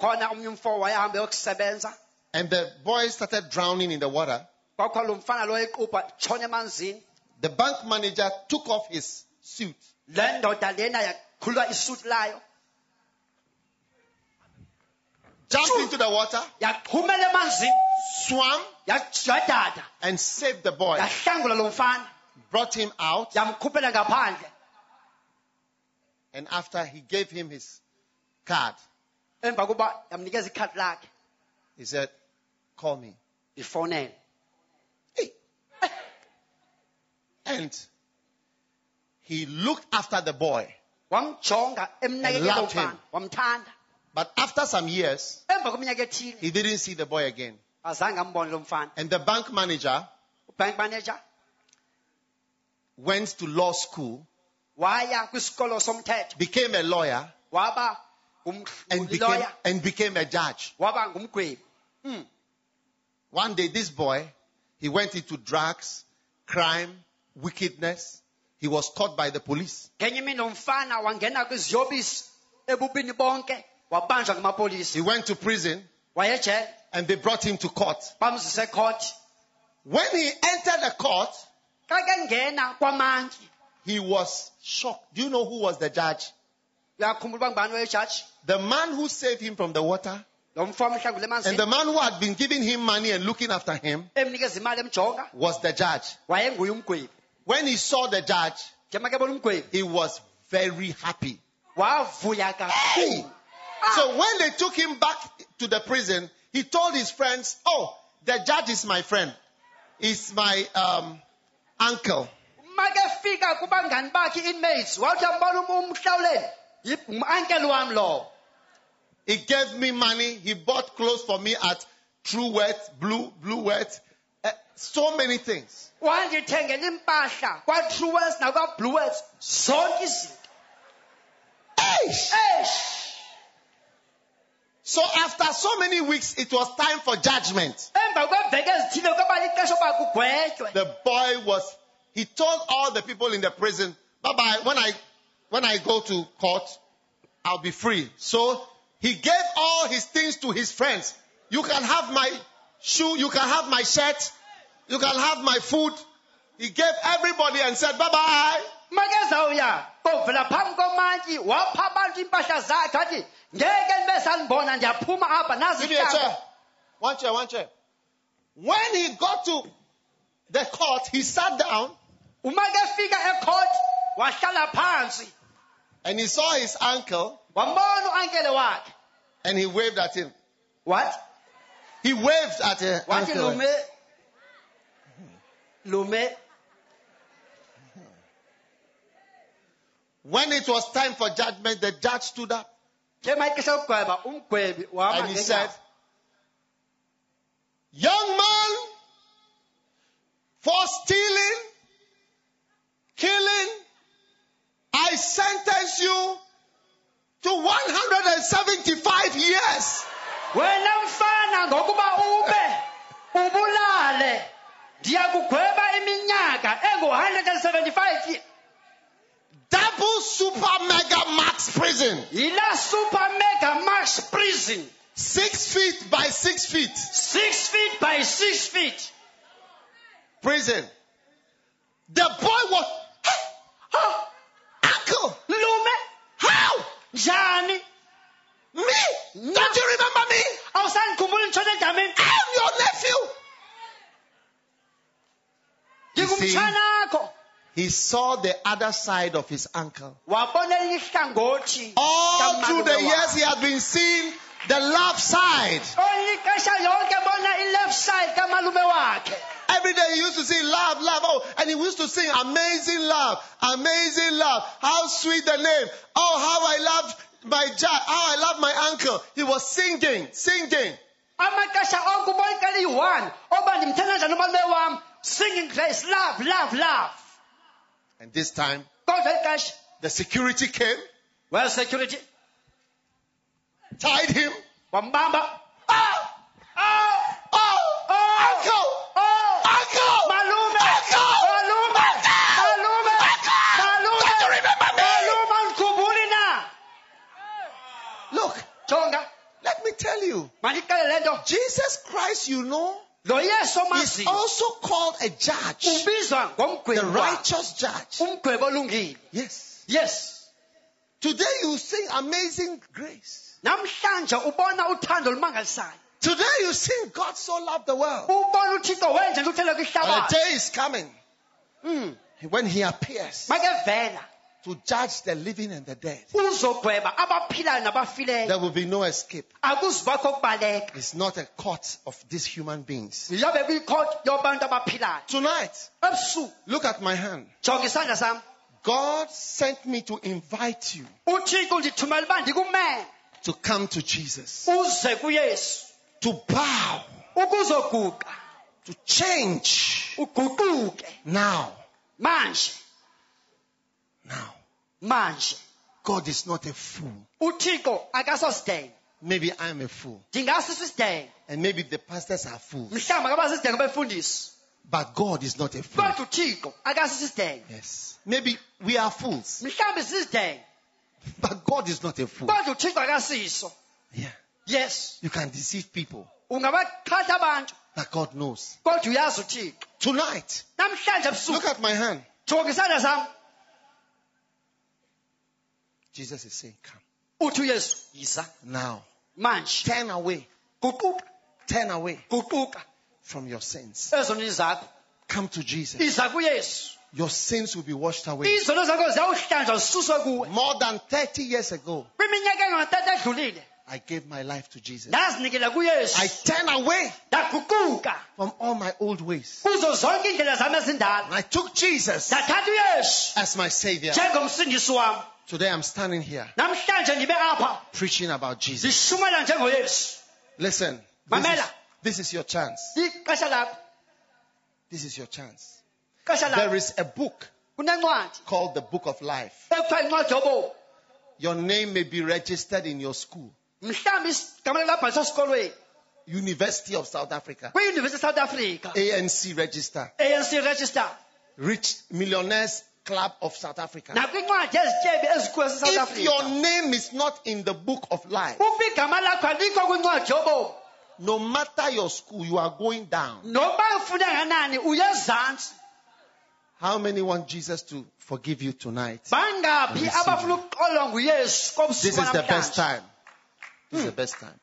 khona 0.00 0.28
omnye 0.30 0.48
umfo 0.48 0.78
wayehamba 0.80 1.14
yokusebenza 1.18 1.92
And 2.34 2.50
the 2.50 2.70
boy 2.84 3.06
started 3.08 3.50
drowning 3.50 3.90
in 3.92 4.00
the 4.00 4.08
water. 4.08 4.46
kwakhona 4.78 5.06
lo 5.08 5.14
mfana 5.16 5.46
lo 5.46 5.54
equbha 5.54 6.02
tshona 6.18 6.44
emanzini 6.48 7.00
The 7.40 7.50
bank 7.50 7.84
manager 7.84 8.28
took 8.48 8.68
off 8.68 8.88
his 8.88 9.24
suit 9.42 9.76
le 15.50 15.86
ndoda 15.86 16.08
lena 16.08 16.44
yakhulula 16.60 17.14
isuti 17.16 17.28
layo 17.28 17.28
jumped 17.28 17.40
into 17.40 17.46
the 17.46 17.48
water, 17.48 17.72
swam, 18.26 18.60
and 20.02 20.20
saved 20.20 20.62
the 20.62 20.72
boy. 20.72 20.98
Brought 22.50 22.74
him 22.74 22.92
out, 22.98 23.36
and 26.34 26.48
after 26.50 26.84
he 26.84 27.00
gave 27.00 27.30
him 27.30 27.50
his 27.50 27.80
card, 28.44 28.74
emva 29.42 29.66
koba 29.66 29.92
yamnikeza 30.10 30.50
ikhadi 30.50 30.76
lakhe 30.76 31.06
he 31.78 31.84
said, 31.84 32.10
Call 32.76 32.96
me. 32.96 33.14
Hey. 35.14 35.32
And 37.46 37.86
he 39.22 39.46
looked 39.46 39.86
after 39.92 40.20
the 40.20 40.32
boy. 40.32 40.74
emnakekela 41.10 42.46
loved 42.46 42.72
him. 42.72 42.90
But 44.18 44.32
after 44.36 44.66
some 44.66 44.88
years, 44.88 45.44
emva 45.48 45.70
kweminyaka 45.70 46.02
ethile 46.02 46.38
he 46.40 46.50
didn't 46.50 46.78
see 46.78 46.94
the 46.94 47.06
boy 47.06 47.26
again. 47.26 47.56
azange 47.84 48.18
ambone 48.18 48.50
lo 48.50 48.58
mfana 48.58 48.90
And 48.96 49.08
the 49.08 49.20
bank 49.20 49.52
manager 49.52 50.08
ubank 50.50 50.76
manager 50.76 51.14
went 52.96 53.28
to 53.38 53.46
law 53.46 53.70
school, 53.70 54.26
waya 54.76 55.28
kwisikolo 55.32 55.78
somthetho 55.78 56.36
became 56.36 56.74
a 56.74 56.82
lawyer, 56.82 57.32
and 58.90 59.08
became, 59.08 59.44
and 59.64 59.82
became 59.82 60.16
a 60.16 60.24
judge. 60.24 60.74
waba 60.80 61.12
hmm. 62.02 62.22
One 63.30 63.54
day, 63.54 63.68
this 63.68 63.88
boy, 63.88 64.26
he 64.80 64.88
went 64.88 65.14
into 65.14 65.36
drugs, 65.36 66.04
crime, 66.44 66.90
wickedness. 67.36 68.20
He 68.58 68.66
was 68.66 68.90
caught 68.96 69.16
by 69.16 69.30
the 69.30 69.38
police. 69.38 69.88
Ngenye 73.88 74.06
imini 74.06 74.20
umfana 74.20 74.34
wangena 74.34 74.52
kwiziyobisi 74.52 74.98
ebubini 74.98 74.98
bonke 74.98 74.98
wabanjwa 74.98 74.98
ngamapolisa 74.98 74.98
He 74.98 75.00
went 75.00 75.26
to 75.26 75.34
prison 75.36 75.88
and 76.92 77.06
they 77.06 77.16
brought 77.16 77.44
him 77.44 77.56
to 77.58 77.68
court. 77.68 78.02
When 79.84 80.06
he 80.12 80.28
entered 80.28 80.80
the 80.82 80.94
court, 80.98 81.30
xa 81.88 82.02
kengena 82.02 82.78
kwamantyi 82.78 83.48
he 83.86 83.98
was 84.00 84.50
shocked. 84.62 85.14
Do 85.14 85.22
you 85.22 85.30
know 85.30 85.44
who 85.44 85.60
was 85.60 85.78
the 85.78 85.90
judge? 85.90 86.32
uyakhumbula 86.98 87.36
uba 87.36 87.50
ngubani 87.50 87.74
wejaji 87.74 88.24
The 88.46 88.58
man 88.58 88.94
who 88.96 89.08
saved 89.08 89.40
him 89.40 89.56
from 89.56 89.72
the 89.72 89.82
water 89.82 90.24
lo 90.56 90.66
mfo 90.66 90.90
mhlangule 90.90 91.46
and 91.46 91.56
the 91.56 91.66
man 91.66 91.86
who 91.86 91.98
had 91.98 92.18
been 92.18 92.34
giving 92.34 92.62
him 92.62 92.80
money 92.80 93.12
and 93.12 93.24
looking 93.24 93.50
after 93.50 93.74
him 93.74 94.04
emnikeza 94.14 94.60
imali 94.60 94.80
emjonga 94.80 95.30
was 95.32 95.60
the 95.60 95.72
judge. 95.72 96.16
When 97.44 97.66
he 97.66 97.76
saw 97.76 98.08
the 98.08 98.20
judge, 98.20 98.60
njema 98.90 99.10
ke 99.10 99.18
bona 99.18 99.32
umgwebi 99.32 99.64
he 99.72 99.82
was 99.82 100.20
very 100.50 100.90
happy. 101.02 101.40
Hey! 101.76 103.24
Kakhulu 103.80 103.94
So 103.94 104.18
when 104.18 104.38
they 104.38 104.50
took 104.56 104.74
him 104.74 104.98
back 104.98 105.16
to 105.58 105.66
the 105.68 105.80
prison, 105.80 106.30
he 106.52 106.62
told 106.62 106.94
his 106.94 107.10
friends, 107.10 107.56
Oh, 107.66 107.96
the 108.24 108.38
judge 108.46 108.70
is 108.70 108.84
my 108.84 109.02
friend. 109.02 109.32
He's 109.98 110.32
my 110.34 110.66
um, 110.74 111.20
uncle. 111.80 112.28
uma 112.62 112.90
ke 112.90 113.22
fika 113.22 113.56
kubangani 113.60 114.12
bakhe 114.12 114.38
inmates 114.44 114.98
wathi 114.98 115.24
umhlawuleli 115.24 116.48
umankeli 117.08 117.68
wam 117.68 118.26
He 119.26 119.36
gave 119.36 119.76
me 119.78 119.90
money. 119.90 120.34
He 120.36 120.54
bought 120.54 120.96
clothes 120.96 121.22
for 121.22 121.38
me 121.38 121.54
at 121.54 121.84
True 122.24 122.50
Wet, 122.52 122.78
Blue, 122.98 123.30
Blue 123.42 123.60
Wet, 123.62 124.00
eh, 124.44 124.50
so 124.74 125.16
many 125.16 125.38
things. 125.38 125.90
wandithengela 126.00 126.86
impahla 126.86 127.62
kwatruwes 127.66 128.40
nakwabluwes 128.40 129.22
zonke 129.40 130.04
izinto 130.04 130.34
Eish! 131.76 132.32
Eish! 132.32 133.07
So 134.88 135.02
after 135.04 135.44
so 135.52 135.78
many 135.80 136.00
weeks, 136.00 136.34
it 136.38 136.50
was 136.50 136.74
time 136.76 137.00
for 137.00 137.14
judgment. 137.16 137.90
emva 137.94 138.26
kweveki 138.26 138.70
ezithile 138.70 139.14
kwaba 139.14 139.40
lixesha 139.40 139.74
uba 139.74 139.92
kugwetywe 139.92 140.72
The 140.72 140.96
boy 141.04 141.44
was, 141.44 141.76
he 142.14 142.24
told 142.24 142.60
all 142.68 142.90
the 142.92 143.02
people 143.02 143.34
in 143.34 143.42
the 143.42 143.50
prison, 143.50 143.94
bye 144.22 144.32
bye, 144.32 144.56
when 144.64 144.78
I, 144.78 144.92
when 145.50 145.64
I 145.66 145.76
go 145.76 146.00
to 146.00 146.24
court, 146.40 146.62
I'll 147.44 147.58
be 147.58 147.70
free. 147.70 148.08
So 148.16 148.66
he 149.00 149.12
gave 149.12 149.44
all 149.56 149.88
his 149.88 150.06
things 150.06 150.36
to 150.36 150.52
his 150.52 150.72
friends. 150.72 151.14
You 151.50 151.62
can 151.64 151.82
have 151.82 152.10
my 152.14 152.30
shoe, 152.80 153.18
you 153.18 153.28
can 153.28 153.46
have 153.46 153.68
my 153.68 153.82
shirt, 153.82 154.32
you 154.88 154.98
can 154.98 155.14
have 155.14 155.44
my 155.44 155.58
food. 155.60 155.92
He 156.56 156.70
gave 156.70 156.94
everybody 157.04 157.60
and 157.60 157.76
said, 157.76 157.98
bye 157.98 158.08
bye. 158.10 158.64
Makezawuya 158.90 159.86
oh, 160.04 160.10
kovela 160.10 160.44
phambi 160.44 160.74
komantyi 160.74 161.38
wapha 161.38 161.84
abantu 161.90 162.20
iimpahla 162.20 162.60
zakhe 162.60 162.96
wathi 162.98 163.26
ngeke 163.56 164.20
sandibona 164.24 164.76
ndiyaphuma 164.76 165.30
apha 165.30 165.56
nazi 165.56 165.86
Give 165.86 165.90
me 165.90 165.96
a 165.96 166.02
ihlangu." 166.04 166.18
chair. 166.18 166.36
One 167.00 167.16
chair, 167.16 167.32
one 167.32 167.46
chair. 167.48 167.68
When 168.54 168.94
he 168.94 169.08
got 169.14 169.44
to 169.44 169.62
the 170.50 170.64
court, 170.64 171.02
he 171.12 171.22
sat 171.22 171.58
down 171.58 171.90
uma 172.44 172.62
ke 172.62 172.96
fika 172.96 173.16
ecourt 173.16 173.68
wahlala 174.18 174.66
phansi 174.72 175.28
and 176.04 176.18
he 176.18 176.26
saw 176.26 176.50
his 176.54 176.76
uncle 176.80 177.40
wambona 177.54 178.08
uankele 178.10 178.48
wakhe 178.54 178.92
and 179.44 179.58
he 179.58 179.66
waved 179.66 179.98
at 179.98 180.14
him. 180.14 180.32
what 180.84 181.24
He 182.02 182.12
waved 182.14 182.60
at 182.64 182.82
uncle. 183.08 183.34
lume 183.52 183.66
lume 185.86 186.36
When 190.30 190.52
it 190.52 190.68
was 190.68 190.92
time 190.92 191.14
for 191.14 191.30
judgment, 191.30 191.80
the 191.80 191.92
judge 191.92 192.22
stood 192.22 192.52
up. 192.52 192.66
Njema 193.22 193.46
ixesha 193.48 193.72
lokugweba 193.72 194.18
umgwebi 194.24 194.88
wahamba 194.92 195.18
and 195.20 195.28
he 195.28 195.36
said, 195.36 195.70
Young 197.92 198.28
man, 198.36 198.76
for 200.60 200.86
stealing, 200.86 201.56
killing, 203.16 203.68
I 204.92 205.16
sentence 205.16 206.00
you 206.00 206.36
to 207.42 207.50
175 207.62 209.36
years. 209.36 210.04
wena 210.54 210.90
mfana 211.04 211.66
ngokuba 211.68 212.16
ube 212.16 212.76
ubulale. 213.34 214.44
Ndiyakugweba 215.00 215.96
iminyaka 215.96 216.80
engu-175 216.92 218.30
ye- 218.30 218.42
Double 219.70 220.20
super 220.20 220.84
mega 220.88 221.22
max 221.36 221.76
prison. 221.76 222.18
yila 222.32 222.74
super 222.76 223.28
mega 223.38 223.84
max 223.84 224.20
prison 224.30 224.84
Six 225.14 225.74
feet 225.74 226.10
by 226.10 226.22
six 226.24 226.66
feet. 226.66 226.96
six 226.96 227.68
feet 227.68 228.00
by 228.00 228.22
six 228.22 228.68
feet 228.68 229.12
Prison. 230.42 230.84
The 232.14 232.22
boy 232.40 232.62
was, 232.70 232.86
oh, 233.94 234.24
Uncle, 234.84 235.36
lume 235.48 235.94
how? 236.36 236.84
Johnny. 237.14 237.78
Me? 238.74 238.82
Don't 239.34 239.76
you 239.76 239.84
remember 239.92 240.24
me? 240.30 240.42
awusandikhumbula 240.74 241.46
nditshona 241.46 241.72
edameni 241.76 242.12
I'm 242.16 242.48
your 242.56 242.72
nephew. 242.78 243.18
You 246.14 246.26
see? 246.26 246.54
He 247.78 247.90
saw 247.90 248.34
the 248.34 248.56
other 248.64 248.90
side 248.90 249.36
of 249.36 249.48
his 249.48 249.68
uncle. 249.72 250.16
wabona 250.26 250.78
elinye 250.78 250.98
ihlangothi 250.98 251.92
All 251.96 252.62
through 252.64 252.82
the 252.82 253.00
years, 253.00 253.34
he 253.34 253.40
had 253.42 253.60
been 253.60 253.78
seeing 253.78 254.32
the 254.66 254.80
love 254.80 255.20
side. 255.20 255.82
oli 255.96 256.36
xesha 256.42 256.74
lonke 256.86 257.18
bona 257.26 257.50
i-left 257.64 257.94
side 257.94 258.34
Every 259.68 259.92
day 259.92 260.08
he 260.14 260.18
used 260.18 260.38
to 260.38 260.44
sing 260.44 260.64
love, 260.64 261.00
love. 261.02 261.22
Oh, 261.22 261.46
and 261.58 261.70
he 261.70 261.76
used 261.76 261.98
to 261.98 262.08
sing 262.08 262.28
amazing 262.40 263.02
love, 263.02 263.38
amazing 263.62 264.36
love. 264.38 264.62
How 264.80 265.06
sweet 265.06 265.46
the 265.46 265.56
name. 265.56 265.86
Oh, 266.16 266.34
how 266.46 266.58
I 266.74 266.78
love 266.90 267.26
my 267.44 267.64
dad. 267.78 268.00
How 268.06 268.34
I 268.34 268.36
love 268.40 268.60
my 268.60 268.74
uncle. 268.90 269.22
He 269.36 269.44
was 269.44 269.64
singing, 269.64 270.26
singing. 270.32 270.94
amaxesha 271.38 271.98
onke 272.10 272.30
ubonikela 272.30 272.78
iyi-one 272.78 273.30
oba 273.50 273.76
ndimthanda 273.76 274.16
njani 274.18 274.34
umalume 274.34 274.62
wam 274.72 274.98
singing 275.22 275.68
grace 275.68 276.04
love 276.06 276.44
love 276.44 276.72
love 276.76 277.10
And 278.20 278.32
this 278.32 278.50
time, 278.50 278.84
the 280.00 280.10
security 280.10 280.66
came, 280.66 280.96
well 281.50 281.68
security. 281.68 282.18
tied 283.98 284.30
him. 284.30 284.52
wambamba 284.92 285.40
Oh, 285.40 285.54
ah! 285.88 286.28
oh, 286.72 286.76
ah! 286.76 287.38
oh, 287.52 287.78
ah! 288.08 288.14
oh, 288.14 288.48
uncle, 288.48 288.88
oh. 289.16 289.74
uncle, 289.74 290.18
malume! 290.30 290.82
Uncle, 290.98 291.32
malume! 291.48 292.04
Malume! 292.58 293.16
Malume! 293.78 294.26
Don't 294.28 294.42
you 294.42 294.48
remember 294.56 294.90
me? 294.96 295.02
malume 295.02 295.54
andikhumbuli 295.60 296.24
na. 296.34 296.44
Look, 298.32 298.56
jonga 298.88 299.20
let 299.62 299.84
me 299.84 299.90
tell 299.96 300.24
you, 300.26 300.50
mandixele 300.62 301.04
le 301.08 301.20
nto 301.20 301.44
Jesus 301.46 302.02
Christ, 302.06 302.48
you 302.48 302.62
know, 302.64 303.00
is 303.24 304.26
also 304.26 304.64
called 304.82 305.14
a 305.22 305.28
judge, 305.28 305.84
the 305.84 307.10
righteous 307.12 307.72
judge. 307.74 308.20
Yes. 309.32 309.84
yes 309.86 310.34
Today 311.20 311.44
you 311.62 311.76
sing 311.78 312.06
amazing 312.14 312.80
grace. 312.92 313.56
namhlanje 313.64 314.36
ubona 314.46 314.88
uthando 314.88 315.30
olumangalisayo 315.30 315.92
Today 316.20 316.44
you 316.60 316.72
sing 316.72 317.10
God 317.12 317.36
so 317.36 317.58
loved 317.64 317.86
the 317.86 317.94
world. 317.96 318.28
ubona 318.30 318.72
uthixo 318.80 319.12
wenje 319.12 319.40
nto 319.42 319.50
uthele 319.50 319.70
And 319.70 319.80
a 320.10 320.26
day 320.30 320.54
is 320.54 320.70
coming 320.70 321.10
Mm. 321.84 322.16
when 322.50 322.66
he 322.66 322.82
appears 322.82 323.48
to 324.68 324.80
judge 324.84 325.22
the 325.22 325.34
living 325.34 325.72
and 325.72 325.86
the 325.86 325.94
dead. 325.94 326.24
uzogweba 326.34 327.16
abaphilayo 327.16 327.84
nabafileyo 327.84 328.46
There 328.48 328.58
will 328.58 328.70
be 328.70 328.84
no 328.84 329.02
escape. 329.04 329.46
It's 330.94 331.14
not 331.14 331.38
a 331.38 331.44
court 331.56 331.96
of 332.06 332.24
these 332.28 332.44
human 332.46 332.82
beings. 332.82 333.30
iyobe 333.30 333.64
kuyikhoti 333.64 334.28
yabantu 334.28 334.64
abaphilayo. 334.64 335.26
Tonight, 335.26 335.90
look 336.66 336.84
at 336.84 337.00
my 337.00 337.14
hand. 337.14 337.46
jonga 337.62 337.84
isandla 337.86 338.16
sam 338.16 338.40
God 338.82 339.30
sent 339.30 339.84
me 339.86 340.02
to 340.02 340.18
invite 340.22 340.94
you 340.94 341.06
uthixo 341.26 341.80
ndithumela 341.80 342.26
uba 342.26 342.40
ndikumele. 342.40 343.04
to 343.42 343.52
come 343.52 343.88
to 343.88 344.02
Jesus, 344.02 344.68
to 346.20 346.32
bow, 346.48 347.00
to 348.84 348.94
change. 349.06 350.16
Now. 351.24 351.72
Now, 354.28 354.54
manje 355.02 355.56
God 356.04 356.28
is 356.28 356.46
not 356.46 356.66
a 356.66 356.72
fool. 356.72 357.12
uthixo 357.40 358.00
akasosidenge 358.12 358.90
Maybe 359.22 359.50
I'm 359.58 359.80
a 359.82 359.88
fool. 359.88 360.20
ndingasiso 360.32 360.84
And 361.48 361.62
maybe 361.62 361.82
the 361.82 361.98
pastors 361.98 362.46
are 362.46 362.58
fools. 362.58 362.92
mhlawumbi 362.92 363.28
akaba 363.32 363.48
sisidenge 363.48 363.78
befundisi 363.78 364.50
But 364.90 365.14
God 365.14 365.42
is 365.42 365.58
not 365.58 365.74
a 365.74 365.82
fool. 365.82 366.04
kodwa 366.04 366.24
uthixo 366.26 366.72
akasiso 366.84 367.24
isidenge 367.24 367.64
Yes. 367.70 368.14
Maybe 368.26 368.58
we 368.80 368.96
are 368.98 369.10
fools. 369.10 369.62
But 371.40 371.64
God 371.64 371.88
is 371.88 372.02
not 372.02 372.18
a 372.18 372.26
fool. 372.26 372.48
kodwa 372.48 372.72
uthixo 372.74 373.00
akasiso 373.00 373.72
Yeah. 374.14 374.32
yes 374.66 375.18
You 375.22 375.30
can 375.30 375.50
deceive 375.50 375.92
people. 375.92 376.26
But 376.48 378.10
God 378.12 378.30
knows. 378.34 378.78
kodwa 378.84 379.10
uyazi 379.10 379.40
uthixo 379.40 379.74
Tonight, 379.98 380.64
look 381.48 381.64
at 381.66 381.80
my 381.80 381.92
hand. 381.94 382.22
Jonga 386.18 386.34
isandla 386.34 386.38
sam 386.38 386.38
Jesus 386.40 386.44
is 386.44 386.52
saying, 386.54 386.76
Come. 386.82 387.00
uthi 387.40 387.60
uyesu 387.62 387.96
yiza 388.14 388.44
Now, 388.64 389.02
manje 389.36 389.84
turn 389.84 390.10
away. 390.10 390.46
guquka 390.82 391.22
Turn 391.66 391.90
away 391.90 392.18
guquka 392.30 392.80
from 393.22 393.46
your 393.48 393.60
sins. 393.62 394.10
ezonweni 394.12 394.50
zakho 394.50 394.84
Come 395.28 395.48
to 395.48 395.62
Jesus. 395.62 396.00
iza 396.00 396.28
kuyesu 396.30 396.94
Your 397.14 397.30
sins 397.30 397.74
will 397.76 397.84
be 397.84 397.94
washed 397.94 398.26
away. 398.28 398.48
izono 398.56 398.84
zakho 398.84 399.10
ziyawuhlanjwa 399.10 399.76
zisuswe 399.78 400.18
kuwe 400.20 400.48
More 400.48 400.78
than 400.78 400.98
30 401.10 401.42
years 401.50 401.72
ago, 401.72 402.06
kwiminyaka 402.16 402.66
engatata 402.66 403.14
edlulile 403.14 403.62
I 403.90 403.98
gave 404.06 404.26
my 404.28 404.42
life 404.42 404.68
to 404.70 404.80
Jesus. 404.80 405.06
ndazinikela 405.08 405.70
kuyesu 405.70 406.18
I 406.22 406.28
turn 406.28 406.68
away 406.68 407.12
ndaguquka 407.30 408.14
from 408.36 408.52
all 408.60 408.74
my 408.74 408.92
old 409.00 409.20
ways. 409.20 409.60
kuzo 409.62 409.94
zonke 409.94 410.28
iindlela 410.28 410.56
zami 410.56 410.76
ezindala 410.76 411.24
And 411.24 411.34
I 411.34 411.42
took 411.42 411.74
Jesus 411.74 412.28
ndathatha 412.32 412.70
uyesu 412.70 413.32
as 413.40 413.56
my 413.56 413.68
Savior. 413.70 414.12
njengomsindisi 414.14 414.92
wam 414.92 415.16
Today 415.48 415.70
I'm 415.70 415.82
standing 415.82 416.20
here 416.20 416.46
namhlanje 416.56 417.14
ndibe 417.16 417.34
apha 417.34 417.80
preaching 417.92 418.30
about 418.30 418.60
Jesus. 418.60 419.12
Listen, 420.58 421.00
this 421.30 421.48
is, 421.48 421.60
this 422.02 422.18
is 422.18 422.32
your 422.34 422.44
chance. 422.44 422.80
This 424.90 425.04
is 425.04 425.16
your 425.16 425.26
chance. 425.26 425.82
There 426.26 426.74
is 426.76 426.92
a 426.98 427.04
book 427.04 427.48
called 428.44 428.74
the 428.74 428.82
Book 428.82 429.06
of 429.06 429.22
Life. 429.22 429.54
ekuthiwa 429.70 430.02
incwadi 430.02 430.30
yobomi 430.34 430.70
Your 431.38 431.54
name 431.54 431.92
may 431.94 432.02
be 432.02 432.20
registered 432.20 432.86
in 432.86 433.00
your 433.00 433.14
school, 433.14 433.50
mhlawumbi 433.82 434.34
igama 434.60 434.84
lakho 434.84 434.86
labhaliswa 434.86 435.22
esikolweni 435.22 435.72
University 436.26 436.96
of 436.96 437.08
South 437.08 437.32
Africa, 437.32 437.70
kwidyunivesithi 437.72 438.20
south 438.20 438.38
africa. 438.38 438.92
ANC 438.94 439.56
register, 439.56 440.12
anc 440.18 440.52
register. 440.64 441.08
Rich 441.56 441.96
Millionaires 442.10 442.84
Club 443.08 443.32
of 443.40 443.56
South 443.56 443.78
Africa. 443.78 444.12
nakwincwadi 444.14 444.76
ezityebi 444.76 445.26
ezikhulu 445.36 445.68
zasesouth 445.68 446.10
If 446.10 446.24
your 446.24 446.42
name 446.44 446.94
is 446.94 447.12
not 447.12 447.40
in 447.44 447.64
the 447.64 447.74
book 447.74 448.06
of 448.10 448.24
life, 448.30 448.56
ukuba 448.60 448.84
igama 448.92 449.20
lakho 449.20 449.46
alikho 449.46 449.80
kwincwadi 449.80 450.32
yobomi 450.32 450.74
no 451.20 451.38
matter 451.38 451.90
your 451.90 452.10
school, 452.10 452.44
you 452.46 452.58
are 452.58 452.70
going 452.78 453.04
down. 453.10 453.40
nokuba 453.44 453.96
ufune 453.96 454.24
nganani 454.26 454.78
uyezantsi 454.78 455.74
How 456.80 456.98
many 456.98 457.20
want 457.22 457.48
Jesus 457.48 457.82
to 457.82 458.06
forgive 458.18 458.62
you 458.62 458.72
tonight? 458.72 459.20
bangaphi 459.30 459.94
Receive 459.94 460.20
abafuna 460.20 460.54
ukuxolwa 460.54 461.08
nguyesu 461.08 461.82
This 461.88 462.04
is 462.04 462.32
the 462.32 462.42
best 462.48 462.74
time. 462.74 463.02
This 463.90 464.00
is 464.00 464.06
the 464.06 464.12
best 464.12 464.34
time 464.38 464.54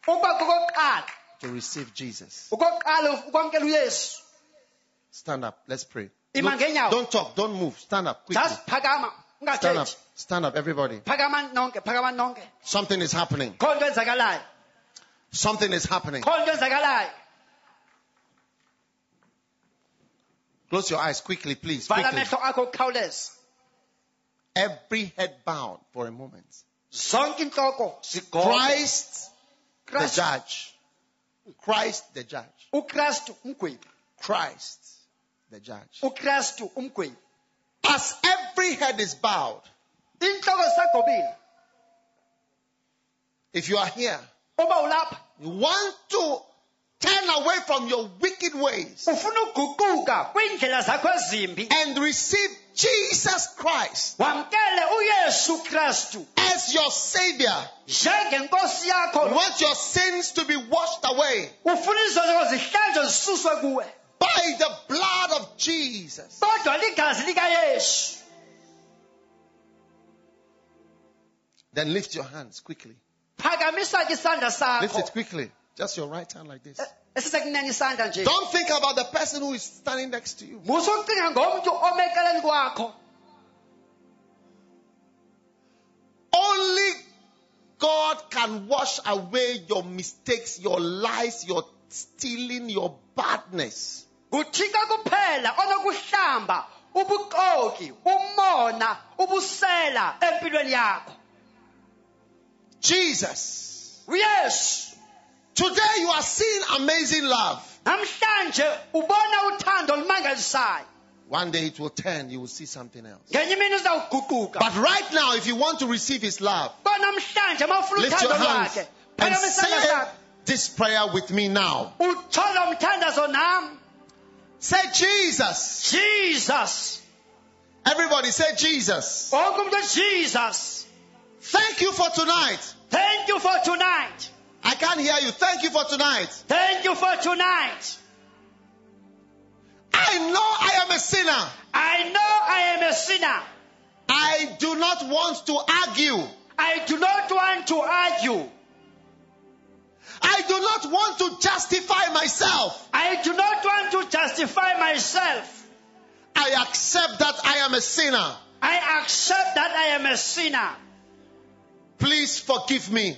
to 1.41 1.47
receive 1.47 1.93
Jesus. 1.93 2.47
ukokuqala 2.51 3.11
ukwamkela 3.27 3.65
uyesu 3.65 4.21
Stand 5.11 5.45
up. 5.45 5.55
Let's 5.67 5.83
pray. 5.85 6.09
Ima 6.35 6.51
ngeenyawo. 6.57 6.91
don't 6.91 7.11
talk. 7.11 7.35
Don't 7.35 7.53
move. 7.53 7.77
Stand 7.79 8.07
up 8.07 8.25
quickly. 8.25 8.41
just 8.43 8.65
phakama 8.67 9.11
Stand 9.57 9.77
up. 9.77 9.87
Stand 10.15 10.45
up, 10.45 10.55
everybody. 10.55 10.97
phakama 10.99 11.51
nonke 11.53 11.83
phakama 11.83 12.11
nonke 12.15 12.41
Something 12.63 13.01
is 13.01 13.11
happening. 13.11 13.53
kho 13.53 13.75
nto 13.75 13.85
enzakalayo 13.91 14.41
Something 15.31 15.73
is 15.73 15.85
happening. 15.85 16.21
kho 16.23 16.31
nto 16.43 16.51
enzakalayo 16.53 17.09
Close 20.69 20.89
your 20.89 20.99
eyes 20.99 21.21
quickly, 21.21 21.55
please. 21.55 21.87
Quickly. 21.87 22.03
amehlo 22.03 22.39
akho 22.41 22.63
ukukhawuleza 22.71 23.31
Every 24.55 25.13
head 25.17 25.35
bowed 25.45 25.79
for 25.91 26.07
a 26.07 26.11
moment. 26.11 26.45
Christ 28.31 29.29
the 29.91 30.11
judge. 30.15 30.73
Christ 31.61 32.13
the 32.13 32.23
judge. 32.23 32.69
Christ 34.21 34.84
the 35.51 35.59
judge. 35.59 36.01
umgwebi 36.01 37.15
As 37.83 38.15
every 38.23 38.73
head 38.75 38.99
is 38.99 39.15
bowed, 39.15 39.61
if 43.53 43.69
you 43.69 43.77
are 43.77 43.87
here, 43.87 44.19
you 45.39 45.49
want 45.49 45.95
to 46.09 46.37
turn 46.99 47.29
away 47.29 47.55
from 47.67 47.87
your 47.87 48.09
wicked 48.19 48.53
ways 48.55 49.07
ufuna 49.07 49.41
uguquka 49.53 50.25
kwiindlela 50.33 50.81
zakho 50.81 51.09
ezimbi. 51.09 51.67
and 51.71 51.97
receive 51.99 52.49
Jesus 52.73 53.47
Christ 53.55 54.17
wamkele 54.19 54.85
uyesu 54.97 55.57
kristu. 55.63 56.25
as 56.37 56.73
your 56.73 56.91
Savior. 56.91 57.69
You 57.87 59.35
want 59.35 59.61
your 59.61 59.75
sins 59.75 60.31
to 60.33 60.45
be 60.45 60.55
washed 60.55 61.03
away 61.03 61.49
ufuna 61.65 62.01
izo 62.05 62.21
zakho 62.21 62.45
zihlanjwe 62.45 63.05
zisuswe 63.05 63.55
kuwe. 63.55 63.85
by 64.19 64.55
the 64.57 64.69
blood 64.87 65.24
of 65.55 65.61
Jesus. 65.61 66.39
kodwa 66.39 66.77
ligazi 66.77 67.25
likayesu 67.25 68.15
Then 71.73 71.93
lift 71.93 72.15
your 72.15 72.25
hands 72.25 72.61
quickly. 72.61 72.95
phakamisa 73.37 74.05
ke 74.05 74.13
isandla 74.13 74.81
Lift 74.81 74.97
it 74.99 75.11
quickly. 75.11 75.51
Just 75.75 75.97
your 75.97 76.07
right 76.07 76.31
hand 76.31 76.47
like 76.47 76.63
this. 76.63 76.79
Eh, 76.79 76.85
nje 77.15 78.23
Don't 78.23 78.51
think 78.51 78.69
about 78.69 78.95
the 78.95 79.03
person 79.05 79.41
who 79.41 79.53
is 79.53 79.63
standing 79.63 80.09
next 80.09 80.39
to 80.39 80.45
you. 80.45 80.61
musucinga 80.65 81.31
ngomntu 81.31 81.71
omeceleni 81.71 82.41
kwakho 82.41 82.93
Only 86.33 86.91
God 87.77 88.29
can 88.29 88.67
wash 88.67 88.99
away 89.05 89.63
your 89.67 89.83
mistakes, 89.83 90.59
your 90.59 90.79
lies, 90.79 91.45
your 91.47 91.63
stealing, 91.89 92.69
your 92.69 92.97
badness. 93.15 94.04
Nguthixo 94.35 94.77
kuphela 94.87 95.53
onokuhlamba 95.57 96.65
ubuxoki 96.95 97.93
umona 98.05 98.97
ubusela 99.17 100.15
empilweni 100.21 100.71
yakho 100.71 101.11
Jesus. 102.81 104.01
yes 104.07 104.91
Today 105.55 106.01
you 106.01 106.09
are 106.09 106.21
seeing 106.21 106.61
amazing 106.75 107.23
love. 107.23 107.61
namhlanje 107.85 108.65
ubona 108.93 109.43
uthando 109.47 109.93
olumangalisayo 109.93 110.85
One 111.27 111.49
day 111.51 111.65
it 111.67 111.79
will 111.79 111.89
turn, 111.89 112.29
you 112.29 112.39
will 112.39 112.47
see 112.47 112.65
something 112.67 113.05
else. 113.05 113.31
ngenye 113.31 113.53
imini 113.53 113.75
uzawuguquka 113.75 114.59
But 114.59 114.75
right 114.75 115.13
now, 115.13 115.33
if 115.35 115.47
you 115.47 115.55
want 115.55 115.79
to 115.79 115.87
receive 115.87 116.21
His 116.21 116.39
love, 116.41 116.71
lift 117.97 118.21
your 118.21 118.35
hands 118.35 118.77
and 119.17 119.35
say 119.35 120.05
this 120.45 120.69
prayer 120.69 121.07
with 121.13 121.31
me 121.31 121.47
now. 121.47 121.93
Utshola 124.65 124.81
umthandazo 124.81 125.39
nam 125.39 125.53
Say 125.55 125.85
Jesus. 125.85 125.91
jesus 125.91 127.01
Everybody 127.87 128.31
say 128.31 128.55
Jesus. 128.57 129.29
Welcome 129.31 129.69
to 129.69 129.81
jesus 129.93 130.87
Thank 131.41 131.81
you 131.81 131.91
for 131.91 132.09
tonight. 132.09 132.73
thank 132.89 133.27
you 133.27 133.39
for 133.39 133.53
tonight 133.63 134.31
I 134.63 134.73
can't 134.73 134.99
hear 134.99 135.13
you. 135.21 135.29
Thank 135.31 135.61
you 135.63 135.69
for 135.69 135.83
tonight. 135.85 136.29
thank 136.47 136.83
you 136.83 136.95
for 136.95 137.15
tonight 137.21 137.97
I 139.93 140.17
know 140.31 140.41
I 140.41 140.71
am 140.83 140.91
a 140.91 140.99
sinner. 140.99 141.49
i 141.73 142.09
know 142.09 142.39
i 142.47 142.61
am 142.77 142.83
a 142.89 142.93
sinner 142.93 143.41
I 144.09 144.55
do 144.59 144.75
not 144.75 145.07
want 145.09 145.45
to 145.47 145.53
argue. 145.87 146.23
i 146.57 146.83
do 146.85 146.97
not 146.99 147.31
want 147.31 147.67
to 147.67 147.75
argue 147.79 148.49
I 150.21 150.41
do 150.47 150.59
not 150.59 150.91
want 150.91 151.19
to 151.19 151.47
justify 151.47 152.13
myself. 152.13 152.89
I 152.93 153.21
do 153.21 153.33
not 153.33 153.63
want 153.63 153.91
to 153.91 154.09
justify 154.09 154.79
myself. 154.79 155.67
I 156.35 156.65
accept 156.67 157.19
that 157.19 157.35
I 157.43 157.57
am 157.65 157.73
a 157.73 157.81
sinner. 157.81 158.35
I 158.61 159.01
accept 159.01 159.55
that 159.55 159.71
I 159.71 159.95
am 159.95 160.05
a 160.05 160.17
sinner. 160.17 160.69
Please 161.99 162.39
forgive 162.39 162.91
me. 162.91 163.17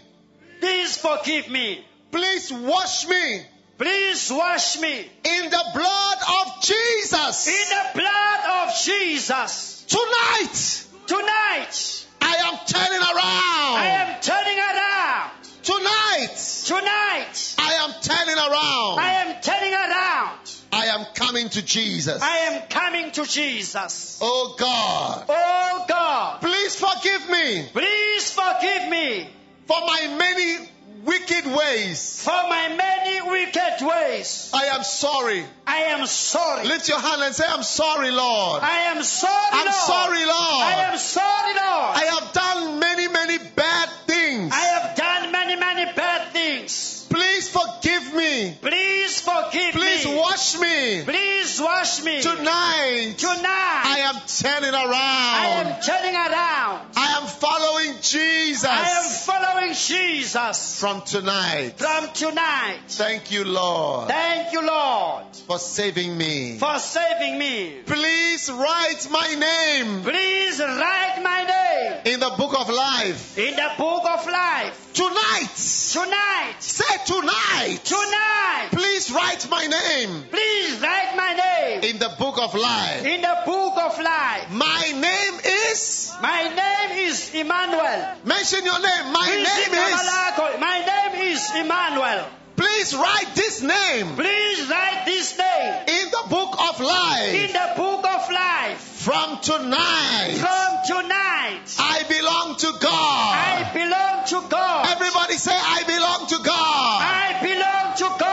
Please 0.60 0.98
forgive 0.98 1.49
me. 1.49 1.86
Please 2.11 2.52
wash 2.52 3.07
me 3.07 3.45
Please 3.78 4.32
wash 4.32 4.80
me 4.80 4.99
in 5.02 5.49
the 5.52 5.64
blood 5.74 6.18
of 6.41 6.64
Jesus. 6.64 7.48
in 7.48 7.69
the 7.69 7.99
blood 8.02 8.68
of 8.68 8.76
Jesus. 8.76 9.86
Tonight, 9.88 10.84
Tonight, 11.06 12.06
I 12.19 12.36
am 12.48 12.57
turning 12.65 12.99
around. 12.99 13.78
I 13.78 13.86
am 13.86 14.22
turning 14.22 14.57
around. 14.57 15.37
Tonight, 15.68 16.64
Tonight, 16.64 17.56
I 17.60 17.73
am 17.84 17.91
turning 18.02 18.38
around. 18.38 18.99
I 18.99 19.23
am 19.26 19.41
turning 19.41 19.73
around. 19.73 20.39
I 20.72 20.85
am 20.95 21.06
coming 21.14 21.49
to 21.49 21.61
Jesus. 21.61 22.22
I 22.22 22.38
am 22.38 22.69
coming 22.69 23.11
to 23.11 23.26
Jesus. 23.26 24.18
Oh 24.22 24.56
God, 24.57 25.26
Oh 25.27 25.85
God, 25.89 26.39
please 26.39 26.73
forgive 26.73 27.30
me 27.30 27.68
please 27.73 28.31
forgive 28.31 28.88
me 28.89 29.27
for 29.65 29.81
my 29.81 30.15
many 30.18 30.69
wicked 31.03 31.45
ways. 31.45 32.23
for 32.23 32.31
my 32.31 32.73
many 32.77 33.30
wicked 33.30 33.85
ways. 33.85 34.49
I 34.53 34.68
am 34.68 34.84
sorry. 34.84 35.44
I 35.65 35.77
am 35.94 36.06
sorry. 36.06 36.65
Lift 36.65 36.88
your 36.88 36.99
hand 37.02 37.23
and 37.23 37.35
say, 37.35 37.44
I'm 37.45 37.64
sorry, 37.64 38.11
Lord. 38.11 38.64
I 38.64 38.94
am 38.95 39.03
sorry, 39.03 39.49
I'm 39.52 39.65
Lord. 39.65 39.76
sorry, 39.76 40.26
Lord. 40.26 40.64
I 40.64 40.89
am 40.91 40.98
sorry, 40.98 41.53
Lord. 41.56 41.98
I 41.98 42.06
have 42.19 42.34
done 42.34 42.80
many, 42.80 43.07
many 43.10 43.38
bad 43.56 43.89
things. 44.06 44.53
I 44.53 44.60
have 44.60 44.95
done 44.98 45.31
many, 45.31 45.56
many 45.56 45.85
bad 45.94 46.31
things. 46.34 47.07
Please 47.10 47.49
forgive 47.49 48.14
me. 48.14 48.57
Please 48.61 49.22
forgive 49.22 49.73
Please 49.73 50.06
me. 50.06 50.18
Wash 50.38 50.60
me. 50.60 51.04
Please 51.04 51.60
wash 51.62 52.04
me. 52.04 52.22
Tonight, 52.22 53.16
Tonight, 53.18 53.84
I 53.86 54.00
am 54.06 54.16
turning 54.28 54.74
around. 54.74 54.94
I 54.94 55.48
am 55.64 55.82
turning 55.82 56.16
around. 56.16 56.88
I 56.96 57.18
am 57.22 57.28
following 57.28 57.96
Jesus 58.02 58.66
I 58.66 58.90
am 59.00 59.10
following 59.10 59.74
Jesus 59.74 60.80
from 60.80 61.02
tonight. 61.02 61.74
from 61.78 62.10
tonight. 62.14 62.80
Thank 62.88 63.32
you, 63.32 63.46
Lord, 63.46 64.10
Thank 64.10 64.54
you, 64.54 64.62
Lord, 64.66 65.24
for 65.48 65.58
saving 65.58 66.16
me. 66.18 66.58
for 66.60 66.78
saving 66.78 67.40
me. 67.40 67.82
Please 67.86 68.52
write 68.52 69.08
my 69.10 69.34
name 69.34 70.04
Please 70.04 70.60
write 70.60 71.20
my 71.24 71.44
name 71.46 72.14
in 72.14 72.20
the 72.20 72.30
book 72.38 72.54
of 72.60 72.70
life. 72.70 73.38
in 73.40 73.56
the 73.56 73.70
book 73.78 74.04
of 74.06 74.26
life. 74.28 74.84
Tonight, 74.94 75.50
Tonight, 75.92 76.56
say 76.60 76.96
tonight. 77.06 77.80
tonight, 77.84 78.68
Please 78.72 79.12
write 79.12 79.48
my 79.50 79.66
name 79.68 80.24
please 80.30 80.80
write 80.82 81.14
my 81.16 81.34
name 81.34 81.84
in 81.84 81.99
the 81.99 82.10
book 82.18 82.38
of 82.40 82.54
life. 82.56 83.06
in 83.06 83.22
the 83.22 83.38
book 83.45 83.78
of 83.78 83.98
life. 83.99 84.52
My 84.52 84.91
name 84.94 85.40
is. 85.72 86.14
My 86.22 86.44
name 86.44 87.08
is 87.08 87.34
Emmanuel. 87.34 88.16
Mention 88.26 88.66
your 88.66 88.80
name. 88.80 89.14
My 89.14 89.26
Please 89.28 89.48
name 89.48 89.74
is. 89.74 90.60
My 90.60 90.78
name 90.86 91.32
is 91.34 91.52
Emmanuel. 91.56 92.26
Please 92.58 92.95
write 92.95 93.36
this 93.36 93.62
name 93.62 94.16
Please 94.16 94.68
write 94.68 95.04
this 95.06 95.38
name 95.38 95.74
in 95.88 96.10
the 96.10 96.24
book 96.28 96.56
of 96.60 96.80
life. 96.82 97.34
in 97.34 97.54
the 97.54 97.74
book 97.78 98.04
of 98.04 98.32
life. 98.32 98.80
From 99.08 99.40
tonight, 99.41 100.36
From 100.41 100.70
tonight, 100.98 101.62
I 101.80 102.04
belong 102.10 102.58
to 102.58 102.74
God. 102.82 103.36
I 103.38 103.70
belong 103.74 104.26
to 104.26 104.49
God. 104.49 104.88
Everybody 104.90 105.36
say, 105.36 105.54
I 105.56 105.84
belong 105.86 106.28
to 106.30 106.38
God. 106.44 107.02
I 107.02 107.38
belong 107.45 107.95
to 107.98 108.20
God. 108.20 108.27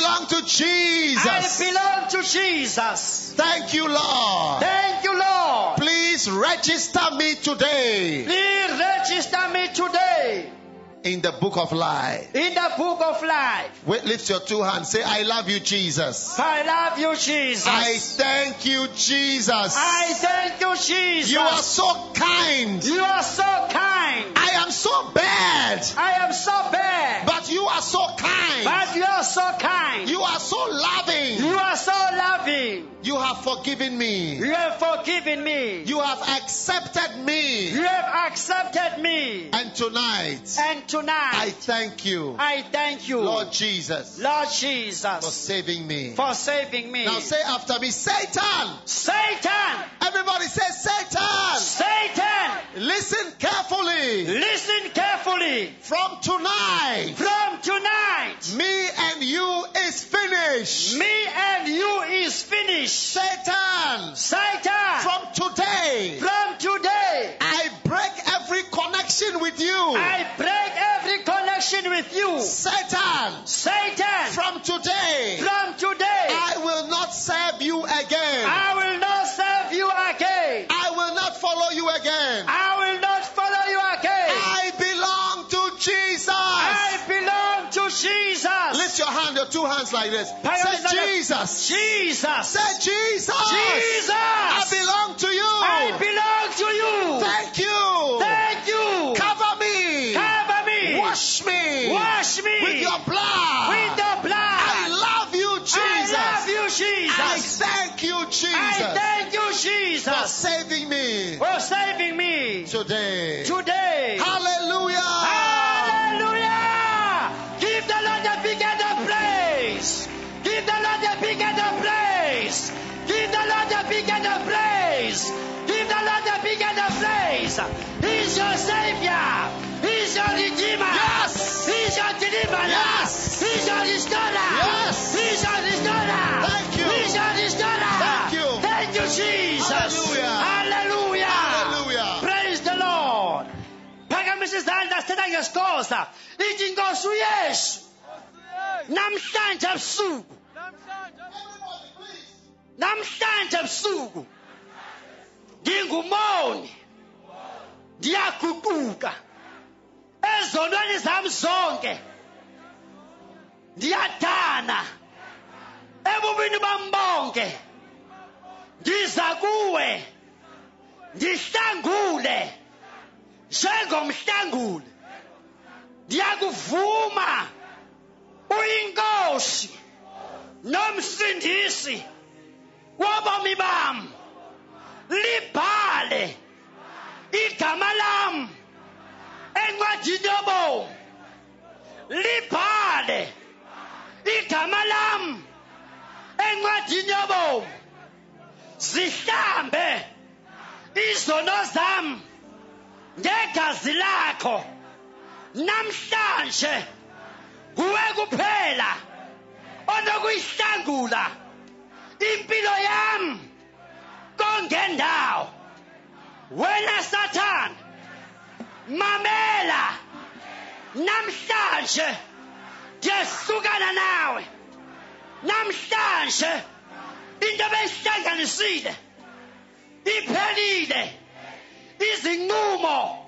Belong 0.00 0.26
to 0.28 0.42
Jesus. 0.46 1.60
I 1.60 1.70
belong 1.70 2.08
to 2.10 2.22
Jesus. 2.22 3.34
Thank 3.36 3.74
you, 3.74 3.88
Lord. 3.88 4.60
Thank 4.60 5.04
you, 5.04 5.18
Lord. 5.18 5.76
Please 5.76 6.30
register 6.30 7.10
me 7.16 7.34
today 7.36 8.24
Please 8.24 8.78
register 8.78 9.48
me 9.52 9.68
today 9.68 10.50
in 11.02 11.20
the 11.22 11.32
book 11.32 11.56
of 11.56 11.72
life. 11.72 12.34
in 12.34 12.54
the 12.54 12.72
book 12.76 13.00
of 13.00 13.22
life. 13.22 13.86
Wait, 13.86 14.04
lift 14.04 14.28
your 14.28 14.40
two 14.40 14.62
hands. 14.62 14.90
Say, 14.90 15.02
I 15.02 15.22
love 15.22 15.48
you, 15.48 15.58
Jesus. 15.60 16.38
I 16.38 16.62
love 16.62 16.98
you, 16.98 17.16
Jesus. 17.16 17.66
I 17.66 17.96
thank 17.96 18.66
you, 18.66 18.86
Jesus. 18.94 19.74
I 19.78 20.12
thank 20.14 20.60
you, 20.60 20.74
Jesus. 20.76 21.32
You 21.32 21.38
are 21.40 21.56
so 21.62 22.12
kind. 22.14 22.84
You 22.84 23.00
are 23.02 23.22
so 23.22 23.42
kind. 23.42 24.26
I 24.36 24.50
am 24.62 24.70
so 24.70 25.10
bad, 25.12 25.86
I 25.96 26.12
am 26.26 26.32
so 26.32 26.52
bad. 26.70 27.26
but 27.26 27.50
you 27.50 27.62
are 27.62 27.80
so 27.82 28.06
kind. 28.16 28.64
But 28.64 28.94
you 28.96 29.04
are 29.04 29.22
so 29.24 29.52
kind. 29.58 30.08
You 30.08 30.20
are 30.20 30.38
so 30.38 30.56
loving. 30.70 31.38
You 31.38 31.56
are 31.56 31.76
so 31.76 31.92
loving. 31.92 32.88
You 33.02 33.16
have 33.16 33.42
forgiven 33.42 33.96
me. 33.96 34.34
You 34.36 34.52
have 34.52 34.76
forgiven 34.76 35.42
me. 35.42 35.82
You 35.84 36.00
have 36.00 36.20
accepted 36.42 37.24
me. 37.24 37.70
You 37.70 37.82
have 37.82 38.26
accepted 38.30 39.02
me. 39.02 39.48
And 39.52 39.74
tonight, 39.74 40.58
And 40.60 40.86
tonight, 40.90 41.30
I 41.34 41.50
thank 41.50 42.04
you, 42.04 42.34
I 42.38 42.62
thank 42.62 43.08
you, 43.08 43.20
Lord 43.20 43.52
Jesus, 43.52 44.18
Lord 44.18 44.48
Jesus. 44.50 45.24
for 45.24 45.30
saving 45.30 45.86
me. 45.86 46.14
for 46.14 46.34
saving 46.34 46.90
me. 46.90 47.04
Now 47.06 47.20
say 47.20 47.40
after 47.46 47.78
me, 47.78 47.90
Satan. 47.90 48.68
Satan, 48.84 49.84
Everybody 50.02 50.44
say, 50.46 50.68
Satan. 50.70 51.58
Satan, 51.58 52.50
Listen 52.76 53.32
carefully. 53.38 54.26
listen 54.26 54.90
carefully. 54.92 55.70
From 55.80 56.18
tonight, 56.22 57.14
From 57.16 57.60
tonight, 57.62 58.54
me 58.56 58.88
and 58.98 59.22
you 59.22 59.64
is 59.86 60.04
finished. 60.04 60.96
me 60.98 61.26
and 61.26 61.68
you 61.68 62.02
is 62.24 62.42
finished. 62.42 62.96
Satan, 62.96 64.14
Satan, 64.16 65.00
from 65.00 65.22
today, 65.34 66.18
from 66.18 66.58
today, 66.58 67.36
I 67.40 67.68
break 67.84 68.12
every 68.40 68.62
connection 68.70 69.40
with 69.40 69.60
you. 69.60 69.74
I 69.96 70.26
break 70.36 70.72
every 70.80 71.18
connection 71.24 71.90
with 71.90 72.14
you. 72.14 72.40
Satan, 72.40 73.46
Satan, 73.46 74.32
from 74.32 74.60
today, 74.62 75.38
from 75.38 75.74
today, 75.76 76.26
I 76.30 76.54
will 76.58 76.88
not 76.88 77.12
serve 77.14 77.60
you 77.62 77.84
again. 77.84 78.44
I 78.48 78.74
will 78.74 78.98
not 78.98 79.26
serve 79.28 79.72
you 79.72 79.88
again. 79.88 80.66
I 80.70 80.90
will 80.96 81.14
not 81.14 81.36
follow 81.36 81.70
you 81.70 81.88
again. 81.88 82.44
I 82.48 82.70
will 82.80 83.00
not 83.00 83.24
follow 83.26 83.64
you 83.68 83.80
again. 83.98 84.30
I 84.30 84.72
belong 84.78 85.48
to 85.54 85.62
Jesus. 85.78 86.28
I 86.28 87.00
belong 87.08 87.70
to 87.76 87.82
Jesus. 87.94 88.70
Lift 88.76 88.98
your 88.98 89.08
hand, 89.10 89.36
your 89.36 89.46
two 89.46 89.64
hands 89.64 89.92
like 89.92 90.10
this. 90.10 90.28
Say 90.30 90.76
Jesus. 90.96 91.68
Jesus. 91.68 92.48
Say 92.48 92.70
Jesus. 92.80 93.50
Jesus. 93.50 94.10
I 94.10 94.64
belong 94.70 95.16
to 95.18 95.28
you. 95.28 95.52
I 95.62 95.96
belong 95.98 96.46
to 96.56 96.68
you. 96.80 97.20
Thank 97.20 97.58
you. 97.58 98.18
Thank 98.20 98.49
Wash 101.10 101.44
me. 101.44 101.90
Wash 101.90 102.40
me. 102.40 102.62
with 102.62 102.80
your 102.82 103.00
blood. 103.04 103.68
With 103.70 103.96
the 103.96 104.28
blood. 104.28 104.62
I 104.62 104.86
love 104.94 105.34
you, 105.34 105.58
Jesus. 105.58 105.74
I 105.82 106.38
love 106.38 106.48
you, 106.48 106.70
Jesus. 106.70 107.18
I 107.18 107.66
thank 107.66 108.02
you, 108.04 108.26
Jesus, 108.26 108.54
I 108.54 108.94
thank 108.94 109.32
you, 109.34 109.52
Jesus. 109.58 110.06
for 110.06 110.28
saving 110.28 110.88
me 110.88 111.36
for 111.36 111.58
saving 111.58 112.16
me 112.16 112.64
today. 112.64 113.42
today. 113.42 114.18
Hallelujah. 114.22 115.02
Hallelujah! 115.90 117.34
Give 117.58 117.84
the 117.90 118.00
Lord 118.06 118.26
a 118.30 118.42
bigger 118.46 118.70
praise. 119.10 120.06
Give 120.44 120.64
the 120.64 120.78
Lord 120.78 121.02
a 121.10 121.20
bigger 121.20 121.52
praise. 121.82 122.70
Give 123.08 123.30
the 123.32 123.44
Lord 123.50 123.72
a 123.74 123.88
bigger 123.90 124.14
praise. 124.46 125.26
Give 126.70 126.76
the 126.76 126.82
Lord 126.82 126.92
a 126.92 126.92
big 126.92 126.92
hand 126.92 126.92
of 126.92 126.98
praise. 127.00 127.58
He's 128.00 128.38
your 128.38 128.56
Savior. 128.56 129.50
He's 129.82 130.14
your 130.16 130.30
Redeemer. 130.34 130.92
Yes. 130.94 131.66
He's 131.66 131.96
your 131.96 132.12
Deliverer. 132.20 132.68
Yes. 132.68 133.40
He's 133.40 133.66
your 133.66 133.80
Restorer. 133.80 134.50
Yes. 134.60 135.14
He's 135.14 135.42
your 135.42 135.60
Restorer. 135.62 136.46
Thank 136.46 136.78
you. 136.78 136.84
He's 136.84 137.14
your 137.14 137.32
Restorer. 137.34 137.94
Thank 137.98 138.32
you. 138.34 138.48
Thank 138.62 138.94
you, 138.94 139.02
Jesus. 139.02 140.14
Hallelujah. 140.14 140.30
Hallelujah. 140.30 141.26
Hallelujah. 141.26 142.18
Praise 142.22 142.60
the 142.60 142.76
Lord. 142.76 143.46
phakamisa 144.10 144.56
izandla 144.56 145.02
sithetha 145.02 145.28
ngesixhosa 145.28 146.06
ithi 146.38 146.64
inkosi 146.68 147.08
uyesu 147.08 147.80
namhlanje 148.88 149.66
ebusuku 149.66 150.34
namhlanje 152.78 153.56
ebusuku 153.56 154.26
ngingumoni. 155.62 156.70
Ndiyaguquka 157.98 159.12
ezonweni 160.34 160.98
zam 160.98 161.24
zonke 161.28 161.94
ndiyadana 163.76 164.78
ebubini 166.12 166.58
bam 166.64 166.82
bonke 166.94 167.46
ndiza 168.80 169.26
kuwe 169.42 169.88
ndihlangule 171.14 172.38
njengomhlanguli 173.50 174.90
ndiyakuvuma 176.06 177.48
uyinkosi 178.58 179.70
nomsindisi 180.72 181.96
wobomi 182.98 183.54
bam 183.54 183.96
libhale. 185.10 186.36
Igama 187.32 187.90
lam 188.00 188.48
encwadini 189.54 190.28
yobomi 190.28 190.96
libhale. 192.08 193.20
Igama 194.24 194.84
lam 194.84 195.42
encwadini 196.38 197.10
yobomi 197.10 197.66
zihlambe 198.78 200.06
izono 200.94 201.64
zam 201.74 202.20
ngegazi 203.20 203.92
lakho. 203.92 204.64
Namhlanje 205.54 206.84
kuwe 207.74 208.00
kuphela 208.16 208.90
onokuyihlangula. 209.86 211.24
Impilo 212.20 212.74
yam 214.40 214.68
kongendawo 214.68 215.48
wena 216.50 217.02
sathane 217.02 217.74
mamela 218.88 219.82
namhlanje 220.94 222.08
ndiyahlukana 222.98 223.92
nawe 223.92 224.44
namhlanje 225.42 226.52
into 227.48 227.64
beyihlanganisile 227.72 228.94
iphelile 230.04 231.02
izinqumo 232.12 233.26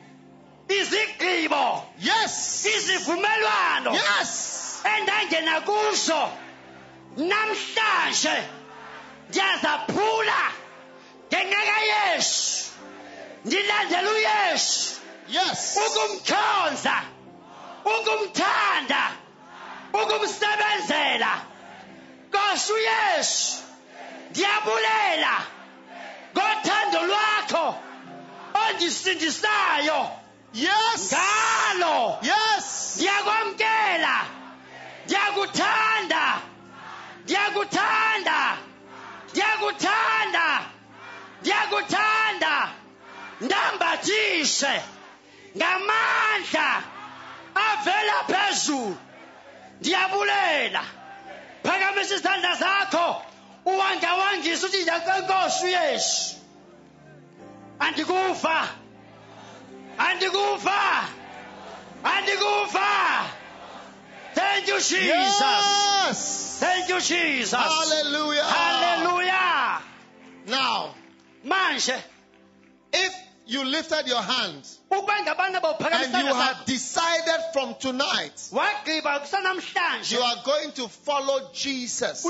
izigqibo 0.69 1.85
Yes. 1.99 2.67
izivumelwano 2.77 3.93
Yes. 3.95 4.83
endangena 4.97 5.61
kuso 5.61 6.33
namhlanje 7.17 8.37
ndiyazaphula 9.29 10.41
ngenxa 11.33 11.63
kayesu 11.71 12.71
ndilandela 13.45 14.11
uyesu 14.11 14.93
Yes. 15.29 15.79
ukumkhonza 15.87 16.97
ukumthanda 17.85 19.03
ukumsebenzela 20.01 21.33
nkosi 22.29 22.73
uyesu 22.73 23.59
ndiyabulela. 24.31 25.35
Ngothando 26.35 27.01
lwakho 27.11 27.67
ondisindisayo. 28.65 30.01
Yes. 30.55 31.13
ngalo. 31.13 32.19
Yes. 32.23 32.67
ndiyakwamkela. 32.97 34.17
Ndiyakuthanda. 35.05 36.25
Ndiyakuthanda. 37.25 38.39
Ndiyakuthanda. 39.31 40.47
Ndiyakuthanda 41.43 42.69
ndambathise 43.41 44.83
ngamandla 45.57 46.83
avela 47.55 48.19
phezulu. 48.31 48.97
Ndiyabulela. 49.81 50.85
Phakamisa 51.65 52.15
izandla 52.15 52.55
zakho 52.55 53.23
uwangawangisa 53.65 54.67
uthi 54.67 54.83
nkosi 55.23 55.65
uyesu. 55.65 56.37
Andikufa. 57.79 58.69
Andikufa. 59.99 61.09
Andikufa. 62.05 62.91
Thank 64.35 64.69
you 64.69 64.79
jesus. 64.79 65.65
Yes. 66.07 66.59
thank 66.61 66.89
you 66.89 67.01
jesus. 67.01 67.53
Hallelujah. 67.53 68.45
hallelujah. 68.45 69.83
Now, 70.47 70.95
manje 71.45 72.01
if 72.93 73.15
you 73.47 73.65
lifted 73.65 74.07
your 74.07 74.23
hands 74.23 74.79
and 74.91 76.27
you 76.27 76.35
have 76.35 76.65
decided 76.67 77.41
from 77.53 77.75
tonight 77.81 78.51
you 78.53 80.21
are 80.21 80.37
going 80.45 80.73
to 80.73 80.89
follow 80.89 81.51
Jesus, 81.53 82.25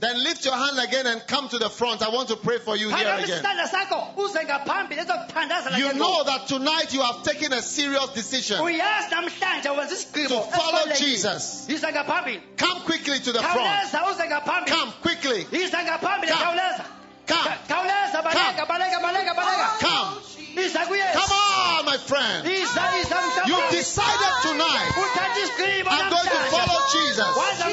then 0.00 0.22
lift 0.22 0.44
your 0.44 0.54
hand 0.54 0.78
again 0.78 1.06
and 1.06 1.26
come 1.26 1.48
to 1.48 1.58
the 1.58 1.70
front. 1.70 2.02
I 2.02 2.10
want 2.10 2.28
to 2.28 2.36
pray 2.36 2.58
for 2.58 2.76
you 2.76 2.88
here 2.90 3.14
again. 3.18 3.42
isandla 3.42 3.68
sakho 3.68 4.14
uze 4.16 4.44
ngaphambili 4.44 5.00
ezokuthandazela 5.00 5.78
You 5.78 5.92
know 5.94 6.24
that 6.24 6.46
tonight 6.46 6.92
you 6.92 7.02
have 7.02 7.22
taken 7.22 7.52
a 7.52 7.62
serious 7.62 8.10
decision 8.14 8.60
uyazi 8.60 9.10
namhlanje 9.10 9.68
wenza 9.68 9.94
isigqibo 9.94 10.28
to 10.28 10.42
follow. 10.42 10.94
Jesus. 10.94 11.66
Come 12.56 12.80
quickly 12.80 13.18
to 13.20 13.32
the 13.32 13.42
front. 13.42 13.90
khawuleza 13.92 14.10
uze 14.10 14.26
ngaphambili 14.26 14.76
Come 14.76 14.92
quickly. 15.02 15.44
Come. 15.44 16.93
Khawuleza 17.26 17.42
Come. 17.44 17.56
khawuleza 17.68 18.22
baleka 18.22 18.66
baleka 18.66 18.98
baleka 19.00 19.34
baleka 19.34 19.68
Come. 19.80 20.20
Come 20.54 21.32
on, 21.32 21.84
my 21.84 21.96
friend. 21.98 22.46
iza 22.46 22.82
iza 23.00 23.18
You 23.46 23.54
mhlawumbe. 23.54 23.70
decided 23.70 24.32
tonight 24.42 24.92
I'm 25.88 26.10
going 26.10 26.28
to 26.30 26.40
follow 26.54 26.80
Jesus. 26.92 27.30
waza 27.36 27.66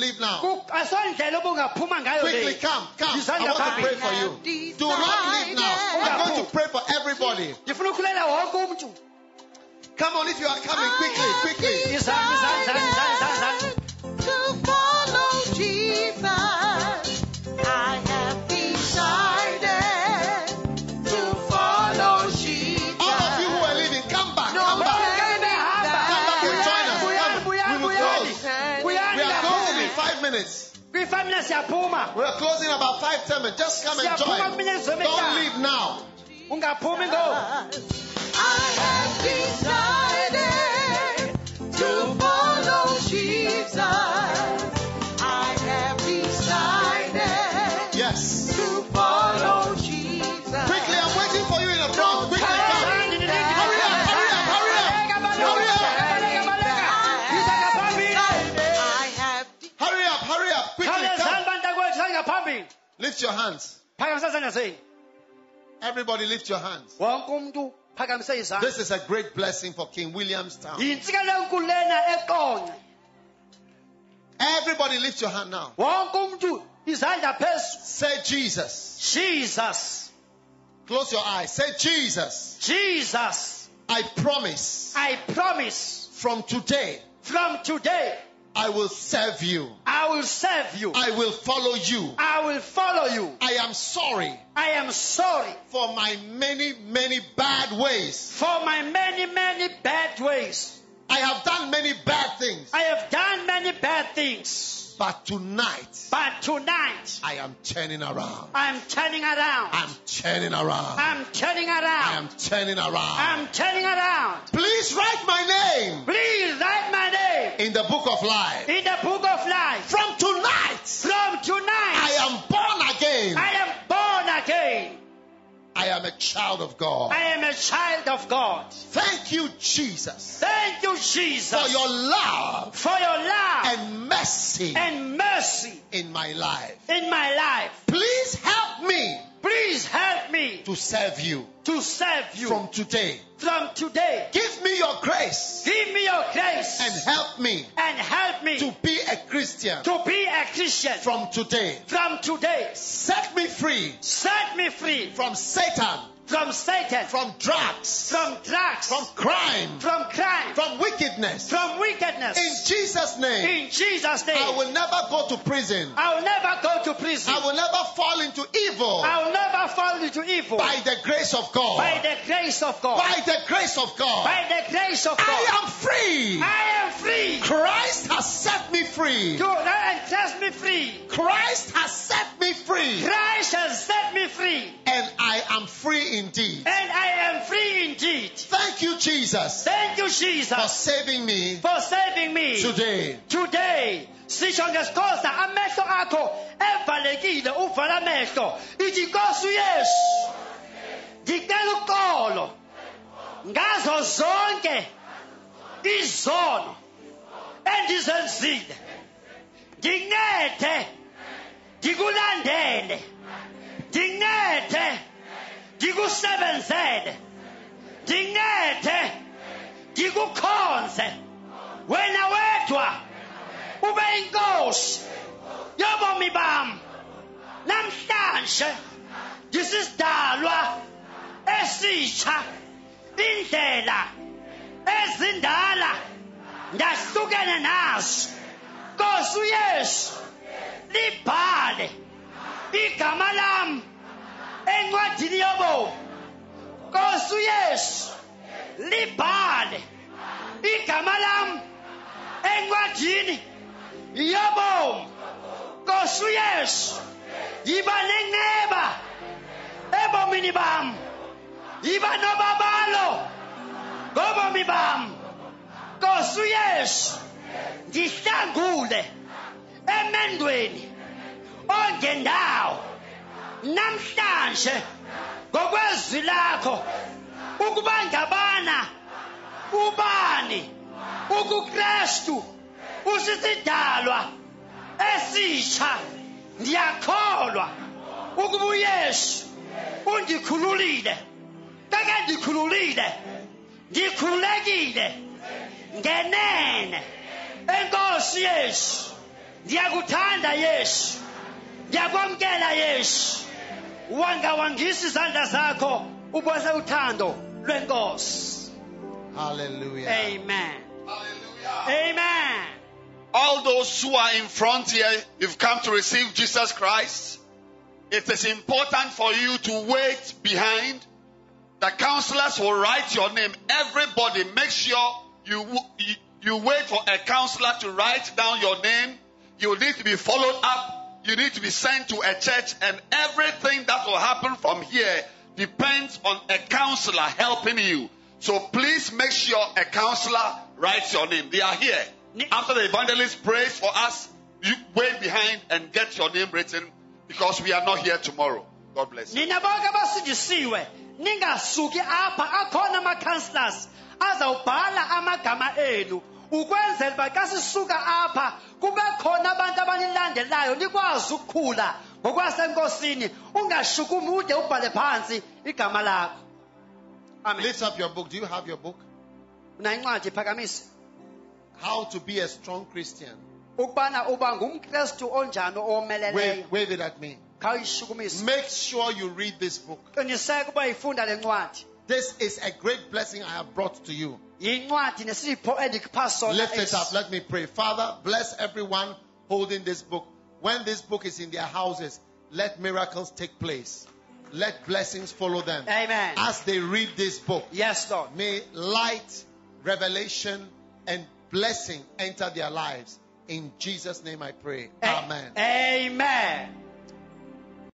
leave 0.00 0.18
now. 0.20 0.40
Ku- 0.40 0.62
asondlela 0.72 1.38
obungaphuma 1.38 2.00
ngayo 2.00 2.20
Quickly 2.20 2.54
come, 2.54 2.86
come. 2.98 3.20
I 3.20 3.38
want 3.44 3.56
to 3.58 3.82
pray 3.82 3.94
for 3.94 4.12
you. 4.20 4.28
Do 4.78 4.88
not 4.88 5.18
leave 5.32 5.56
now. 5.56 5.76
I'm 6.02 6.28
going 6.28 6.44
to 6.44 6.50
pray 6.50 6.66
for 6.72 6.82
everybody. 6.98 7.54
ndifuna 7.66 7.90
ukhulela 7.90 8.26
wonke 8.26 8.56
umntu 8.56 8.88
Come 10.00 10.16
on, 10.16 10.28
if 10.28 10.40
you 10.40 10.46
are 10.48 10.60
coming 10.60 10.90
quickly, 10.96 11.28
quickly. 11.42 11.92
Kwifamila 31.62 32.06
siyaphuma 32.06 32.12
We 32.16 32.24
are 32.24 32.32
closing 32.38 32.66
in 32.68 32.74
about 32.74 33.00
five, 33.00 33.26
ten 33.26 33.42
minutes. 33.42 33.58
Just 33.58 33.84
come 33.84 33.98
and 34.00 34.18
join. 34.18 34.38
Don't 34.38 35.34
leave 35.34 35.58
now. 35.58 36.02
ungaphumi 36.50 37.06
ngoku 37.06 37.90
Lift 63.20 63.32
your 63.36 63.42
hands. 63.42 63.78
phakamisa 63.98 64.30
sandla 64.30 64.50
senu 64.52 64.74
Everybody 65.82 66.26
lift 66.26 66.48
your 66.48 66.58
hands. 66.58 66.94
This 68.60 68.78
is 68.78 68.90
a 68.90 68.98
great 69.06 69.34
blessing 69.34 69.72
for 69.74 69.88
King 69.88 70.12
Williamstown. 70.14 70.78
yintsikelelo 70.80 71.44
enkulu 71.48 71.66
lena 71.66 72.00
eqonce 72.16 72.72
Everybody 74.40 74.98
lift 75.00 75.20
your 75.20 75.30
hand 75.30 75.50
now. 75.50 75.72
wonke 75.76 76.14
umuntu 76.18 76.62
izandla 76.86 77.34
phezulu 77.38 77.84
Say 77.84 78.22
Jesus. 78.24 79.12
jesus 79.12 80.10
Close 80.86 81.12
your 81.12 81.22
eyes. 81.26 81.52
Say 81.52 81.72
Jesus. 81.78 82.56
jesus 82.60 83.68
I 83.88 84.02
promise 84.02 84.94
i 84.96 85.16
promise 85.34 86.08
from 86.14 86.42
today 86.44 87.02
from 87.22 87.58
today 87.64 88.18
I 88.54 88.70
will 88.70 88.88
serve 88.88 89.42
you. 89.42 89.68
i 89.86 90.08
will 90.08 90.22
serve 90.22 90.76
you 90.76 90.92
I 90.94 91.10
will 91.12 91.30
follow 91.32 91.74
you. 91.76 92.14
i 92.18 92.46
will 92.46 92.60
follow 92.60 93.06
you 93.06 93.30
I 93.40 93.52
am 93.64 93.72
sorry 93.74 94.32
i 94.56 94.70
am 94.70 94.90
sorry 94.90 95.52
for 95.68 95.94
my 95.94 96.16
many, 96.32 96.72
many 96.88 97.20
bad 97.36 97.78
ways. 97.78 98.32
for 98.32 98.64
my 98.64 98.82
many 98.82 99.26
many 99.32 99.72
bad 99.82 100.20
ways 100.20 100.76
I 101.08 101.18
have 101.20 101.44
done 101.44 101.70
many 101.70 101.92
bad 102.04 102.38
things. 102.38 102.70
i 102.72 102.82
have 102.82 103.10
done 103.10 103.46
many 103.46 103.72
bad 103.72 104.14
things 104.14 104.79
But 105.00 105.24
tonight, 105.24 106.08
but 106.10 106.42
tonight 106.42 107.20
I 107.24 107.36
am 107.36 107.56
turning 107.64 108.02
around. 108.02 108.48
i'm 108.54 108.78
turning 108.86 109.22
around 109.24 109.70
I'm 109.72 109.88
turning 110.04 110.52
around. 110.52 110.98
i'm 111.00 111.24
turning 111.32 111.68
around. 111.70 111.84
I'm 111.86 112.28
turning 112.36 112.76
around. 112.78 112.94
i'm 112.96 113.46
turning 113.48 113.86
around 113.86 114.40
Please 114.52 114.92
write 114.92 115.22
my 115.26 115.40
name 115.80 116.04
please 116.04 116.60
write 116.60 116.90
my 116.92 117.08
name 117.16 117.66
in 117.66 117.72
the 117.72 117.82
book 117.88 118.06
of 118.12 118.22
life. 118.22 118.68
in 118.68 118.84
the 118.84 118.98
book 119.02 119.24
of 119.24 119.40
life 119.48 119.84
From 119.88 120.18
tonight, 120.18 120.84
from 120.84 121.40
tonight 121.48 121.96
I 121.96 122.10
am 122.20 122.34
born 122.52 122.78
again. 122.94 123.36
I 123.38 123.52
am 123.56 123.68
born 123.88 124.44
again. 124.44 124.99
I 125.80 125.86
am 125.96 126.04
a 126.04 126.10
child 126.10 126.60
of 126.60 126.76
God. 126.76 127.12
I 127.12 127.22
am 127.34 127.44
a 127.44 127.54
child 127.54 128.08
of 128.08 128.28
God. 128.28 128.70
Thank 128.72 129.32
you, 129.32 129.48
Jesus, 129.58 130.38
Thank 130.40 130.82
you, 130.82 130.96
Jesus, 130.98 131.50
for 131.50 131.68
your 131.70 131.88
love 131.88 132.76
for 132.76 132.90
your 132.90 133.18
love 133.18 133.64
and 133.66 134.08
mercy 134.08 134.74
and 134.76 135.16
mercy 135.16 135.80
in 135.92 136.12
my 136.12 136.32
life. 136.32 136.76
in 136.90 137.10
my 137.10 137.34
life. 137.34 137.84
Please 137.86 138.34
help 138.36 138.86
me 138.86 139.20
Please 139.42 139.86
help 139.86 140.30
me 140.32 140.62
to 140.64 140.76
serve 140.76 141.18
you 141.20 141.46
to 141.64 141.80
serve 141.82 142.24
you. 142.34 142.48
From 142.48 142.68
today. 142.68 143.20
from 143.38 143.70
today. 143.74 144.28
Give 144.32 144.62
me 144.62 144.78
your 144.78 144.94
grace. 145.02 145.62
Give 145.64 145.94
me 145.94 146.04
your 146.04 146.24
grace. 146.32 146.80
And 146.80 146.94
help 147.04 147.38
me. 147.40 147.66
And 147.76 147.98
help 147.98 148.44
me. 148.44 148.58
To 148.58 148.74
be 148.82 148.98
a 149.00 149.16
Christian. 149.28 149.82
To 149.82 150.02
be 150.06 150.24
a 150.24 150.44
Christian. 150.54 150.92
From 150.98 151.30
today. 151.30 151.78
from 151.86 152.18
today. 152.18 152.70
Set 152.74 153.34
me 153.34 153.46
free. 153.46 153.94
Set 154.00 154.56
me 154.56 154.68
free. 154.68 155.10
From 155.10 155.34
Satan, 155.34 155.98
from 156.30 156.52
Satan, 156.52 157.06
from 157.06 157.34
drugs, 157.40 158.08
from 158.08 158.36
drugs, 158.44 158.86
from 158.86 159.04
crime, 159.16 159.80
from 159.80 160.04
crime, 160.10 160.54
from 160.54 160.78
wickedness. 160.78 161.50
from 161.50 161.80
wickedness. 161.80 162.38
In 162.38 162.54
Jesus' 162.66 163.18
name, 163.18 163.64
In 163.64 163.70
Jesus' 163.70 164.24
name, 164.28 164.36
I 164.38 164.56
will 164.56 164.70
never 164.70 165.00
go 165.10 165.26
to 165.28 165.36
prison. 165.42 165.88
I 165.96 166.14
will 166.14 166.22
never 166.22 166.62
go 166.62 166.84
to 166.84 166.94
prison. 167.02 167.34
I 167.34 167.44
will 167.44 167.56
never 167.56 167.82
fall 167.96 168.20
into 168.20 168.46
evil 168.66 169.02
I 169.02 169.24
will 169.24 169.32
never 169.32 169.68
fall 169.74 170.02
into 170.04 170.22
evil. 170.30 170.58
by 170.58 170.80
the 170.84 170.96
grace 171.02 171.34
of 171.34 171.50
God. 171.52 171.78
By 171.78 172.00
the 172.00 172.16
grace 172.26 172.62
of 172.62 172.80
God. 172.80 172.98
By 172.98 173.22
the 173.26 173.38
grace 173.48 173.76
of 173.76 173.96
God. 173.98 174.24
By 174.24 174.46
the 174.48 174.70
grace 174.70 175.06
of 175.06 175.18
God. 175.18 175.26
I 175.26 175.62
am 175.62 175.68
free. 175.68 176.40
I 176.40 176.84
am 176.84 176.92
free. 176.92 177.40
Christ 177.40 178.06
has 178.06 178.32
set 178.32 178.70
me 178.70 178.84
free. 178.84 179.36
To 179.38 179.46
and 179.46 180.08
set 180.08 180.40
me 180.40 180.50
free. 180.50 180.94
Christ 181.08 181.72
has 181.74 181.90
set 181.90 182.40
me 182.40 182.52
free. 182.52 183.02
Christ 183.02 183.54
has 183.54 183.84
set 183.84 184.14
me 184.14 184.26
free. 184.28 184.64
And 184.86 185.12
I 185.18 185.42
am 185.50 185.66
free 185.66 186.18
indeed. 186.20 186.66
And 186.66 186.90
I 186.92 187.06
am 187.28 187.42
free 187.42 187.90
indeed. 187.90 188.32
Thank 188.36 188.82
you, 188.82 188.98
Jesus, 188.98 189.64
Thank 189.64 189.98
you, 189.98 190.08
Jesus. 190.08 190.56
for 190.62 190.68
saving 190.68 191.24
me 191.24 191.56
for 191.56 191.80
saving 191.80 192.32
me 192.34 192.62
today. 192.62 193.18
today. 193.28 194.08
sisho 194.26 194.64
ngesikhoza 194.68 195.30
amehlo 195.44 195.84
akho 196.00 196.30
evalekile 196.70 197.50
uvala 197.50 197.96
amehlo 197.96 198.58
ithi 198.78 199.06
nkosi 199.06 199.46
uyesu 199.46 200.06
ndicela 201.22 201.72
uxolo 201.82 202.50
ngazo 203.46 204.02
zonke 204.02 204.86
izono 205.98 206.76
endizenzile 207.74 208.76
ndincede 209.78 210.86
ndikulandele 211.78 213.02
ndincede 213.88 214.86
ndikusebenzele 215.80 217.16
ndincede 218.02 219.00
ndikukhonze 219.90 221.08
wena 221.88 222.22
wedwa 222.28 223.00
ube 223.82 224.02
inkosi. 224.18 225.00
Yobomi 225.80 226.30
bam 226.30 226.80
namhlanje 227.64 228.70
ndisisidalwa 229.48 230.58
esitsha 231.60 232.36
indlela 233.28 234.00
ezindala 234.98 235.90
ndahlukene 236.72 237.58
nazo. 237.58 238.28
Nkosi 238.94 239.38
uyesu 239.38 240.12
libhale 240.92 241.90
igama 242.72 243.32
lam 243.32 243.82
encwadini 244.76 245.38
yobomi 245.44 245.92
nkosi 246.88 247.34
uyesu 247.34 248.12
libhale 248.90 249.80
igama 250.72 251.18
lam 251.18 251.60
encwadini 252.52 253.36
yobomi 254.14 255.06
nkosi 255.82 256.24
uyesu 256.24 256.94
yiba 257.64 257.96
nenceba 258.08 258.84
ebomini 260.02 260.52
bam 260.52 260.86
yiba 261.82 262.16
nobabalo 262.16 263.08
ngobomi 264.12 264.64
bam 264.64 265.00
nkosi 265.96 266.40
uyesu 266.40 267.20
ndihlangule. 267.88 269.04
Emendweni. 269.86 270.82
Ongendawo 271.68 272.89
namhlanje 273.62 274.82
ngokwezwi 275.50 276.22
lakho 276.22 276.84
ukuba 277.68 278.04
ngabana 278.06 278.86
ubani 279.72 280.70
ukukrestu 281.40 282.44
usisidalwa 283.14 284.28
esitsha 285.14 285.98
ndiyakholwa 286.60 287.68
ukuba 288.36 288.64
uyesu 288.64 289.46
undikhululile. 290.06 291.16
Kake 291.90 292.12
ndikhululile 292.24 293.12
ndikhululekile 293.90 295.14
ngenene. 295.96 297.02
Enkosi 297.80 298.42
yesu 298.42 299.10
ndiyakuthanda 299.64 300.52
yesu 300.52 301.18
ndiyakwamkela 301.88 302.72
yesu. 302.72 303.38
Wanga 304.10 304.54
wangisa 304.54 305.06
izandla 305.06 305.46
zakho 305.46 306.06
ubonise 306.32 306.68
uthando 306.70 307.34
lwenkosi 307.64 308.70
Hallelujah. 309.36 310.08
amen 310.10 310.74
Hallelujah. 311.06 312.10
amen 312.10 312.66
All 313.32 313.62
those 313.62 314.02
who 314.02 314.12
are 314.12 314.34
in 314.34 314.46
front 314.48 314.90
here, 314.90 315.06
you've 315.38 315.56
come 315.56 315.78
to 315.84 315.92
receive 315.92 316.34
Jesus 316.34 316.72
Christ. 316.72 317.38
It 318.10 318.28
is 318.28 318.44
important 318.44 319.12
for 319.12 319.32
you 319.32 319.56
to 319.56 319.84
wait 319.86 320.34
behind. 320.42 320.98
The 321.78 321.90
counselors 321.96 322.58
will 322.58 322.74
write 322.74 323.14
your 323.14 323.32
name. 323.32 323.52
Everybody, 323.68 324.42
make 324.56 324.70
sure 324.70 325.14
you, 325.44 325.62
you, 325.98 326.14
you 326.42 326.56
wait 326.56 326.82
for 326.86 326.98
a 327.06 327.18
counselor 327.18 327.70
to 327.82 327.90
write 327.92 328.32
down 328.36 328.60
your 328.60 328.82
name. 328.82 329.14
You 329.60 329.78
need 329.78 329.94
to 329.94 330.02
be 330.02 330.16
followed 330.16 330.58
up. 330.64 330.99
You 331.24 331.36
need 331.36 331.52
to 331.54 331.60
be 331.60 331.70
sent 331.70 332.08
to 332.08 332.16
a 332.20 332.34
church 332.40 332.74
and 332.82 333.00
everything 333.12 333.84
that 333.86 334.06
will 334.06 334.16
happen 334.18 334.54
from 334.56 334.82
here 334.82 335.24
depends 335.56 336.18
on 336.24 336.40
a 336.48 336.58
counselor 336.58 337.20
helping 337.22 337.78
you. 337.78 338.08
So 338.38 338.58
please 338.58 339.12
make 339.12 339.30
sure 339.32 339.62
a 339.76 339.84
counselor 339.84 340.54
writes 340.78 341.12
your 341.12 341.26
name. 341.28 341.50
They 341.50 341.60
are 341.60 341.74
here. 341.74 342.02
After 342.50 342.74
the 342.74 342.84
evangelist 342.86 343.42
prays 343.44 343.78
for 343.78 343.90
us, 343.94 344.28
you 344.62 344.74
wait 344.94 345.20
behind 345.20 345.60
and 345.70 345.92
get 345.92 346.16
your 346.16 346.32
name 346.32 346.48
written 346.52 346.84
because 347.28 347.60
we 347.62 347.72
are 347.72 347.84
not 347.84 347.98
here 347.98 348.16
tomorrow. 348.18 348.64
God 348.94 349.10
bless 349.10 349.34
you. 349.34 349.40
nina 349.40 349.60
bonke 349.60 349.86
abasindisiwe 349.88 350.86
ningasuki 351.18 352.00
apha 352.00 352.44
akhona 352.52 352.98
ama-counselors 352.98 353.88
azawubhala 354.20 355.10
amagama 355.10 355.78
enu 355.78 356.22
ukwenzela 356.50 357.14
uba 357.14 357.30
xa 357.30 357.46
sisuka 357.46 357.94
apha 358.06 358.52
kube 358.80 359.02
khona 359.22 359.50
abantu 359.52 359.80
abanilandelayo 359.80 360.74
nikwazi 360.74 361.34
ukukhula 361.34 361.94
ngokwasenkosini 362.20 363.30
ungashukumi 363.54 364.28
ude 364.28 364.54
ubhale 364.54 364.90
igama 365.64 366.02
lakho 366.02 366.34
amen 367.44 367.62
Lift 367.66 367.82
up 367.82 367.98
your 367.98 368.10
book. 368.10 368.28
Do 368.28 368.36
you 368.36 368.44
have 368.46 368.66
your 368.68 368.76
book? 368.78 368.96
unayo 369.78 369.98
phakamise 370.30 370.82
How 371.80 372.04
to 372.04 372.20
be 372.20 372.38
a 372.40 372.48
strong 372.48 372.86
Christian. 372.92 373.36
ukubana 373.78 374.28
uba 374.28 374.56
ngumkrestu 374.56 375.32
onjani 375.32 375.76
owomeleleyo 375.78 376.34
Wave, 376.34 376.66
it 376.92 377.00
at 377.00 377.20
me. 377.20 377.38
khawuyishukumise 377.60 378.44
Make 378.44 378.68
sure 378.68 379.12
you 379.12 379.28
read 379.28 379.54
this 379.58 379.78
book. 379.78 379.98
qiniseka 380.14 380.68
uba 380.70 380.86
ifunda 380.86 381.24
le 381.26 381.36
ncwadi 381.36 381.84
This 382.06 382.34
is 382.40 382.58
a 382.58 382.70
great 382.72 383.10
blessing 383.10 383.42
I 383.42 383.48
have 383.56 383.74
brought 383.74 384.04
to 384.06 384.12
you. 384.12 384.38
Yincwadi 384.60 385.24
nesipho 385.24 385.76
endikupha 385.78 386.30
sona 386.30 386.54
Lift 386.54 386.78
it 386.78 386.94
up. 386.94 387.12
Let 387.12 387.30
me 387.30 387.40
pray. 387.40 387.66
Father, 387.66 388.16
bless 388.22 388.56
everyone 388.58 389.14
holding 389.48 389.84
this 389.84 390.02
book. 390.02 390.26
When 390.60 390.84
this 390.84 391.00
book 391.02 391.24
is 391.24 391.40
in 391.40 391.50
their 391.50 391.62
houses, 391.62 392.20
let 392.50 392.80
miracles 392.80 393.30
take 393.30 393.58
place. 393.58 394.06
Let 394.52 394.86
blessings 394.86 395.32
follow 395.32 395.62
them. 395.62 395.84
amen 395.88 396.34
As 396.36 396.60
they 396.64 396.78
read 396.80 397.10
this 397.16 397.38
book, 397.38 397.64
yes 397.72 398.10
lord 398.10 398.36
may 398.36 398.60
light, 398.72 399.44
revelation, 399.84 400.68
and 401.06 401.24
blessing 401.50 402.02
enter 402.18 402.50
their 402.54 402.70
lives. 402.70 403.18
In 403.48 403.72
Jesus' 403.78 404.24
name 404.24 404.42
I 404.42 404.52
pray. 404.52 404.90
A- 405.02 405.06
Amen. 405.06 405.52
amen 405.56 406.74